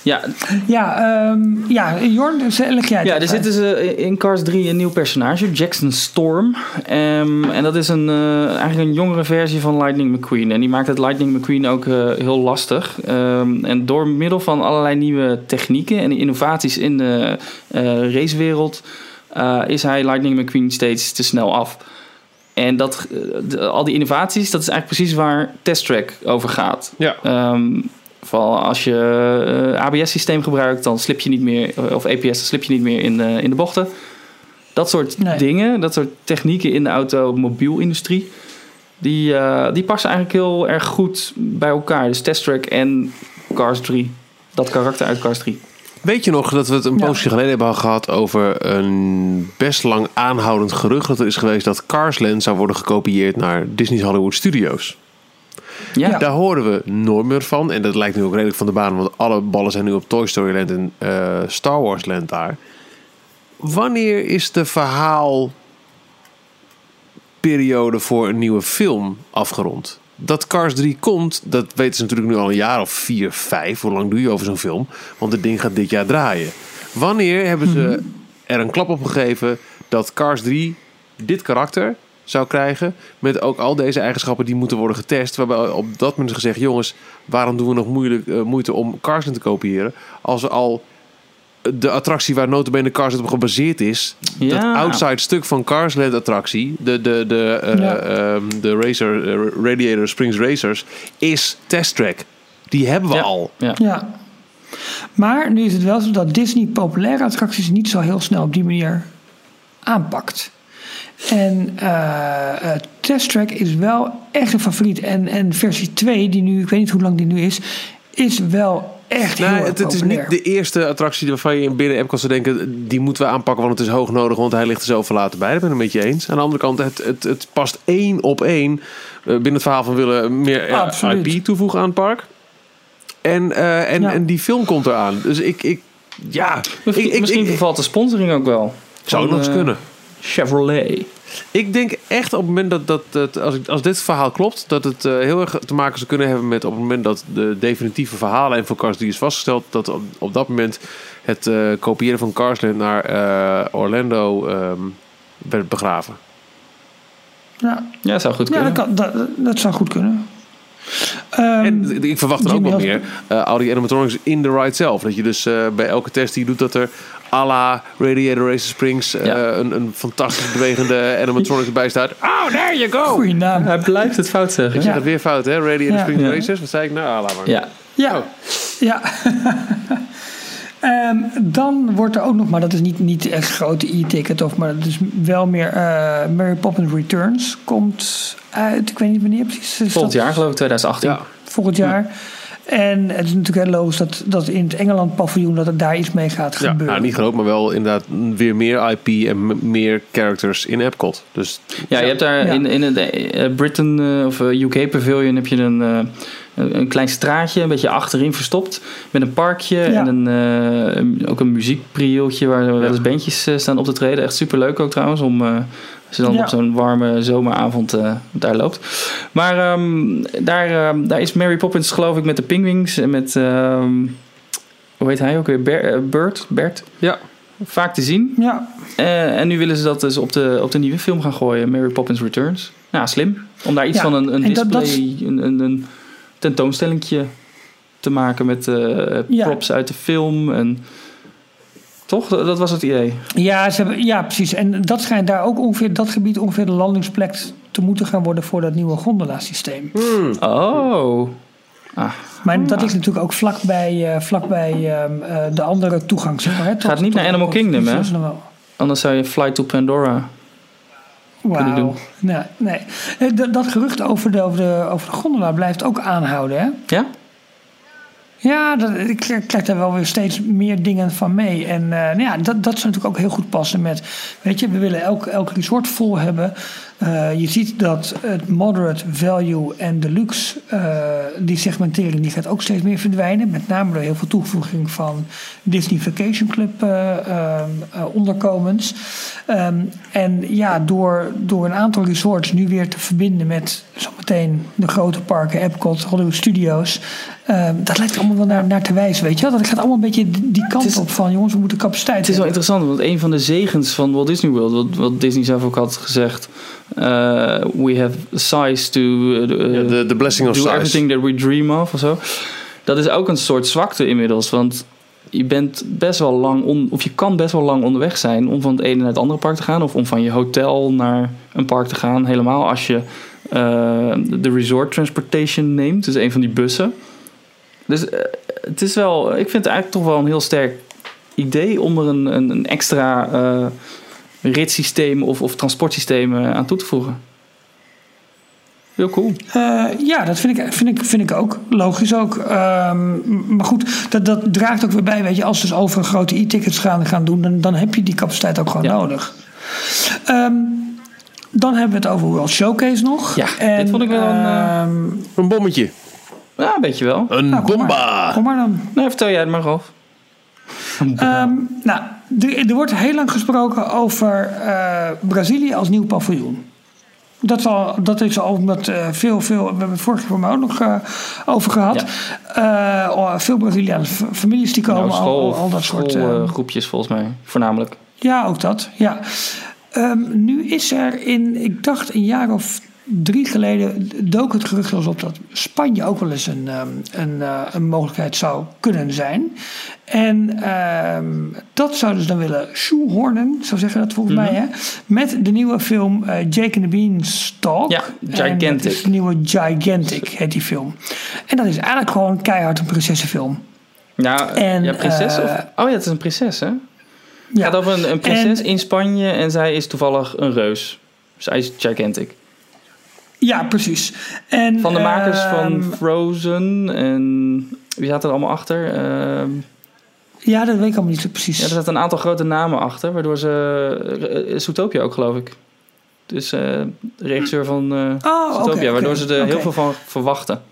[0.03, 0.21] Ja,
[0.67, 0.97] Ja,
[1.31, 4.69] ehm, ja Jorn, dus, leg jij het Ja, er zit dus eh, in Cars 3
[4.69, 6.57] een nieuw personage, Jackson Storm.
[6.85, 10.53] Ehm, en dat is een, eh, eigenlijk een jongere versie van Lightning McQueen.
[10.53, 13.01] En die maakt het Lightning McQueen ook eh, heel lastig.
[13.05, 17.37] Ehm, en door middel van allerlei nieuwe technieken en innovaties in de
[17.69, 18.83] eh, racewereld...
[19.29, 21.77] eh, is hij Lightning McQueen steeds te snel af.
[22.55, 23.07] En dat,
[23.49, 26.93] de- al die innovaties, dat is eigenlijk precies waar Test Track over gaat.
[26.99, 27.15] Ja.
[27.23, 27.81] Ehm,
[28.27, 32.63] vooral als je eh, ABS-systeem gebruikt, dan slip je niet meer, of APS, dan slip
[32.63, 33.89] je niet meer in de, in de bochten.
[34.73, 35.39] Dat soort Nee.
[35.39, 38.31] dingen, dat soort technieken in de automobielindustrie,
[38.99, 42.07] die, eh, die passen eigenlijk heel erg goed bij elkaar.
[42.07, 43.13] Dus Test Track en
[43.55, 44.11] Cars 3,
[44.55, 45.59] dat karakter uit Cars 3.
[46.03, 47.07] Weet je nog dat we het een Ja.
[47.07, 51.87] poosje geleden hebben gehad over een best lang aanhoudend gerucht dat er is geweest dat
[51.87, 54.97] Cars Land zou worden gekopieerd naar Disney's Hollywood Studios.
[55.95, 56.19] Ja.
[56.19, 57.73] Daar hoorden we nooit meer van.
[57.73, 60.09] En dat lijkt nu ook redelijk van de baan, want alle ballen zijn nu op
[60.09, 62.57] Toy Story Land en eh, Star Wars Land daar.
[63.57, 65.51] Wanneer is de verhaalperiode
[67.99, 70.01] voor een nieuwe film afgerond?
[70.17, 73.81] Dat Cars 3 komt, dat weten ze natuurlijk nu al een jaar of vier, vijf.
[73.81, 74.87] Hoe lang doe je over zo'n film?
[75.19, 76.51] Want het ding gaat dit jaar draaien.
[76.93, 78.03] Wanneer hebben ze
[78.45, 79.59] er een klap op gegeven
[79.89, 80.75] dat Cars 3
[81.17, 81.97] dit karakter
[82.27, 82.95] zou krijgen.
[83.19, 85.37] Met ook al deze eigenschappen die moeten worden getest.
[85.37, 86.95] Waarbij op dat moment is gezegd: jongens,
[87.25, 89.93] waarom doen we nog moeilijk, eh, moeite om Carsland te kopiëren?
[90.21, 90.83] Als we al
[91.75, 94.17] de attractie waar notabene Carsland op gebaseerd is.
[94.39, 96.75] Dat outside stuk van Carsland attractie.
[96.79, 97.97] De, de, de, eh, Ja.
[97.97, 100.85] ehm, de racer, eh, Radiator Springs Racers.
[101.19, 102.19] Is Test Track.
[102.69, 103.23] Die hebben we Ja.
[103.23, 103.51] al.
[103.57, 103.75] Ja.
[103.79, 104.09] Ja.
[105.15, 108.53] Maar nu is het wel zo dat Disney populaire attracties niet zo heel snel op
[108.53, 109.05] die manier
[109.83, 110.51] aanpakt.
[111.31, 115.01] En eh eh, Test Track is wel echt een favoriet.
[115.01, 117.59] En, en versie 2, die nu, ik weet niet hoe lang die nu is,
[118.15, 121.63] is wel echt heel Nee, erg het, het is niet de eerste attractie waarvan je
[121.63, 122.85] in binnen Epcot zou denken...
[122.89, 124.37] die moeten we aanpakken, want het is hoog nodig...
[124.37, 125.53] want hij ligt er zo verlaten bij.
[125.53, 126.31] Dat ben ik het met je eens.
[126.31, 128.81] Aan de andere kant, het, het, het past één op één...
[129.25, 131.27] eh, binnen het verhaal van willen meer Absoluut.
[131.27, 132.25] IP toevoegen aan het park.
[133.21, 134.13] En, eh, en, Ja.
[134.13, 135.21] en die film komt eraan.
[135.23, 135.63] Dus ik...
[135.63, 135.81] ik
[136.31, 138.75] ja, ik, ik, Misschien ik, vervalt de sponsoring ook wel.
[139.05, 139.77] zou nog eens kunnen.
[140.27, 141.05] Chevrolet.
[141.51, 144.65] Ik denk echt op het moment dat, dat, dat als, ik, als dit verhaal klopt,
[144.69, 147.25] dat het eh, heel erg te maken zou kunnen hebben met op het moment dat
[147.35, 150.79] de definitieve verhalen en voor Cars 3 is vastgesteld, dat op, op dat moment
[151.23, 154.81] het eh, kopiëren van Carsland naar eh, Orlando ehm,
[155.39, 156.17] werd begraven.
[157.57, 158.75] Ja, Ja, zou goed ja kunnen.
[158.75, 160.27] dat, kan, dat, dat zou goed kunnen.
[161.31, 164.75] Ehm, En ik verwacht er ook wel meer eh, al die animatronics in de ride
[164.75, 165.03] zelf.
[165.03, 166.89] Dat je dus eh, bij elke test die je doet, dat er
[167.33, 169.37] à la Radiator Racer Springs eh, Ja.
[169.53, 172.11] een, een fantastisch bewegende animatronic erbij staat.
[172.23, 173.05] Oh, there you go!
[173.15, 173.63] goeie naam.
[173.65, 174.77] Hij blijft het fout zeggen.
[174.77, 175.59] Ik zeg het weer fout, hè?
[175.59, 175.99] Radiator Ja.
[176.03, 176.31] Springs Ja.
[176.31, 176.61] Racers.
[176.61, 177.07] Wat zei ik nou?
[177.29, 177.49] Ah, maar.
[177.51, 177.69] Ja.
[177.95, 178.23] Ja,
[178.81, 179.01] ja.
[180.87, 184.57] Ehm, dan wordt er ook nog, maar dat is niet, niet echt grote e-ticket, of
[184.57, 188.91] maar dat is wel meer eh, Mary Poppins Returns komt uit.
[188.91, 189.93] Ik weet niet wanneer precies.
[189.93, 191.11] Volgend jaar geloof ik, 2018.
[191.11, 191.21] Ja.
[191.45, 192.07] Volgend jaar.
[192.65, 195.97] En het is natuurlijk heel logisch dat, dat in het Engeland paviljoen dat er daar
[195.97, 196.87] iets mee gaat Ja, gebeuren.
[196.87, 198.05] nou, niet groot, maar wel inderdaad
[198.37, 201.25] weer meer IP en meer characters in Epcot.
[201.33, 202.53] Dus Ja, je hebt daar Ja.
[202.53, 205.99] in, in het eh, Britain eh, of UK Pavilion heb je een, eh,
[206.57, 208.81] een klein straatje, een beetje achterin verstopt.
[209.11, 210.07] Met een parkje Ja.
[210.07, 210.27] en een,
[211.25, 214.25] eh, ook een muziekpriooltje waar wel eens bandjes eh, staan op te treden.
[214.25, 215.57] Echt superleuk ook trouwens, om, eh,
[216.09, 216.41] als je dan Ja.
[216.43, 218.81] op zo'n warme zomeravond eh, daar loopt.
[219.33, 223.37] Maar ehm, daar, ehm, daar is Mary Poppins geloof ik met de Pingwings en met,
[223.37, 223.93] ehm,
[224.97, 227.19] hoe heet hij ook weer, Ber- eh, Bert, Bert, ja,
[227.65, 228.35] vaak te zien.
[228.39, 231.33] Ja, Eh, en nu willen ze dat dus op de, op de nieuwe film gaan
[231.33, 232.73] gooien, Mary Poppins Returns.
[232.91, 233.39] Ja, slim.
[233.65, 235.87] Om daar iets Ja, van een, een dat- display, een, een, een
[236.39, 237.25] tentoonstellingje
[238.01, 239.45] te maken met eh, Ja.
[239.47, 240.53] props uit de film.
[240.53, 240.79] En,
[242.07, 242.29] toch?
[242.29, 243.15] Dat, was het idee.
[243.35, 244.55] ja, ze hebben, ja, precies.
[244.55, 247.37] En dat schijnt daar ook ongeveer, dat gebied ongeveer de landingsplek
[247.71, 249.91] te moeten gaan worden voor dat nieuwe gondola-systeem.
[250.41, 251.29] Oh.
[251.95, 252.11] Ah,
[252.43, 256.41] Maar dat is natuurlijk ook vlakbij, eh vlakbij ehm, eh, de andere toegang.
[256.41, 257.99] Zeg maar, hè, tot- Gaat niet tot- naar Animal tot- Kingdom, hè?
[258.77, 260.29] anders zou je Flight to Pandora.
[261.53, 261.95] Kunnen doen.
[262.19, 262.81] Nee, nee.
[263.35, 266.69] Dat, dat gerucht over de, over, de, over de gondola blijft ook aanhouden, hè?
[266.87, 267.07] Ja?
[268.37, 269.17] Ja, dat, ik
[269.47, 271.67] krijg daar wel weer steeds meer dingen van mee.
[271.67, 274.03] En eh, nou ja, dat, dat zou natuurlijk ook heel goed passen met...
[274.43, 276.55] Weet je, we willen elk, elk resort vol hebben.
[276.99, 280.61] Eh, je ziet dat het moderate, value en deluxe...
[280.67, 280.81] eh,
[281.39, 283.51] die segmentering die gaat ook steeds meer verdwijnen.
[283.51, 285.27] Met name door heel veel toevoeging van
[285.63, 287.63] Disney Vacation Club eh,
[288.13, 288.95] onderkomens.
[289.47, 289.75] Ehm,
[290.13, 295.21] en ja, door, door een aantal resorts nu weer te verbinden met zometeen de grote
[295.21, 297.01] parken, Epcot, Hollywood Studios.
[297.47, 299.59] ehm, dat lijkt er allemaal wel naar, naar te wijzen, weet je wel?
[299.59, 302.29] Dat gaat allemaal een beetje die kant is- op van, jongens, we moeten capaciteit Het
[302.29, 305.45] is wel interessant, want een van de zegens van Walt Disney World, wat, wat Disney
[305.45, 306.49] zelf ook had gezegd,
[306.95, 309.47] eh, we have size to Ja,
[309.83, 310.75] de, de blessing of do size.
[310.75, 312.19] everything that we dream of of zo.
[312.85, 314.87] Dat is ook een soort zwakte inmiddels, want
[315.31, 318.61] je bent best wel lang, on, of je kan best wel lang onderweg zijn om
[318.61, 321.33] van het ene naar het andere park te gaan, of om van je hotel naar
[321.53, 322.27] een park te gaan.
[322.27, 323.01] Helemaal als je
[323.51, 326.95] eh, de resort transportation neemt, dus een van die bussen.
[327.87, 328.21] Dus eh,
[328.61, 330.79] het is wel, ik vind het eigenlijk toch wel een heel sterk
[331.35, 333.67] idee om er een, een, een extra eh
[334.53, 337.21] ritssysteem of, of transportsysteem eh, aan toe te voegen.
[338.95, 339.33] Heel cool.
[339.53, 341.59] Eh, ja, dat vind ik, vind, ik, vind ik ook.
[341.71, 342.37] Logisch ook.
[342.37, 345.23] Ehm, maar goed, dat, dat draagt ook weer bij.
[345.23, 348.03] Weet je, als ze dus over grote e-tickets gaan, gaan doen, dan, dan heb je
[348.03, 348.93] die capaciteit ook gewoon Ja.
[348.93, 349.35] nodig.
[350.25, 350.53] Ehm,
[351.51, 353.37] dan hebben we het over World Showcase nog.
[353.37, 355.05] Ja, dit vond ik wel een, eh, ehm,
[355.35, 355.91] Een bommetje.
[356.57, 357.27] Ja, een beetje wel.
[357.29, 357.95] Een nou, kom bomba.
[358.05, 358.81] maar, kom maar dan.
[358.95, 359.93] Nou, vertel jij het maar, Rolf.
[360.99, 361.51] Ehm,
[361.83, 362.01] nou,
[362.41, 366.65] er, er wordt heel lang gesproken over eh, Brazilië als nieuw paviljoen.
[367.41, 369.63] Dat, is al, dat is al met eh, veel, veel.
[369.63, 370.95] We hebben het vorige keer ook nog eh,
[371.47, 372.05] over gehad.
[372.55, 376.11] Eh, oh, veel Braziliaanse families die komen, Nou, al, school, al, al dat soort.
[376.13, 377.97] schoolgroepjes volgens mij, voornamelijk.
[378.15, 378.89] ja, ook dat.
[378.97, 379.19] Ja.
[379.91, 384.93] Ehm, nu is er in, ik dacht een jaar of drie geleden, dook het gerucht
[384.93, 389.13] als op dat Spanje ook wel eens een, ehm, een, eh, een mogelijkheid zou kunnen
[389.13, 389.57] zijn.
[390.05, 391.35] En ehm,
[391.73, 394.65] dat zouden ze dan willen shoehornen, zo zeggen dat volgens mij, hè?
[395.07, 397.91] met de nieuwe film eh, Jake and the Beanstalk.
[397.91, 398.85] Ja, Gigantic.
[398.85, 400.95] is de nieuwe Gigantic, heet die film.
[401.47, 403.63] En dat is eigenlijk gewoon keihard een prinsessenfilm.
[404.17, 405.37] Ja, En, ja prinses?
[405.39, 406.67] eh, of, oh ja, het is een prinses, hè?
[406.67, 406.77] Het
[407.59, 407.65] Ja.
[407.65, 410.99] gaat over een, een prinses En- in Spanje en zij is toevallig een reus.
[411.37, 412.35] Zij is gigantic.
[413.39, 414.13] Ja, precies.
[414.49, 418.95] En, Van de makers ehm, van Frozen en wie zaten er allemaal achter?
[418.95, 419.51] Ehm,
[420.39, 421.59] Ja, dat weet ik allemaal niet zo precies.
[421.59, 424.47] ja, er zaten een aantal grote namen achter, waardoor ze...
[424.49, 425.57] eh, Zootopia ook, geloof ik.
[426.27, 426.61] Dus eh,
[427.01, 430.63] de regisseur van eh Oh, Zootopia, waardoor ze er heel veel van verwachten.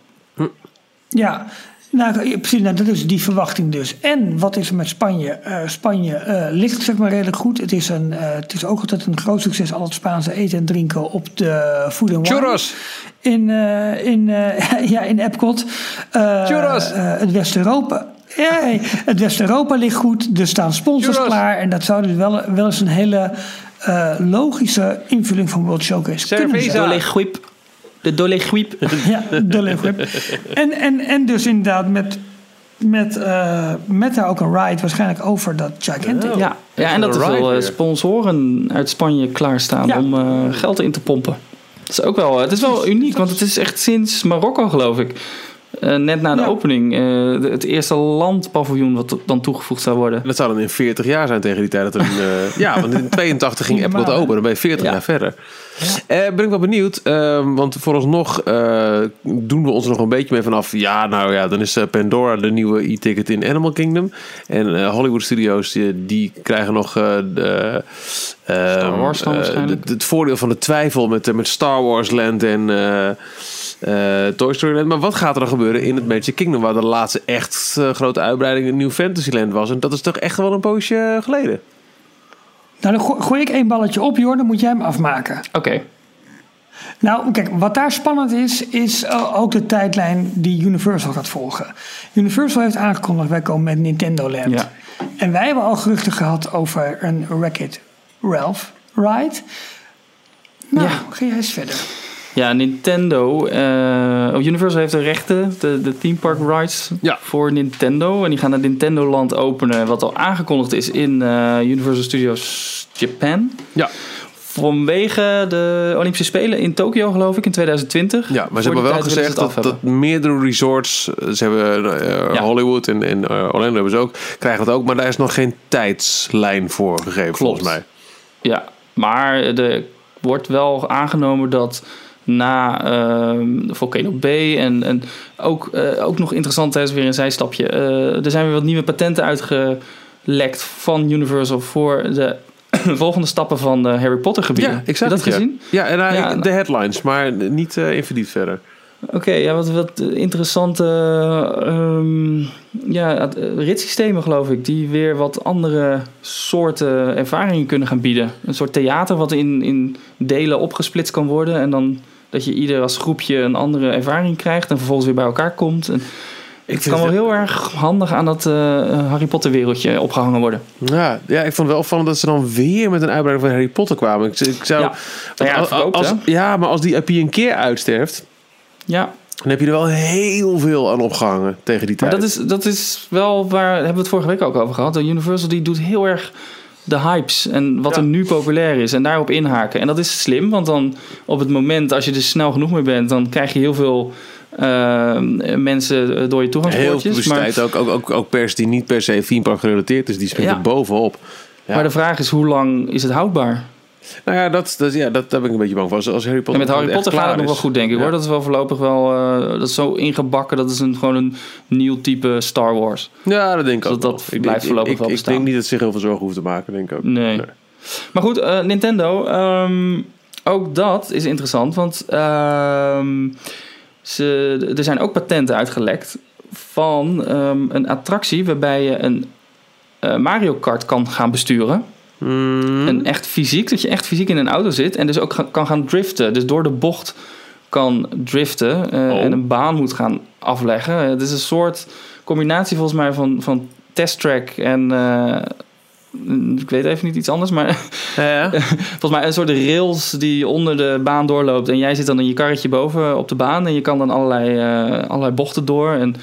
[1.09, 1.47] Ja,
[1.95, 2.61] nou, ja, precies.
[2.61, 4.01] Nou, dat is die verwachting dus.
[4.01, 5.31] En wat is er met Spanje?
[5.31, 7.61] Eh, Spanje eh, ligt zeg maar redelijk goed.
[7.61, 10.59] Het is, een, eh, het is ook altijd een groot succes, al het Spaanse eten
[10.59, 12.41] en drinken op de Food and Wine.
[12.41, 12.75] Churros.
[13.21, 15.65] In, eh, in, eh, ja, in Epcot.
[16.11, 16.91] Eh, Churros.
[16.95, 18.07] het West-Europa.
[18.37, 18.61] Ja,
[19.05, 20.39] het West-Europa ligt goed.
[20.39, 21.33] Er staan sponsors Churros.
[21.33, 21.59] klaar.
[21.59, 23.31] En dat zou dus wel, wel eens een hele
[23.79, 26.71] eh, logische invulling van World Showcase kunnen Cerveza.
[26.71, 26.89] zijn.
[26.89, 27.53] Dole Guip.
[28.05, 28.75] De Dole Guip.
[29.09, 30.01] Ja, de Leeuwgrip.
[30.55, 32.19] En, en, en dus inderdaad met,
[32.79, 36.33] met, eh, met daar ook een ride waarschijnlijk over dat Gigantic.
[36.33, 36.39] Oh.
[36.39, 37.63] Ja, ja en dat er veel eh, weer.
[37.63, 39.99] sponsoren uit Spanje klaarstaan Ja.
[39.99, 41.37] om eh, geld in te pompen.
[41.81, 44.99] Dat is ook wel, het is wel uniek, want het is echt sinds Marokko, geloof
[44.99, 45.21] ik.
[45.81, 46.47] Eh, net na de Ja.
[46.47, 50.21] opening, eh, de- het eerste landpaviljoen wat dan toegevoegd zou worden.
[50.21, 51.85] En dat zou dan in 40 jaar zijn tegen die tijd.
[51.93, 54.33] Dat er een, eh, ja, want in 82 ging normaal, open.
[54.35, 54.93] Dan ben je 40 Ja.
[54.93, 55.35] jaar verder.
[56.07, 57.01] Eh, ben ik wel benieuwd.
[57.05, 58.43] eh, want vooralsnog
[59.23, 60.73] doen we ons er nog een beetje mee vanaf.
[60.73, 64.13] Ja, nou ja, dan is Pandora de nieuwe e-ticket in Animal Kingdom.
[64.47, 67.83] En Hollywood Studios, die, die krijgen nog eh, de...
[68.45, 69.87] eh, Star Wars dan waarschijnlijk.
[69.87, 72.71] de- het voordeel van de twijfel met, met Star Wars Land en
[73.85, 74.87] eh, Toy Story Land.
[74.87, 76.61] Maar wat gaat er dan gebeuren in het Magic Kingdom...
[76.63, 79.71] waar de laatste echt eh, grote uitbreiding een nieuw Fantasyland was?
[79.71, 81.61] En dat is toch echt wel een poosje geleden.
[82.81, 85.41] Nou, dan go- gooi ik één balletje op, joh, dan moet jij hem afmaken.
[85.53, 85.83] Oké,
[86.99, 91.67] Nou, kijk, wat daar spannend is, is eh, ook de tijdlijn die Universal gaat volgen.
[92.13, 94.51] Universal heeft aangekondigd, wij komen met Nintendo Land.
[94.51, 94.71] Ja.
[95.17, 97.81] En wij hebben al geruchten gehad over een Wreck-It
[98.23, 99.35] Ralph ride.
[100.69, 100.95] Nou, Ja.
[101.11, 101.75] ga jij eens verder.
[102.35, 103.47] Ja, Nintendo.
[103.47, 107.19] eh, oh, Universal heeft de rechten, de, de theme park rides Ja.
[107.21, 108.25] voor Nintendo.
[108.25, 112.87] En die gaan het Nintendo Land openen, wat al aangekondigd is in eh, Universal Studios
[112.93, 113.51] Japan.
[113.73, 113.91] Ja.
[114.35, 118.33] Vanwege de Olympische Spelen in Tokio, geloof ik, in 2020.
[118.33, 121.83] Ja, maar ze hebben wel gezegd dat, dat meerdere resorts, eh, ze hebben
[122.35, 122.43] Ja.
[122.43, 125.55] Hollywood en, en Orlando hebben ze ook, krijgen het ook, maar daar is nog geen
[125.69, 127.85] tijdslijn voor gegeven volgens mij.
[128.43, 129.83] Ja, maar er
[130.21, 131.83] wordt wel aangenomen dat
[132.25, 135.03] na ehm, Volcano Bay en, en
[135.37, 137.67] ook, eh, ook nog interessant, is weer een zijstapje.
[137.69, 142.37] eh, er zijn weer wat nieuwe patenten uitgelekt van Universal voor de
[143.03, 144.73] volgende stappen van de Harry Potter gebieden.
[144.73, 145.61] Ja, ik zag Heb je dat gezien?
[145.71, 148.61] Ja, en eh, Ja, ik- de headlines, maar niet in verdiept verder.
[149.11, 150.85] Oké, ja, wat, wat interessante
[151.65, 152.39] ehm,
[152.93, 158.31] ja, ritssystemen geloof ik, die weer wat andere soorten ervaringen kunnen gaan bieden.
[158.45, 161.99] Een soort theater wat in, in delen opgesplitst kan worden en dan
[162.35, 165.89] dat je ieder als groepje een andere ervaring krijgt en vervolgens weer bij elkaar komt.
[165.89, 166.03] En
[166.65, 168.53] Ik het kan wel heel erg handig aan dat eh,
[169.11, 170.63] Harry Potter wereldje opgehangen worden.
[170.79, 173.51] Ja, ja, ik vond het wel opvallend dat ze dan weer met een uitbreiding van
[173.51, 174.27] Harry Potter kwamen.
[174.27, 174.93] Ik, ik zou, Ja.
[175.37, 178.25] Nou ja, verkoopt, als, ja, maar als die IP een keer uitsterft,
[178.85, 182.21] Ja, dan heb je er wel heel veel aan opgehangen tegen die Maar tijd.
[182.23, 184.95] dat is, dat is wel waar, hebben we het vorige week ook over gehad.
[184.95, 186.33] De Universal die doet heel erg
[186.85, 188.01] de hypes en wat Ja.
[188.01, 189.81] er nu populair is en daarop inhaken.
[189.81, 192.83] En dat is slim, want dan op het moment als je er snel genoeg mee
[192.83, 194.13] bent, dan krijg je heel veel
[194.51, 195.19] eh,
[195.57, 197.27] mensen door je Heel veel toegangspoortjes.
[197.27, 200.29] Maar, ook, ook, ook, ook pers die niet per se theme park gerelateerd is, die
[200.29, 200.57] springt Ja.
[200.57, 201.17] er bovenop.
[201.65, 201.75] Ja.
[201.75, 203.65] maar de vraag is, hoe lang is het houdbaar?
[204.25, 205.97] Nou ja, dat, dat, ja, dat, daar ben ik een beetje bang voor.
[205.97, 207.97] Als, als Harry Potter En met Harry Potter gaat het nog wel goed, denk ik
[207.97, 208.03] Ja.
[208.03, 208.11] hoor.
[208.11, 210.57] Dat is wel voorlopig wel eh, dat is zo ingebakken.
[210.57, 211.37] Dat is een, gewoon een
[211.69, 213.11] nieuw type Star Wars.
[213.23, 214.21] Ja, dat denk ik Dus ook dat wel.
[214.21, 215.35] dat Ik blijft denk- voorlopig ik, wel ik, ik bestaan.
[215.35, 217.05] denk niet dat ze zich heel veel zorgen hoeven te maken, denk ik ook.
[217.05, 217.41] Nee.
[218.13, 219.25] Maar goed, eh, Nintendo.
[219.25, 220.01] ehm,
[220.45, 221.75] ook dat is interessant.
[221.75, 223.29] Want ehm,
[224.03, 226.19] ze, er zijn ook patenten uitgelekt
[226.53, 229.25] van ehm, een attractie waarbij je een
[229.99, 231.85] eh, Mario Kart kan gaan besturen.
[232.19, 235.33] Mm, En echt fysiek, dat je echt fysiek in een auto zit en dus ook
[235.33, 236.33] ga- kan gaan driften.
[236.33, 237.15] Dus door de bocht
[237.69, 239.21] kan driften eh, Oh.
[239.21, 240.95] en een baan moet gaan afleggen.
[240.95, 241.87] Het is een soort
[242.25, 244.93] combinatie volgens mij van, van testtrack en...
[244.93, 245.37] eh,
[246.57, 247.79] ik weet even niet iets anders, maar
[248.17, 248.51] ja, ja.
[249.01, 251.69] volgens mij een soort rails die onder de baan doorloopt.
[251.69, 254.11] En jij zit dan in je karretje boven op de baan en je kan dan
[254.11, 255.93] allerlei, eh, allerlei bochten door.
[255.93, 256.17] En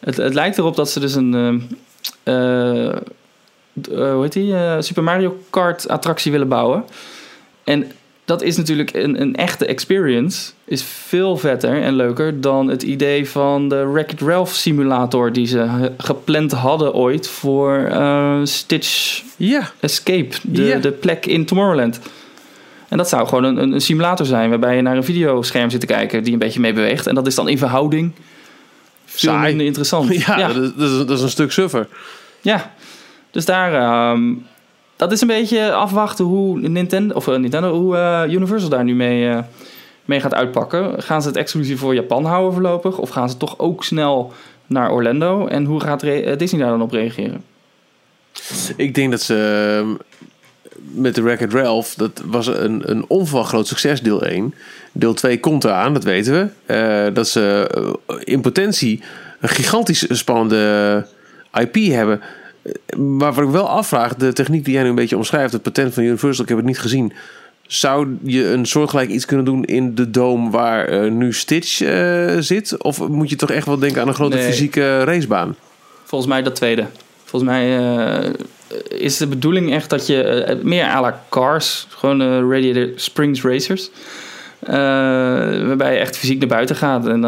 [0.00, 1.68] het, het lijkt erop dat ze dus een,
[3.90, 6.84] eh, hoe heet die, Eh, Super Mario Kart attractie willen bouwen.
[7.64, 7.92] En
[8.24, 10.50] dat is natuurlijk een, een echte experience.
[10.64, 15.90] Is veel vetter en leuker dan het idee van de Wreck-It Ralph simulator die ze
[15.98, 19.70] gepland hadden ooit voor eh, Stitch ja.
[19.80, 22.00] Escape, de, de plek in Tomorrowland.
[22.88, 25.86] En dat zou gewoon een, een, simulator zijn waarbij je naar een videoscherm zit te
[25.86, 27.06] kijken die een beetje mee beweegt.
[27.06, 28.12] En dat is dan in verhouding
[29.04, 29.46] veel Saai.
[29.48, 30.14] minder interessant.
[30.26, 30.48] Ja, ja.
[30.52, 31.86] Dat, is, dat is- dat is een stuk suffer.
[32.40, 32.74] Ja,
[33.34, 33.74] dus daar.
[33.74, 34.34] ehm,
[34.96, 38.94] dat is een beetje afwachten hoe Nintendo, of eh, Nintendo, hoe eh, Universal daar nu
[38.94, 39.38] mee, eh,
[40.04, 41.02] mee gaat uitpakken.
[41.02, 42.98] Gaan ze het exclusief voor Japan houden voorlopig?
[42.98, 44.32] Of gaan ze toch ook snel
[44.66, 45.46] naar Orlando?
[45.46, 46.00] En hoe gaat
[46.38, 47.44] Disney daar dan op reageren?
[48.76, 49.94] Ik denk dat ze ehm,
[51.02, 54.54] met de Wreck-It Ralph, dat was een, een onverwacht groot succes, deel 1.
[54.92, 57.10] Deel 2 komt eraan, dat weten we.
[57.12, 57.68] Dat ze
[58.24, 59.02] in potentie
[59.40, 61.06] een gigantisch spannende
[61.52, 62.20] IP hebben.
[62.96, 65.94] Maar wat ik wel afvraag, de techniek die jij nu een beetje omschrijft, het patent
[65.94, 67.12] van Universal, ik heb het niet gezien.
[67.66, 72.36] Zou je een soortgelijk iets kunnen doen in de dome waar eh, nu Stitch eh,
[72.38, 72.82] zit?
[72.82, 74.44] Of moet je toch echt wel denken aan een grote Nee.
[74.44, 75.56] fysieke racebaan?
[76.04, 76.86] Volgens mij dat tweede.
[77.24, 78.30] Volgens mij eh,
[78.88, 83.90] is de bedoeling echt dat je meer à la cars, gewoon Radiator Springs Racers,
[85.66, 87.24] waarbij je echt fysiek naar buiten gaat en,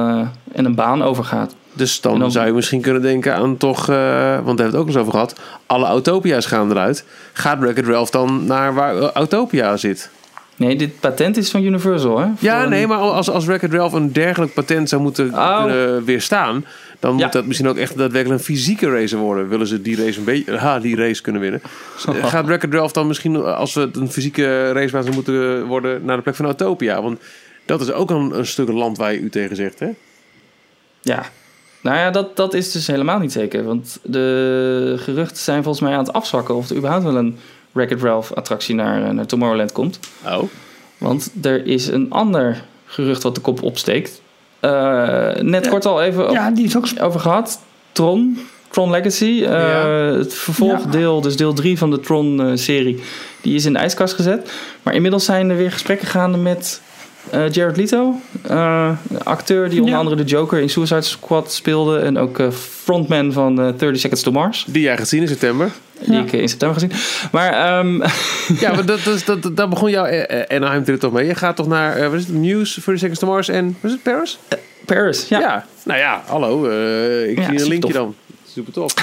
[0.52, 1.54] en een baan overgaat.
[1.76, 4.74] Dus dan, zou je misschien kunnen denken aan toch, eh, want daar hebben we het
[4.76, 5.40] ook eens over gehad.
[5.66, 7.04] Alle Autopia's gaan eruit.
[7.32, 10.10] Gaat Wreck-It Ralph dan naar waar eh, Autopia zit?
[10.56, 12.26] Nee, dit patent is van Universal, hè?
[12.38, 15.62] Ja, nee, maar als, als Wreck-It Ralph een dergelijk patent zou moeten Oh.
[15.64, 16.64] kunnen weerstaan,
[17.00, 17.24] dan Ja.
[17.24, 19.48] moet dat misschien ook echt daadwerkelijk een fysieke racer worden.
[19.48, 21.62] Willen ze die race een beetje, ha, die race kunnen winnen?
[22.06, 26.16] Eh, Gaat Wreck-It Ralph dan misschien, als we een fysieke racebaan zou moeten worden, naar
[26.16, 27.02] de plek van Autopia?
[27.02, 27.20] Want
[27.66, 29.88] dat is ook een, een stuk land waar je u tegen zegt, hè?
[31.00, 31.22] Ja.
[31.86, 33.64] Nou ja, dat, dat is dus helemaal niet zeker.
[33.64, 37.38] Want de geruchten zijn volgens mij aan het afzwakken of er überhaupt wel een
[37.72, 39.98] Wreck-It Ralph attractie naar, eh, naar Tomorrowland komt.
[40.26, 40.42] Oh.
[40.98, 44.20] Want er is een ander gerucht wat de kop opsteekt.
[44.60, 44.70] Eh,
[45.40, 45.70] net Ja.
[45.70, 47.60] kort al even Ja, die is ook over gehad.
[47.92, 48.38] Tron,
[48.70, 49.24] Tron Legacy.
[49.24, 49.88] Ja.
[49.88, 53.02] Het vervolgdeel, dus deel 3 van de Tron-serie,
[53.40, 54.52] die is in de ijskast gezet.
[54.82, 56.80] Maar inmiddels zijn er weer gesprekken gaande met
[57.30, 58.20] eh, Jared Leto.
[58.42, 58.90] eh,
[59.22, 59.98] acteur die onder Ja.
[59.98, 61.98] andere de Joker in Suicide Squad speelde.
[61.98, 64.64] En ook eh, frontman van eh 30 Seconds to Mars.
[64.68, 65.70] Die jij gaat zien in september.
[66.00, 66.22] Die Ja.
[66.22, 66.92] ik in september gezien.
[67.32, 67.94] Maar ehm,
[68.64, 71.26] Ja, maar dat, dat, dat, daar begon jouw Anaheim trip toch mee.
[71.26, 73.90] Je gaat toch naar, eh wat is het, Muse, 30 Seconds to Mars en, wat
[73.90, 74.38] is het, Paris?
[74.84, 75.38] Paris, ja.
[75.40, 75.64] Ja.
[75.84, 76.66] Nou ja, hallo.
[76.68, 77.92] eh, ik Ja, zie een linkje tof.
[77.92, 78.14] dan.
[78.52, 78.94] Super tof.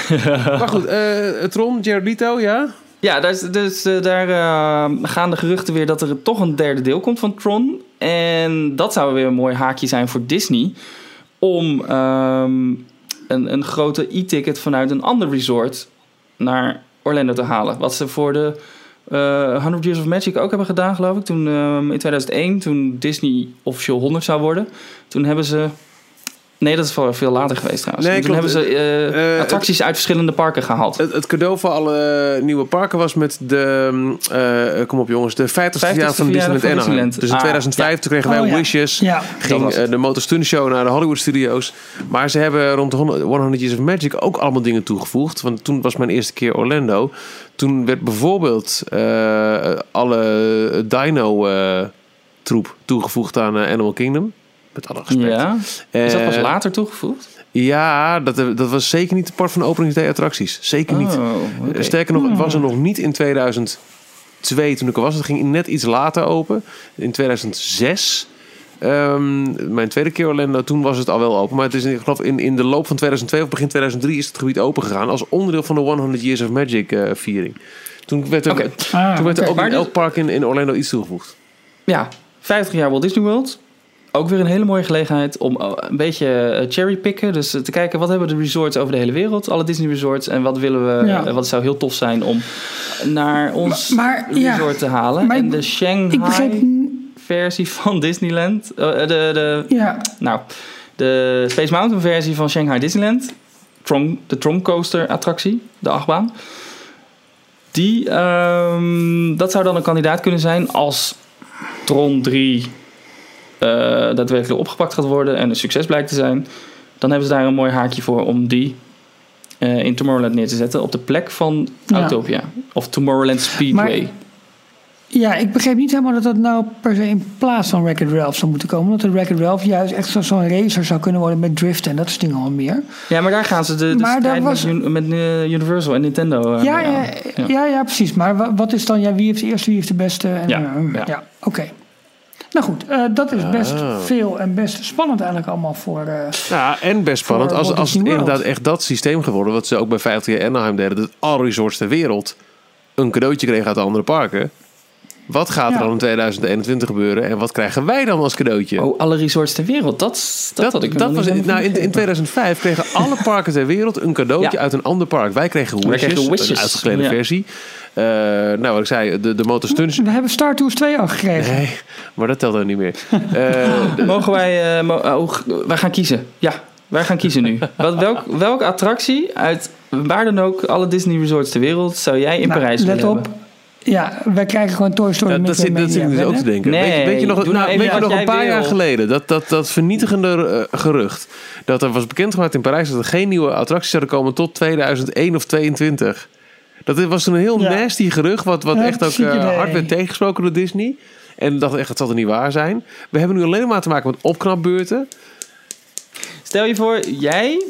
[0.58, 2.74] maar goed, eh Tron, Jared Leto, ja?
[3.04, 3.20] Ja,
[3.50, 7.18] dus, eh, daar eh, gaan de geruchten weer dat er toch een derde deel komt
[7.18, 7.82] van Tron.
[7.98, 10.72] En dat zou weer een mooi haakje zijn voor Disney.
[11.38, 12.68] Om ehm,
[13.28, 15.88] een, een grote e-ticket vanuit een ander resort
[16.36, 17.78] naar Orlando te halen.
[17.78, 18.60] Wat ze voor de
[19.08, 21.24] eh 100 Years of Magic ook hebben gedaan, geloof ik.
[21.24, 24.68] Toen, ehm, in 2001, toen Disney officieel 100 zou worden.
[25.08, 25.68] Toen hebben ze...
[26.64, 28.08] Nee, dat is veel later geweest trouwens.
[28.08, 28.52] Nee, toen klopt.
[28.52, 30.96] hebben ze eh, Eh, attracties uit verschillende parken gehaald.
[30.96, 34.16] Het, het cadeau voor alle nieuwe parken was met de,
[34.78, 37.10] eh, kom op jongens, de 50ste verjaardag van Disneyland Anaheim.
[37.10, 38.54] Dus in Ah, 2005 toen kregen wij Oh, ja.
[38.56, 38.98] Wishes.
[38.98, 39.22] Ja.
[39.38, 41.72] Ging de Motor Studio Show naar de Hollywood Studios.
[42.08, 45.40] Maar ze hebben rond de 100 100 Years of Magic ook allemaal dingen toegevoegd.
[45.40, 47.10] Want toen was mijn eerste keer Orlando.
[47.54, 48.82] Toen werd bijvoorbeeld
[49.90, 54.32] alle Dino-troep toegevoegd aan Animal Kingdom.
[54.74, 55.28] Met alle respect.
[55.28, 55.56] Ja.
[55.90, 57.28] Is dat pas Eh, later toegevoegd?
[57.50, 60.58] Ja, dat, dat was zeker niet de part van de openingsday attracties.
[60.62, 61.16] Zeker niet.
[61.16, 61.82] Oh, oké.
[61.82, 65.14] Sterker nog, het was er nog niet in 2002 toen ik er was.
[65.14, 66.64] Het ging net iets later open.
[66.94, 68.26] In 2006,
[68.78, 71.56] ehm, mijn tweede keer Orlando, toen was het al wel open.
[71.56, 74.26] Maar het is, ik geloof in, in de loop van 2002 of begin 2003 is
[74.26, 75.08] het gebied open gegaan.
[75.08, 77.56] Als onderdeel van de 100 Years of Magic eh, viering.
[78.06, 78.70] Toen werd er.
[78.92, 79.60] Ah, toen werd er oké.
[79.60, 81.36] ook in elk park in, in Orlando iets toegevoegd.
[81.84, 82.08] Ja,
[82.40, 83.58] 50 jaar Walt Disney World.
[84.16, 87.32] Ook weer een hele mooie gelegenheid om eh, een beetje eh, cherrypicken.
[87.32, 90.28] Dus eh, te kijken wat hebben de resorts over de hele wereld, alle Disney resorts.
[90.28, 91.32] En wat willen we, Ja.
[91.32, 92.40] wat zou heel tof zijn om
[93.04, 94.52] naar ons Maar- maar, ja.
[94.56, 95.26] resort te halen.
[95.26, 96.62] Maar en de Shanghai Ik begreep...
[97.16, 98.72] versie van Disneyland.
[98.76, 100.40] de, de, Ja, nou,
[100.96, 103.32] de Space Mountain versie van Shanghai Disneyland.
[103.82, 106.32] Tron, de Tron Coaster attractie, de achtbaan.
[107.70, 111.14] Die, ehm, dat zou dan een kandidaat kunnen zijn als
[111.84, 112.68] Tron 3 eh,
[114.14, 116.46] daadwerkelijk opgepakt gaat worden en een succes blijkt te zijn.
[116.98, 118.74] Dan hebben ze daar een mooi haakje voor om die
[119.58, 121.96] eh, in Tomorrowland neer te zetten op de plek van Ja.
[122.00, 122.40] Autopia.
[122.72, 124.00] Of Tomorrowland Speedway.
[124.00, 124.10] Maar-
[125.06, 128.36] ja, ik begreep niet helemaal dat dat nou per se in plaats van Wreck-It Ralph
[128.36, 128.90] zou moeten komen.
[128.90, 131.96] Dat de Wreck-It Ralph juist echt zo- zo'n racer zou kunnen worden met driften en
[131.96, 132.82] dat soort dingen al meer.
[133.08, 135.94] Ja, maar daar gaan ze de, de Maar daar strijd was- met, met eh, Universal
[135.94, 137.04] en Nintendo eh, Ja, ja,
[137.46, 137.66] ja.
[137.66, 138.12] ja, precies.
[138.12, 140.28] Maar wa- wat is dan, ja, wie heeft de eerste, wie heeft de beste?
[140.28, 141.02] En, Ja, eh, ja.
[141.06, 141.22] ja.
[141.40, 141.68] oké.
[142.54, 143.98] Nou goed, eh, dat is best Ah.
[144.00, 146.00] veel en best spannend eigenlijk allemaal voor...
[146.06, 149.76] eh, Ja, en best spannend als, als het inderdaad echt dat systeem geworden, wat ze
[149.76, 152.36] ook bij 50 jaar Anaheim deden, dat alle resorts ter wereld
[152.94, 154.50] een cadeautje kregen uit de andere parken.
[155.26, 155.78] Wat gaat er Ja.
[155.78, 158.82] dan in 2021 gebeuren en wat krijgen wij dan als cadeautje?
[158.82, 159.98] Oh, alle resorts ter wereld.
[159.98, 160.12] Dat,
[160.54, 161.90] dat, dat, had ik dat was, nou, in, in begrepen.
[161.90, 164.58] 2005 kregen alle parken ter wereld een cadeautje Ja.
[164.62, 165.32] uit een ander park.
[165.32, 167.08] Wij kregen Wij Wishes, kregen Wishes, een uitgeklede ja.
[167.08, 167.44] versie.
[167.92, 169.98] Eh, nou, wat ik zei, de, de Motor Stunts.
[169.98, 171.54] we hebben Star Tours 2 al gekregen.
[171.54, 171.68] Nee,
[172.14, 172.94] maar dat telt ook niet meer.
[173.32, 174.78] Eh, Mogen wij...
[174.78, 175.32] eh, mo- oh,
[175.66, 176.26] wij gaan kiezen.
[176.38, 176.52] Ja,
[176.88, 177.58] wij gaan kiezen nu.
[177.76, 182.38] Wat, welk, welke attractie uit waar dan ook alle Disney resorts ter wereld zou jij
[182.40, 183.28] in Nou, Parijs let willen op.
[183.84, 186.42] Ja, wij krijgen gewoon Toy Story Ja, dat zit, dat zit ik dus ook te
[186.44, 186.70] denken.
[186.70, 188.46] Nee, weet, je, weet je nog, nou nou, weet je nog een paar wil.
[188.46, 191.26] jaar geleden, dat, dat, dat vernietigende eh, gerucht,
[191.64, 195.34] dat er was bekendgemaakt in Parijs dat er geen nieuwe attracties zouden komen tot 2001
[195.36, 196.28] of 22.
[196.84, 197.68] Dat was toen een heel Ja.
[197.68, 200.96] nasty gerucht, wat, wat echt ook eh, hard werd tegengesproken door Disney.
[201.36, 202.84] En dacht echt, het zal er niet waar zijn.
[203.10, 205.08] We hebben nu alleen maar te maken met opknapbeurten.
[206.42, 207.62] Stel je voor, jij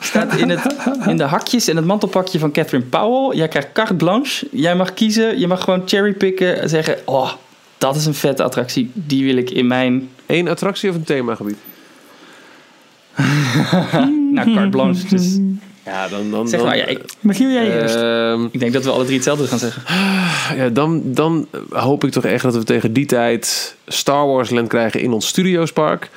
[0.00, 3.36] staat in, het, in de hakjes en het mantelpakje van Catherine Powell.
[3.36, 4.48] Jij krijgt carte blanche.
[4.50, 5.38] Jij mag kiezen.
[5.38, 6.98] Je mag gewoon cherrypicken en zeggen...
[7.04, 7.32] Oh,
[7.78, 8.90] dat is een vette attractie.
[8.94, 10.08] Die wil ik in mijn...
[10.26, 11.56] Eén attractie of een themagebied?
[14.32, 15.06] Nou, carte blanche.
[15.08, 15.38] Dus
[15.84, 16.30] Ja, dan...
[16.30, 17.94] dan, zeg dan maar, ja, ik, Michiel, jij eerst.
[17.94, 19.82] ehm, ik denk dat we alle drie hetzelfde gaan zeggen.
[20.56, 24.68] Ja, dan, dan hoop ik toch echt dat we tegen die tijd Star Wars Land
[24.68, 26.10] krijgen in ons Studiospark.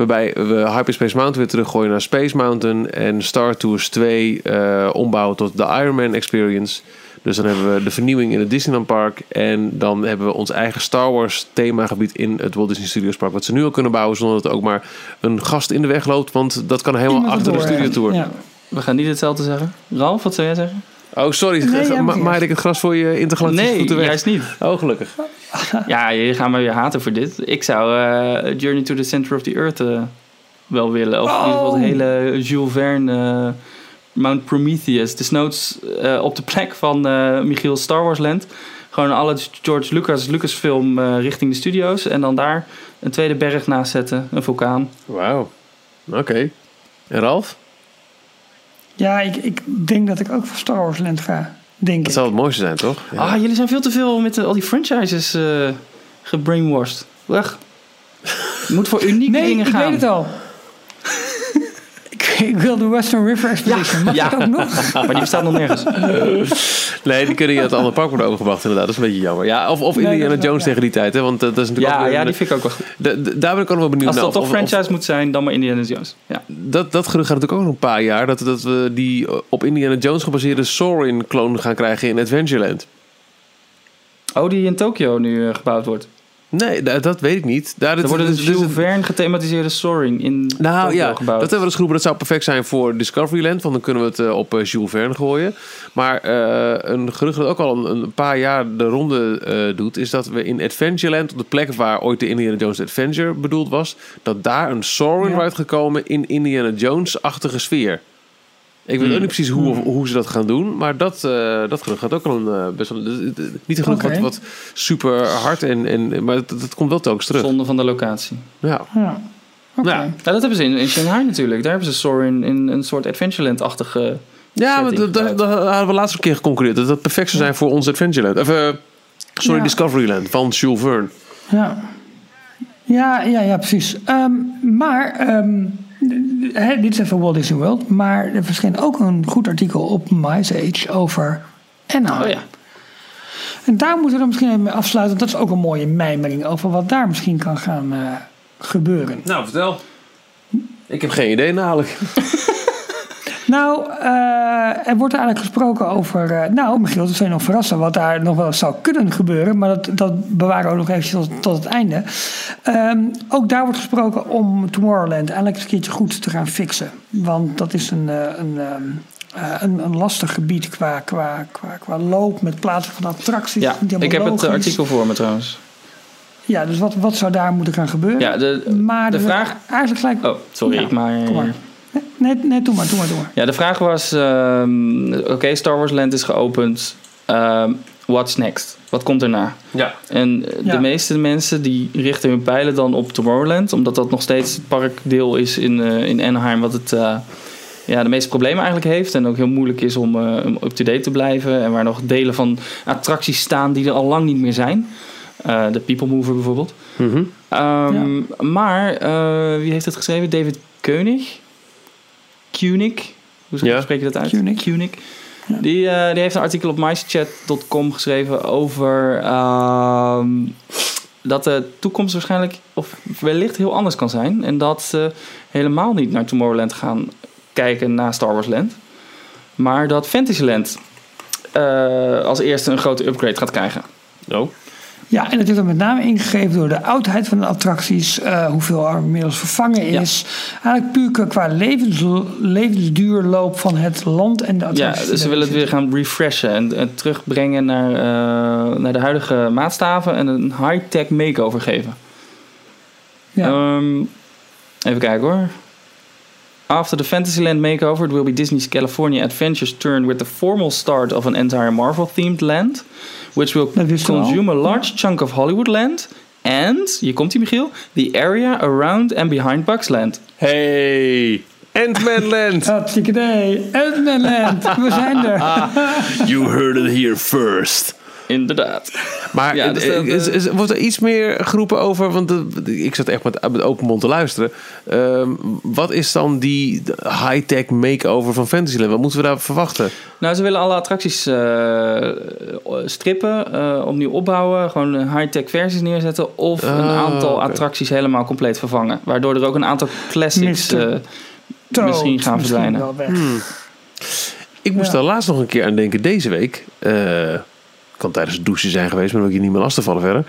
[0.00, 2.90] Waarbij we Hyperspace Mountain weer teruggooien naar Space Mountain.
[2.90, 6.80] En Star Tours 2 eh, ombouwen tot de Iron Man Experience.
[7.22, 9.22] Dus dan hebben we de vernieuwing in het Disneyland Park.
[9.28, 13.32] En dan hebben we ons eigen Star Wars themagebied in het Walt Disney Studios Park.
[13.32, 14.88] Wat ze nu al kunnen bouwen zonder dat er ook maar
[15.20, 16.32] een gast in de weg loopt.
[16.32, 18.14] Want dat kan helemaal Iemand achter de Studio Tour.
[18.14, 18.30] Ja.
[18.68, 19.72] We gaan niet hetzelfde zeggen.
[19.88, 20.82] Ralf, wat zou jij zeggen?
[21.14, 21.62] Oh, sorry.
[21.64, 24.06] Nee, Ma- Maaide ik het gras voor je intergalactische Nee, voeten weg?
[24.06, 24.42] juist niet.
[24.60, 25.08] Oh, gelukkig.
[25.86, 27.34] Ja, je gaat me weer haten voor dit.
[27.48, 30.02] Ik zou eh, Journey to the Center of the Earth eh,
[30.66, 31.22] wel willen.
[31.22, 31.82] Of in ieder geval de Oh.
[31.82, 33.52] hele Jules Verne eh,
[34.12, 35.16] Mount Prometheus.
[35.16, 38.46] Desnoods eh op de plek van eh Michiel Star Wars Land.
[38.90, 42.06] Gewoon alle George Lucas Lucasfilm eh richting de studio's.
[42.06, 42.66] En dan daar
[42.98, 44.28] een tweede berg naast zetten.
[44.32, 44.90] Een vulkaan.
[45.04, 45.50] Wauw.
[46.12, 46.50] Oké.
[47.08, 47.56] En Ralf?
[49.00, 51.54] Ja, ik, ik denk dat ik ook voor Star Wars Land ga.
[51.76, 52.12] Denk Dat ik.
[52.12, 52.98] zou het mooiste zijn, toch?
[53.12, 53.18] Ja.
[53.18, 55.68] Ah, jullie zijn veel te veel met eh, al die franchises eh
[56.22, 57.06] gebrainwashed.
[57.26, 57.58] Weg.
[58.68, 59.80] Je moet voor unieke Nee, dingen ik gaan.
[59.90, 60.26] weet het al.
[62.40, 64.02] Ik, ik wil de Western River Expedition.
[64.04, 64.28] Mag ja.
[64.28, 64.92] dat ook nog?
[64.92, 65.84] Maar die bestaat nog nergens.
[67.04, 68.86] Nee, die kunnen je het andere park worden overgebracht, inderdaad.
[68.86, 69.46] Dat is een beetje jammer.
[69.46, 70.66] Ja, of of Nee, Indiana wel- Jones ja.
[70.66, 71.20] tegen die tijd, hè?
[71.20, 72.84] Want eh, dat is natuurlijk ook Ja, weer ja, die vind ik ook wel goed.
[72.96, 74.24] Da- da- daar ben ik ook nog wel benieuwd Als naar.
[74.24, 76.16] dat toch Of- of- franchise moet zijn, dan maar Indiana Jones.
[76.26, 76.42] Ja.
[76.46, 78.26] dat, dat gerucht gaat natuurlijk ook nog een paar jaar.
[78.26, 82.86] Dat, dat we die op Indiana Jones gebaseerde Soarin-kloon gaan krijgen in Adventureland.
[84.34, 86.08] Oh, die in Tokio nu eh, gebouwd wordt.
[86.52, 87.74] Nee, da- dat weet ik niet.
[87.78, 91.16] Daar Er dit- wordt een dit- dit- Jules Verne gethematiseerde Soaring in Nou ja, dat
[91.16, 91.40] gebouwd.
[91.40, 91.94] hebben we dus geroepen.
[91.96, 93.62] Dat zou perfect zijn voor Discoveryland.
[93.62, 95.54] Want dan kunnen we het eh, op eh, Jules Verne gooien.
[95.92, 99.96] Maar eh, een gerucht dat ook al een, een paar jaar de ronde eh, doet...
[99.96, 103.68] is dat we in Adventureland, op de plek waar ooit de Indiana Jones Adventure bedoeld
[103.68, 103.96] was...
[104.22, 105.40] dat daar een Soarin Ja.
[105.40, 108.00] uit gekomen in Indiana Jones-achtige sfeer.
[108.90, 109.14] Ik weet Hmm.
[109.14, 110.76] ook niet precies hoe, hoe ze dat gaan doen.
[110.76, 112.46] Maar dat, eh, dat gaat ook al een...
[112.46, 112.98] eh, best wel,
[113.64, 114.40] niet een wat, wat
[114.72, 115.86] super hard en...
[115.86, 117.40] en maar dat, dat komt wel telkens terug.
[117.42, 118.36] Zonde van de locatie.
[118.58, 118.80] Ja.
[118.94, 119.20] Ja.
[119.74, 119.90] Oké.
[119.90, 120.02] Ja.
[120.02, 121.62] Ja, dat hebben ze in, in Shanghai natuurlijk.
[121.62, 124.16] Daar hebben ze Soaring in een soort Adventureland-achtige...
[124.52, 126.76] Ja, maar dat, dat, hadden we laatst een keer geconcurreerd.
[126.76, 128.38] Dat dat perfect zou zijn voor ons Adventureland.
[128.38, 128.68] Of, eh,
[129.34, 129.62] sorry, Ja.
[129.64, 131.08] Discoveryland van Jules Verne.
[131.50, 131.80] Ja.
[132.84, 133.96] Ja, ja, ja, precies.
[134.04, 134.32] Ehm,
[134.76, 135.64] maar, ehm,
[136.52, 137.88] hè, dit is even Walt Disney World.
[137.88, 141.42] Maar er verscheen ook een goed artikel op MySage over
[141.86, 142.22] Anaheim.
[142.22, 142.42] Oh ja.
[143.64, 145.18] En daar moeten we dan misschien even mee afsluiten.
[145.18, 147.98] Dat is ook een mooie mijmering over wat daar misschien kan gaan eh,
[148.58, 149.20] gebeuren.
[149.24, 149.80] Nou, vertel.
[150.86, 151.98] Ik heb geen idee namelijk.
[153.50, 156.30] Nou, eh, er wordt eigenlijk gesproken over.
[156.32, 159.58] eh, nou, Michiel, dat je nog verrassen wat daar nog wel zou kunnen gebeuren.
[159.58, 162.02] Maar dat, dat bewaren we ook nog eventjes tot, tot het einde.
[162.62, 162.98] Ehm,
[163.28, 166.90] ook daar wordt gesproken om Tomorrowland eigenlijk eens een keertje goed te gaan fixen.
[167.08, 168.82] Want dat is een, eh, een, ehm,
[169.44, 173.62] eh, een, een lastig gebied qua, qua, qua, qua loop met plaatsen van attracties.
[173.62, 175.58] Ja, ik heb het artikel voor me trouwens.
[176.44, 178.20] Ja, dus wat, wat zou daar moeten gaan gebeuren?
[178.20, 179.56] Ja, de, maar de vraag...
[179.66, 180.26] Eigenlijk gelijk.
[180.26, 181.24] Oh, sorry, ik maar...
[181.24, 181.54] Kom maar.
[182.16, 183.30] Nee, nee, doe maar, doe maar, doe maar.
[183.34, 186.96] Ja, de vraag was: ehm, oké, Star Wars Land is geopend.
[187.24, 187.72] Ehm,
[188.06, 188.78] what's next?
[188.88, 189.56] Wat komt erna?
[189.70, 189.94] Ja.
[190.08, 190.72] En Ja.
[190.72, 194.68] de meeste mensen die richten hun pijlen dan op Tomorrowland, omdat dat nog steeds het
[194.68, 197.16] parkdeel is in, eh, in Anaheim, wat het eh,
[197.86, 199.14] ja, de meeste problemen eigenlijk heeft.
[199.14, 201.62] En ook heel moeilijk is om eh, om up-to-date te blijven.
[201.62, 204.88] En waar nog delen van attracties staan die er al lang niet meer zijn.
[205.36, 206.74] Eh, de People Mover bijvoorbeeld.
[206.96, 207.22] Mhm.
[207.48, 210.30] Ehm, Maar eh, wie heeft het geschreven?
[210.30, 211.38] David Koenig?
[212.58, 213.12] Koenig?
[213.48, 213.80] Hoe Ja.
[213.80, 214.30] spreek je dat uit?
[214.30, 214.62] Koenig.
[214.62, 214.90] Koenig.
[215.60, 220.28] Die, eh, die heeft een artikel op mychat.com geschreven over ehm,
[221.22, 224.44] dat de toekomst waarschijnlijk of wellicht heel anders kan zijn.
[224.44, 225.12] En dat ze
[225.50, 227.08] helemaal niet naar Tomorrowland gaan
[227.52, 228.72] kijken na Star Wars Land.
[229.54, 230.78] Maar dat Fantasyland
[231.52, 233.82] eh, als eerste een grote upgrade gaat krijgen.
[234.28, 234.50] Oh.
[235.10, 238.46] Ja, en het is dan met name ingegeven door de oudheid van de attracties, eh,
[238.46, 240.24] hoeveel er inmiddels vervangen is.
[240.62, 242.04] Eigenlijk puur qua levens,
[242.40, 245.08] levensduurloop van het land en de Ja, attracties.
[245.08, 249.48] dus ze willen het weer gaan refreshen en, en terugbrengen naar, eh, naar de huidige
[249.52, 251.94] maatstaven en een high-tech makeover geven.
[253.30, 253.46] Ja.
[253.48, 253.96] Ehm,
[254.82, 255.48] even kijken hoor.
[256.70, 261.12] After the Fantasyland makeover, it will be Disney's California Adventures turn with the formal start
[261.12, 262.84] of an entire Marvel-themed land,
[263.34, 266.06] which will consume a large chunk of Hollywood land
[266.44, 270.20] and, hier komt hij Michiel, the area around and behind Bugsland.
[270.36, 271.42] Hey,
[271.72, 272.66] Ant-Man Land.
[272.76, 273.68] Hartstikke idee.
[273.72, 275.38] Ant-Man-land, we zijn er.
[276.30, 277.99] You heard it here first.
[278.30, 278.90] Inderdaad.
[279.32, 282.10] Maar Ja, eh, dus dat, is, is- wordt er iets meer geroepen over?
[282.12, 284.50] Want de- ik zat echt met, met open mond te luisteren.
[284.88, 285.28] Ehm,
[285.62, 288.90] wat is dan die high-tech makeover van Fantasyland?
[288.90, 289.88] Wat moeten we daar verwachten?
[290.18, 292.08] Nou, ze willen alle attracties eh,
[292.84, 298.24] strippen, eh, opnieuw opbouwen, gewoon een high-tech versies neerzetten of een Ah, aantal attracties helemaal
[298.24, 299.00] compleet vervangen.
[299.04, 300.86] Waardoor er ook een aantal classics eh,
[301.86, 302.80] misschien gaan verdwijnen.
[302.80, 303.08] wel weg.
[304.62, 304.98] Ik moest Ja.
[304.98, 306.64] er laatst nog een keer aan denken deze week.
[306.78, 307.34] Eh
[308.00, 310.24] kan tijdens het douchen zijn geweest, maar ik je niet meer lastig vallen verder.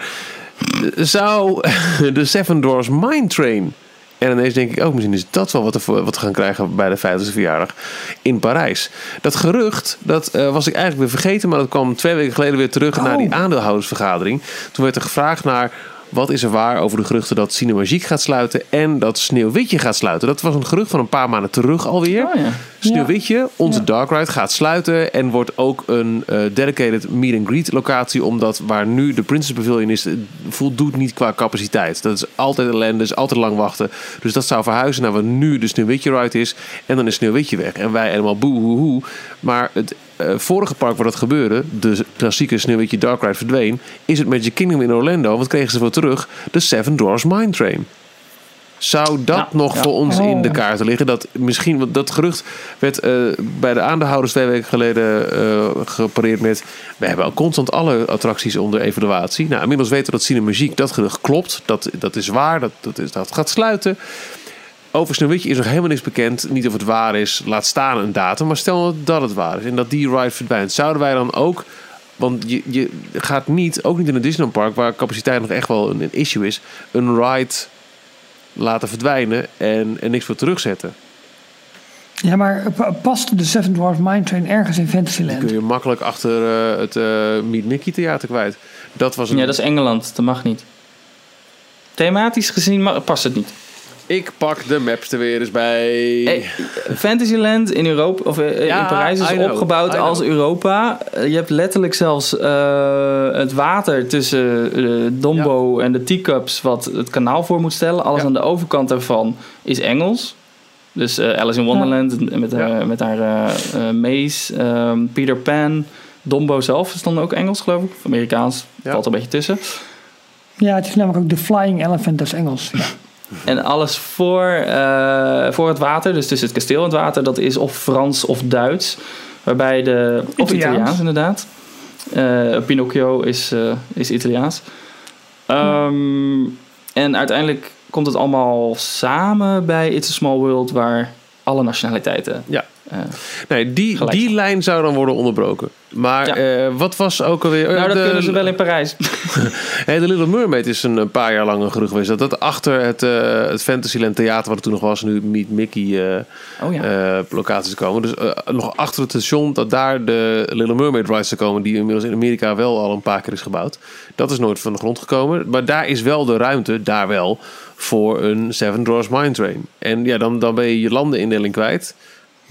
[0.95, 1.61] Zou
[2.13, 3.73] de Seven Doors Mine Train.
[4.17, 6.75] En ineens denk ik ook, misschien is dat wel wat, er wat we gaan krijgen
[6.75, 7.75] bij de 50ste verjaardag
[8.21, 8.89] in Parijs.
[9.21, 12.57] Dat gerucht, dat eh, was ik eigenlijk weer vergeten, maar dat kwam twee weken geleden
[12.57, 13.03] weer terug Oh.
[13.03, 14.41] naar die aandeelhoudersvergadering.
[14.71, 15.71] Toen werd er gevraagd naar
[16.11, 19.95] wat is er waar over de geruchten dat Cinemagique gaat sluiten en dat Sneeuwwitje gaat
[19.95, 20.27] sluiten.
[20.27, 22.25] Dat was een gerucht van een paar maanden terug alweer.
[22.25, 22.51] Oh ja.
[22.79, 23.85] Sneeuwwitje, onze Ja.
[23.85, 28.61] Dark Ride, gaat sluiten en wordt ook een eh, dedicated meet and greet locatie, omdat
[28.65, 30.13] waar nu de Princess Pavilion is, eh,
[30.49, 32.01] voldoet niet qua capaciteit.
[32.01, 33.91] Dat is altijd ellende, is altijd lang wachten.
[34.21, 36.55] Dus dat zou verhuizen naar waar nu de Sneeuwwitje Ride is
[36.85, 37.73] en dan is Sneeuwwitje weg.
[37.73, 39.01] En wij helemaal boehoehoe.
[39.39, 39.95] Maar het
[40.37, 44.81] vorige park waar dat gebeurde, de klassieke Sneeuwwitje Dark Ride verdween, is het Magic Kingdom
[44.81, 45.37] in Orlando.
[45.37, 46.27] Wat kregen ze voor terug?
[46.51, 47.85] De Seven Doors Mine Train.
[48.77, 49.81] Zou dat Ja, nog ja.
[49.81, 50.53] voor ons in de Oh.
[50.53, 51.05] kaarten liggen?
[51.05, 52.43] Dat misschien, want dat gerucht
[52.79, 56.63] werd eh, bij de aandeelhouders twee weken geleden eh, gepareerd met.
[56.97, 59.47] We hebben al constant alle attracties onder evaluatie.
[59.47, 61.61] Nou, inmiddels weten we dat Cinemagique dat gerucht klopt.
[61.65, 63.97] Dat, dat is waar, dat, dat, is, dat gaat sluiten.
[64.91, 66.49] Over Sneeuwwitje is nog helemaal niks bekend.
[66.49, 68.47] Niet of het waar is, laat staan een datum.
[68.47, 70.71] Maar stel dat het waar is en dat die ride verdwijnt.
[70.71, 71.65] Zouden wij dan ook...
[72.15, 74.75] Want je, je gaat niet, ook niet in een Disneyland park...
[74.75, 76.61] waar capaciteit nog echt wel een, een issue is...
[76.91, 77.53] een ride
[78.53, 80.93] laten verdwijnen en, en niks voor terugzetten.
[82.15, 85.49] Ja, maar pa- past de Seven Dwarfs Mine Train ergens in Die kun Fantasyland?
[85.49, 88.57] je makkelijk achter eh, het eh Meet Mickey theater kwijt.
[88.93, 89.37] Dat was een...
[89.37, 90.11] Ja, dat is Engeland.
[90.15, 90.63] Dat mag niet.
[91.93, 93.53] Thematisch gezien past het niet.
[94.11, 95.85] Ik pak de maps er weer eens bij.
[96.25, 96.43] Hey,
[96.95, 100.21] Fantasyland in Europa of eh, Ja, in Parijs is know, opgebouwd als.
[100.21, 100.97] Europa.
[101.13, 106.85] Eh, je hebt letterlijk zelfs eh, het water tussen eh, Dombo en de teacups wat
[106.85, 108.03] het kanaal voor moet stellen.
[108.03, 108.25] Alles Ja.
[108.27, 110.35] aan de overkant daarvan is Engels.
[110.91, 112.85] Dus eh, Alice in Wonderland met haar, Ja.
[112.85, 113.49] met haar
[113.95, 115.85] Maze, ehm, Peter Pan,
[116.21, 117.89] Dombo zelf is dan ook Engels geloof ik.
[117.97, 118.91] Of Amerikaans, Ja.
[118.91, 119.59] valt er een beetje tussen.
[120.57, 122.71] Ja, het is namelijk ook de Flying Elephant, dat is Engels.
[123.45, 127.37] En alles voor, eh, voor het water, dus tussen het kasteel en het water, dat
[127.37, 128.97] is of Frans of Duits.
[129.43, 130.23] Waarbij de.
[130.25, 130.53] Of Italiaans.
[130.53, 131.47] Italiaans, inderdaad.
[132.13, 134.61] Eh, Pinocchio is, eh, is Italiaans.
[135.45, 136.43] Ehm,
[136.93, 141.11] en uiteindelijk komt het allemaal samen bij It's a Small World, waar
[141.43, 142.43] alle nationaliteiten.
[142.47, 142.65] Ja.
[143.47, 144.17] Nee, die, Gelijk.
[144.17, 145.69] die lijn zou dan worden onderbroken.
[145.89, 146.35] Maar Ja.
[146.65, 147.67] eh, wat was ook alweer...
[147.69, 148.95] eh, nou, dat de, kunnen ze wel in Parijs.
[149.85, 152.09] Hey, de Little Mermaid is een, een paar jaar lang een gerucht geweest.
[152.09, 155.49] Dat dat achter het, eh het Fantasyland Theater, wat er toen nog was, nu Meet
[155.51, 156.25] Mickey
[156.63, 157.23] Oh ja.
[157.29, 158.01] locaties komen.
[158.01, 158.11] Dus
[158.51, 162.13] nog achter het station, dat daar de Little Mermaid rides te komen, die inmiddels in
[162.13, 163.77] Amerika wel al een paar keer is gebouwd.
[164.15, 165.49] Dat is nooit van de grond gekomen.
[165.49, 167.39] Maar daar is wel de ruimte, daar wel,
[167.75, 169.65] voor een Seven Dwarfs Mine Train.
[169.77, 171.95] En ja, dan, dan ben je je landenindeling kwijt.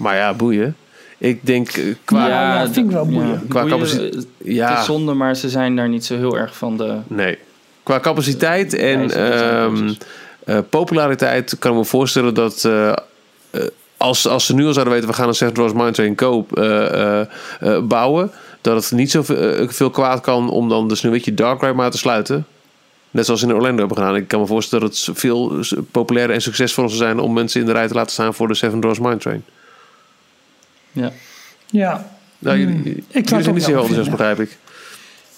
[0.01, 0.75] Maar ja, boeien.
[1.17, 2.27] Ik denk eh, qua...
[2.27, 3.41] Ja, dat vind ik wel boeiend.
[3.47, 6.57] Qua boeien, capaciteit- Het Ja, is zonde, maar ze zijn daar niet zo heel erg
[6.57, 6.95] van de...
[7.07, 7.37] nee.
[7.83, 9.93] Qua capaciteit en ehm,
[10.45, 12.65] eh, populariteit kan ik me voorstellen dat...
[12.65, 12.95] eh, eh,
[13.97, 16.57] als, als ze nu al zouden weten, we gaan een Seven Dwarfs Mine Train koop
[16.57, 17.27] eh, eh,
[17.59, 18.31] eh, bouwen...
[18.61, 21.91] dat het niet zoveel eh, veel kwaad kan om dan de Sneeuwwitje Dark Ride maar
[21.91, 22.45] te sluiten...
[23.13, 24.15] Net zoals ze in Orlando hebben gedaan.
[24.15, 25.53] Ik kan me voorstellen dat het veel
[25.91, 28.53] populairder en succesvoller zou zijn om mensen in de rij te laten staan voor de
[28.53, 29.43] Seven Dwarfs Mine Train.
[30.91, 31.11] Ja.
[31.69, 32.05] Ja.
[32.39, 32.73] Nou, Hmm.
[32.83, 34.57] jullie, Ik jullie zijn niet zo enthousiast, begrijp ik.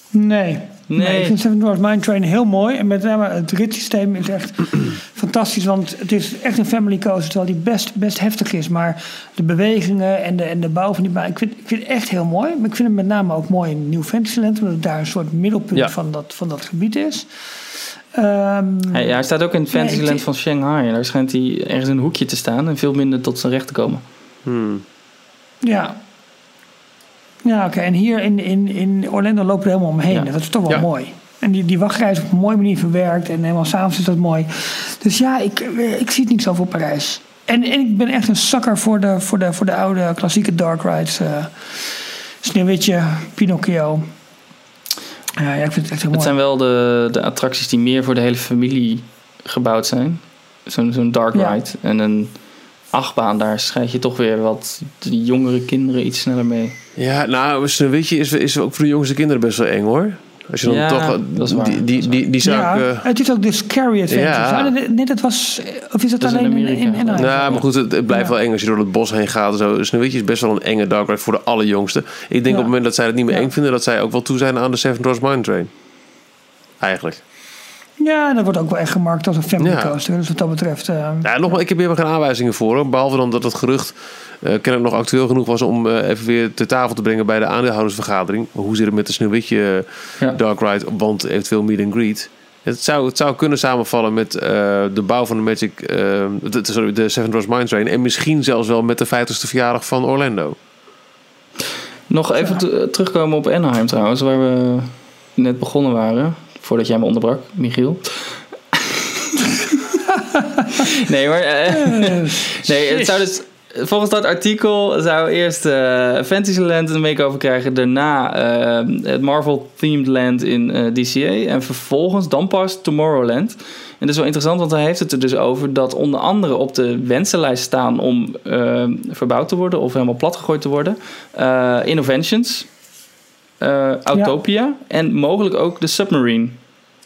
[0.09, 0.43] Nee.
[0.85, 1.07] nee.
[1.07, 1.19] Nee.
[1.19, 2.77] ik vind Seven Dwarfs Mine Train heel mooi.
[2.77, 4.51] En met name het ritssysteem is echt
[5.13, 5.65] fantastisch.
[5.65, 7.29] Want het is echt een family coaster.
[7.31, 8.67] Terwijl die best, best heftig is.
[8.69, 9.03] Maar
[9.35, 11.25] de bewegingen en de, en de bouw van die baan...
[11.29, 12.53] Ik vind, ik vind het echt heel mooi.
[12.57, 14.57] Maar ik vind het met name ook mooi in New Fantasyland.
[14.59, 15.89] Omdat het daar een soort middelpunt Ja.
[15.89, 17.25] van, dat, van dat gebied is.
[18.11, 20.87] Ehm, Hij, hij staat ook in het Fantasyland van Shanghai.
[20.87, 23.53] En daar schijnt hij ergens in een hoekje te staan en veel minder tot zijn
[23.53, 23.99] recht te komen.
[24.43, 24.83] Hmm.
[25.63, 25.95] Ja.
[27.41, 27.79] Ja, oké.
[27.79, 30.23] En hier in, in, in Orlando lopen we helemaal omheen.
[30.25, 30.31] Ja.
[30.31, 30.79] Dat is toch wel Ja.
[30.79, 31.13] mooi.
[31.39, 33.29] En die, die wachtrij is op een mooie manier verwerkt.
[33.29, 34.45] En helemaal s'avonds is dat mooi.
[34.99, 37.21] Dus ja, ik, eh, ik zie het niet zo voor Parijs.
[37.45, 40.55] En, en ik ben echt een zakker voor de, voor de, voor de oude klassieke
[40.55, 41.19] dark rides.
[41.19, 41.45] eh
[42.39, 43.01] Sneeuwwitje,
[43.33, 44.03] Pinocchio.
[45.41, 46.21] Ja, ja, ik vind het echt heel Het mooi.
[46.21, 49.03] zijn wel de, de attracties die meer voor de hele familie
[49.43, 50.19] gebouwd zijn.
[50.63, 51.51] Zo'n zo'n dark Ja.
[51.53, 51.69] ride.
[51.81, 52.29] En een
[52.93, 56.71] achtbaan, daar schrijf je toch weer wat de jongere kinderen iets sneller mee.
[56.93, 60.13] Ja, nou, Sneeuwwitje is, is ook voor de jongste kinderen best wel eng hoor.
[60.51, 61.01] Als je dan Ja, toch...
[61.01, 62.81] eh, dat is waar, Die, die, die, die zou ja, ik...
[62.81, 64.37] eh, het is ook de Scary Adventures.
[64.37, 64.69] Ja.
[64.89, 65.61] Nee, dat was...
[65.91, 66.99] Of is dat, Dat is in alleen in, Amerika.
[66.99, 68.33] in nou, maar goed, het, het blijft Ja.
[68.33, 69.51] wel eng als je door het bos heen gaat.
[69.51, 69.83] en Zo.
[69.83, 72.03] Sneeuwwitje is best wel een enge dark ride voor de allerjongste.
[72.29, 72.49] Ik denk Ja.
[72.51, 73.41] op het moment dat zij het niet meer Ja.
[73.41, 73.71] eng vinden...
[73.71, 75.69] dat zij ook wel toe zijn aan de Seven Dwarfs Mine Train.
[76.79, 77.21] Eigenlijk.
[77.95, 79.81] Ja, en dat wordt ook wel echt gemarkt als een family Ja.
[79.81, 80.15] coaster.
[80.17, 80.89] Dus wat dat betreft...
[80.89, 82.75] eh, Ja, nogmaals, ik heb hier geen aanwijzingen voor.
[82.75, 82.89] hoor.
[82.89, 83.93] Behalve dan dat het gerucht
[84.39, 85.61] eh kennelijk nog actueel genoeg was...
[85.61, 88.47] om eh, even weer ter tafel te brengen bij de aandeelhoudersvergadering.
[88.51, 89.85] Hoe zit het met de Sneeuwwitje
[90.19, 90.31] Ja.
[90.31, 92.29] Dark Ride, want eventueel meet and greet.
[92.63, 94.49] Het zou, het zou kunnen samenvallen met eh,
[94.93, 97.87] de bouw van de Magic, de, sorry, de Seven Dwarfs Mine Train.
[97.87, 100.55] En misschien zelfs wel met de 50ste verjaardag van Orlando.
[102.07, 104.75] Nog even te- terugkomen op Anaheim trouwens, waar we
[105.33, 106.35] net begonnen waren.
[106.63, 107.99] Voordat jij me onderbrak, Michiel.
[111.07, 111.41] nee, maar...
[111.41, 111.73] eh,
[112.69, 113.41] nee, het zou dus...
[113.75, 117.73] Volgens dat artikel zou eerst eh Fantasyland een make-over krijgen.
[117.73, 121.51] Daarna eh, het Marvel-themed land in eh, DCA.
[121.51, 123.51] En vervolgens dan pas Tomorrowland.
[123.53, 125.73] En dat is wel interessant, want hij heeft het er dus over...
[125.73, 128.35] dat onder andere op de wensenlijst staan om
[129.09, 129.79] verbouwd te worden...
[129.79, 130.97] of helemaal platgegooid te worden.
[131.85, 132.65] Innovations,
[133.63, 136.47] eh Autopia en mogelijk ook de Submarine.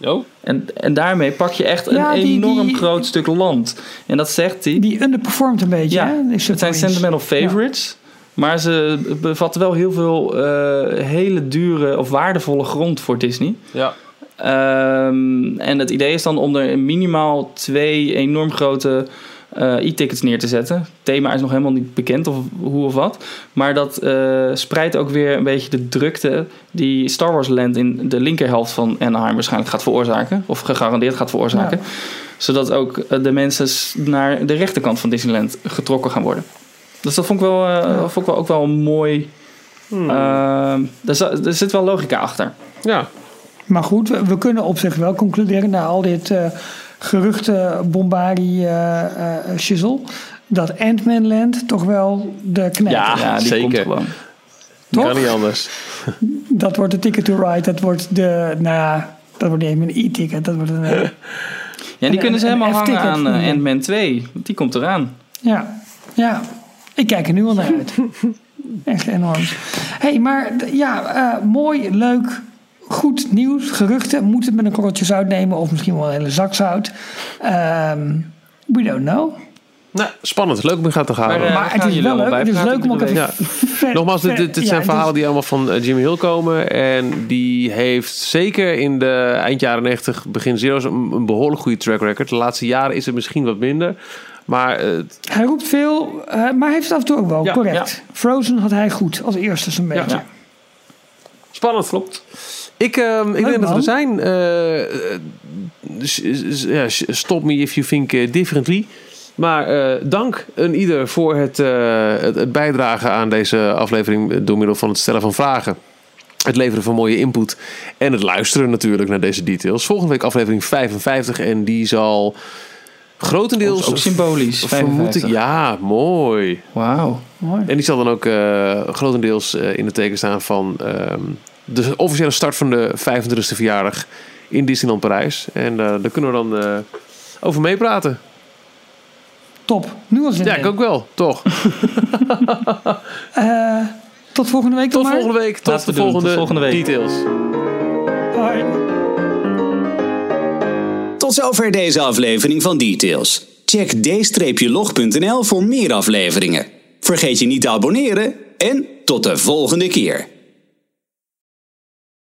[0.01, 0.23] Oh?
[0.41, 3.79] En, en daarmee pak je echt een Ja, die- enorm die- groot stuk land.
[4.05, 4.79] En dat zegt hij.
[4.79, 5.95] die underperformt een beetje.
[5.97, 7.97] Ja, hè, Het zijn sentimental favorites.
[8.33, 13.55] Maar ze bevatten wel heel veel eh, hele dure of waardevolle grond voor Disney.
[13.71, 13.93] Ja.
[14.35, 19.07] Ehm, en het idee is dan om er minimaal twee enorm grote
[19.55, 20.77] e-tickets neer te zetten.
[20.77, 23.23] Het thema is nog helemaal niet bekend of hoe of wat.
[23.53, 28.09] Maar dat eh, spreidt ook weer een beetje de drukte die Star Wars Land in
[28.09, 30.43] de linkerhelft van Anaheim waarschijnlijk gaat veroorzaken.
[30.45, 31.79] Of gegarandeerd gaat veroorzaken.
[32.37, 36.43] Zodat ook eh, de mensen naar de rechterkant van Disneyland getrokken gaan worden.
[37.01, 39.29] Dus dat vond ik wel, eh, vond ik wel ook wel een mooi.
[39.91, 42.53] Ehm, er, er zit wel logica achter.
[42.81, 43.07] Ja.
[43.65, 46.45] Maar goed, we, we kunnen op zich wel concluderen na al dit eh
[46.97, 49.99] geruchten, bombardie, eh eh, shizzle,
[50.47, 53.13] dat Ant-Man Land toch wel de knijp Ja.
[53.15, 53.21] is.
[53.21, 53.61] Ja, die zeker.
[53.63, 54.05] komt gewoon.
[54.89, 55.05] Toch?
[55.05, 55.69] Kan niet anders.
[56.49, 59.87] Dat wordt de ticket to ride, dat wordt de, nou ja, dat wordt niet meer
[59.95, 60.91] een e-ticket, dat wordt een, eh,
[61.99, 64.27] Ja, die En- kunnen ze helemaal en hangen aan eh, Ant-Man 2.
[64.33, 65.15] Want die komt eraan.
[65.41, 65.79] ja,
[66.13, 66.41] ja,
[66.93, 67.93] ik kijk er nu al naar uit.
[68.83, 69.41] Echt enorm.
[69.99, 72.41] hey, maar ja, eh, mooi, leuk,
[72.87, 74.23] goed nieuws, geruchten.
[74.23, 76.91] Moet het met een korreltje zout nemen of misschien wel een hele zak zout?
[77.41, 78.15] Ehm,
[78.65, 79.33] we don't know.
[79.91, 80.63] Nou, spannend.
[80.63, 81.27] Leuk om in gaten te gaan.
[81.27, 82.33] Maar, eh, Maar het is wel leuk.
[82.33, 83.45] Het is leuk om ook iedere even...
[83.77, 86.17] ver- Nogmaals, dit, ver- dit, dit ja, zijn verhalen die allemaal van eh, Jimmy Hill
[86.17, 86.71] komen.
[86.71, 91.77] En die heeft zeker in de eind jaren 90, begin zero's een, een behoorlijk goede
[91.77, 92.29] track record.
[92.29, 93.95] De laatste jaren is het misschien wat minder.
[94.45, 94.87] Maar eh,
[95.31, 97.45] Hij roept veel, maar hij heeft het af en toe ook wel.
[97.45, 98.03] Ja, correct.
[98.13, 100.15] Frozen had hij goed als eerste zo'n beetje.
[100.15, 100.23] Ja.
[101.51, 101.87] spannend.
[101.87, 102.23] Klopt.
[102.77, 104.19] Ik, ehm, ik denk dat we er zijn.
[104.19, 104.83] Eh,
[106.83, 108.85] eh, stop me if you think eh, differently.
[109.37, 114.57] Maar eh, dank een ieder voor het, eh, het, het bijdragen aan deze aflevering door
[114.57, 115.77] middel van het stellen van vragen.
[116.45, 117.57] Het leveren van mooie input.
[117.97, 119.85] En het luisteren natuurlijk naar deze details.
[119.85, 121.39] Volgende week aflevering 55.
[121.39, 122.35] En die zal
[123.17, 123.89] grotendeels.
[123.89, 124.59] Ook symbolisch.
[124.59, 125.21] Vermoed ik.
[125.21, 125.29] 55.
[125.29, 126.61] Ja, mooi.
[126.71, 127.19] Wauw.
[127.37, 127.63] Mooi.
[127.67, 131.21] En die zal dan ook eh, grotendeels eh, in het teken staan van ehm,
[131.69, 134.05] de officiële start van de 25e verjaardag
[134.47, 135.47] in Disneyland Parijs.
[135.53, 136.77] En eh, daar kunnen we dan eh,
[137.39, 138.19] over meepraten.
[139.65, 139.85] Top.
[140.07, 141.41] Nu al zin Ja, ik ook wel, toch?
[143.33, 143.79] Eh,
[144.31, 145.21] tot volgende week dan Tot maar.
[145.21, 145.57] volgende week.
[145.57, 146.03] Tot de doen.
[146.03, 146.85] Tot volgende, volgende week.
[146.85, 147.13] details.
[151.17, 153.45] Tot zover deze aflevering van Details.
[153.65, 153.89] Check
[154.57, 156.65] d-log.nl voor meer afleveringen.
[156.99, 160.27] Vergeet je niet te abonneren en tot de volgende keer.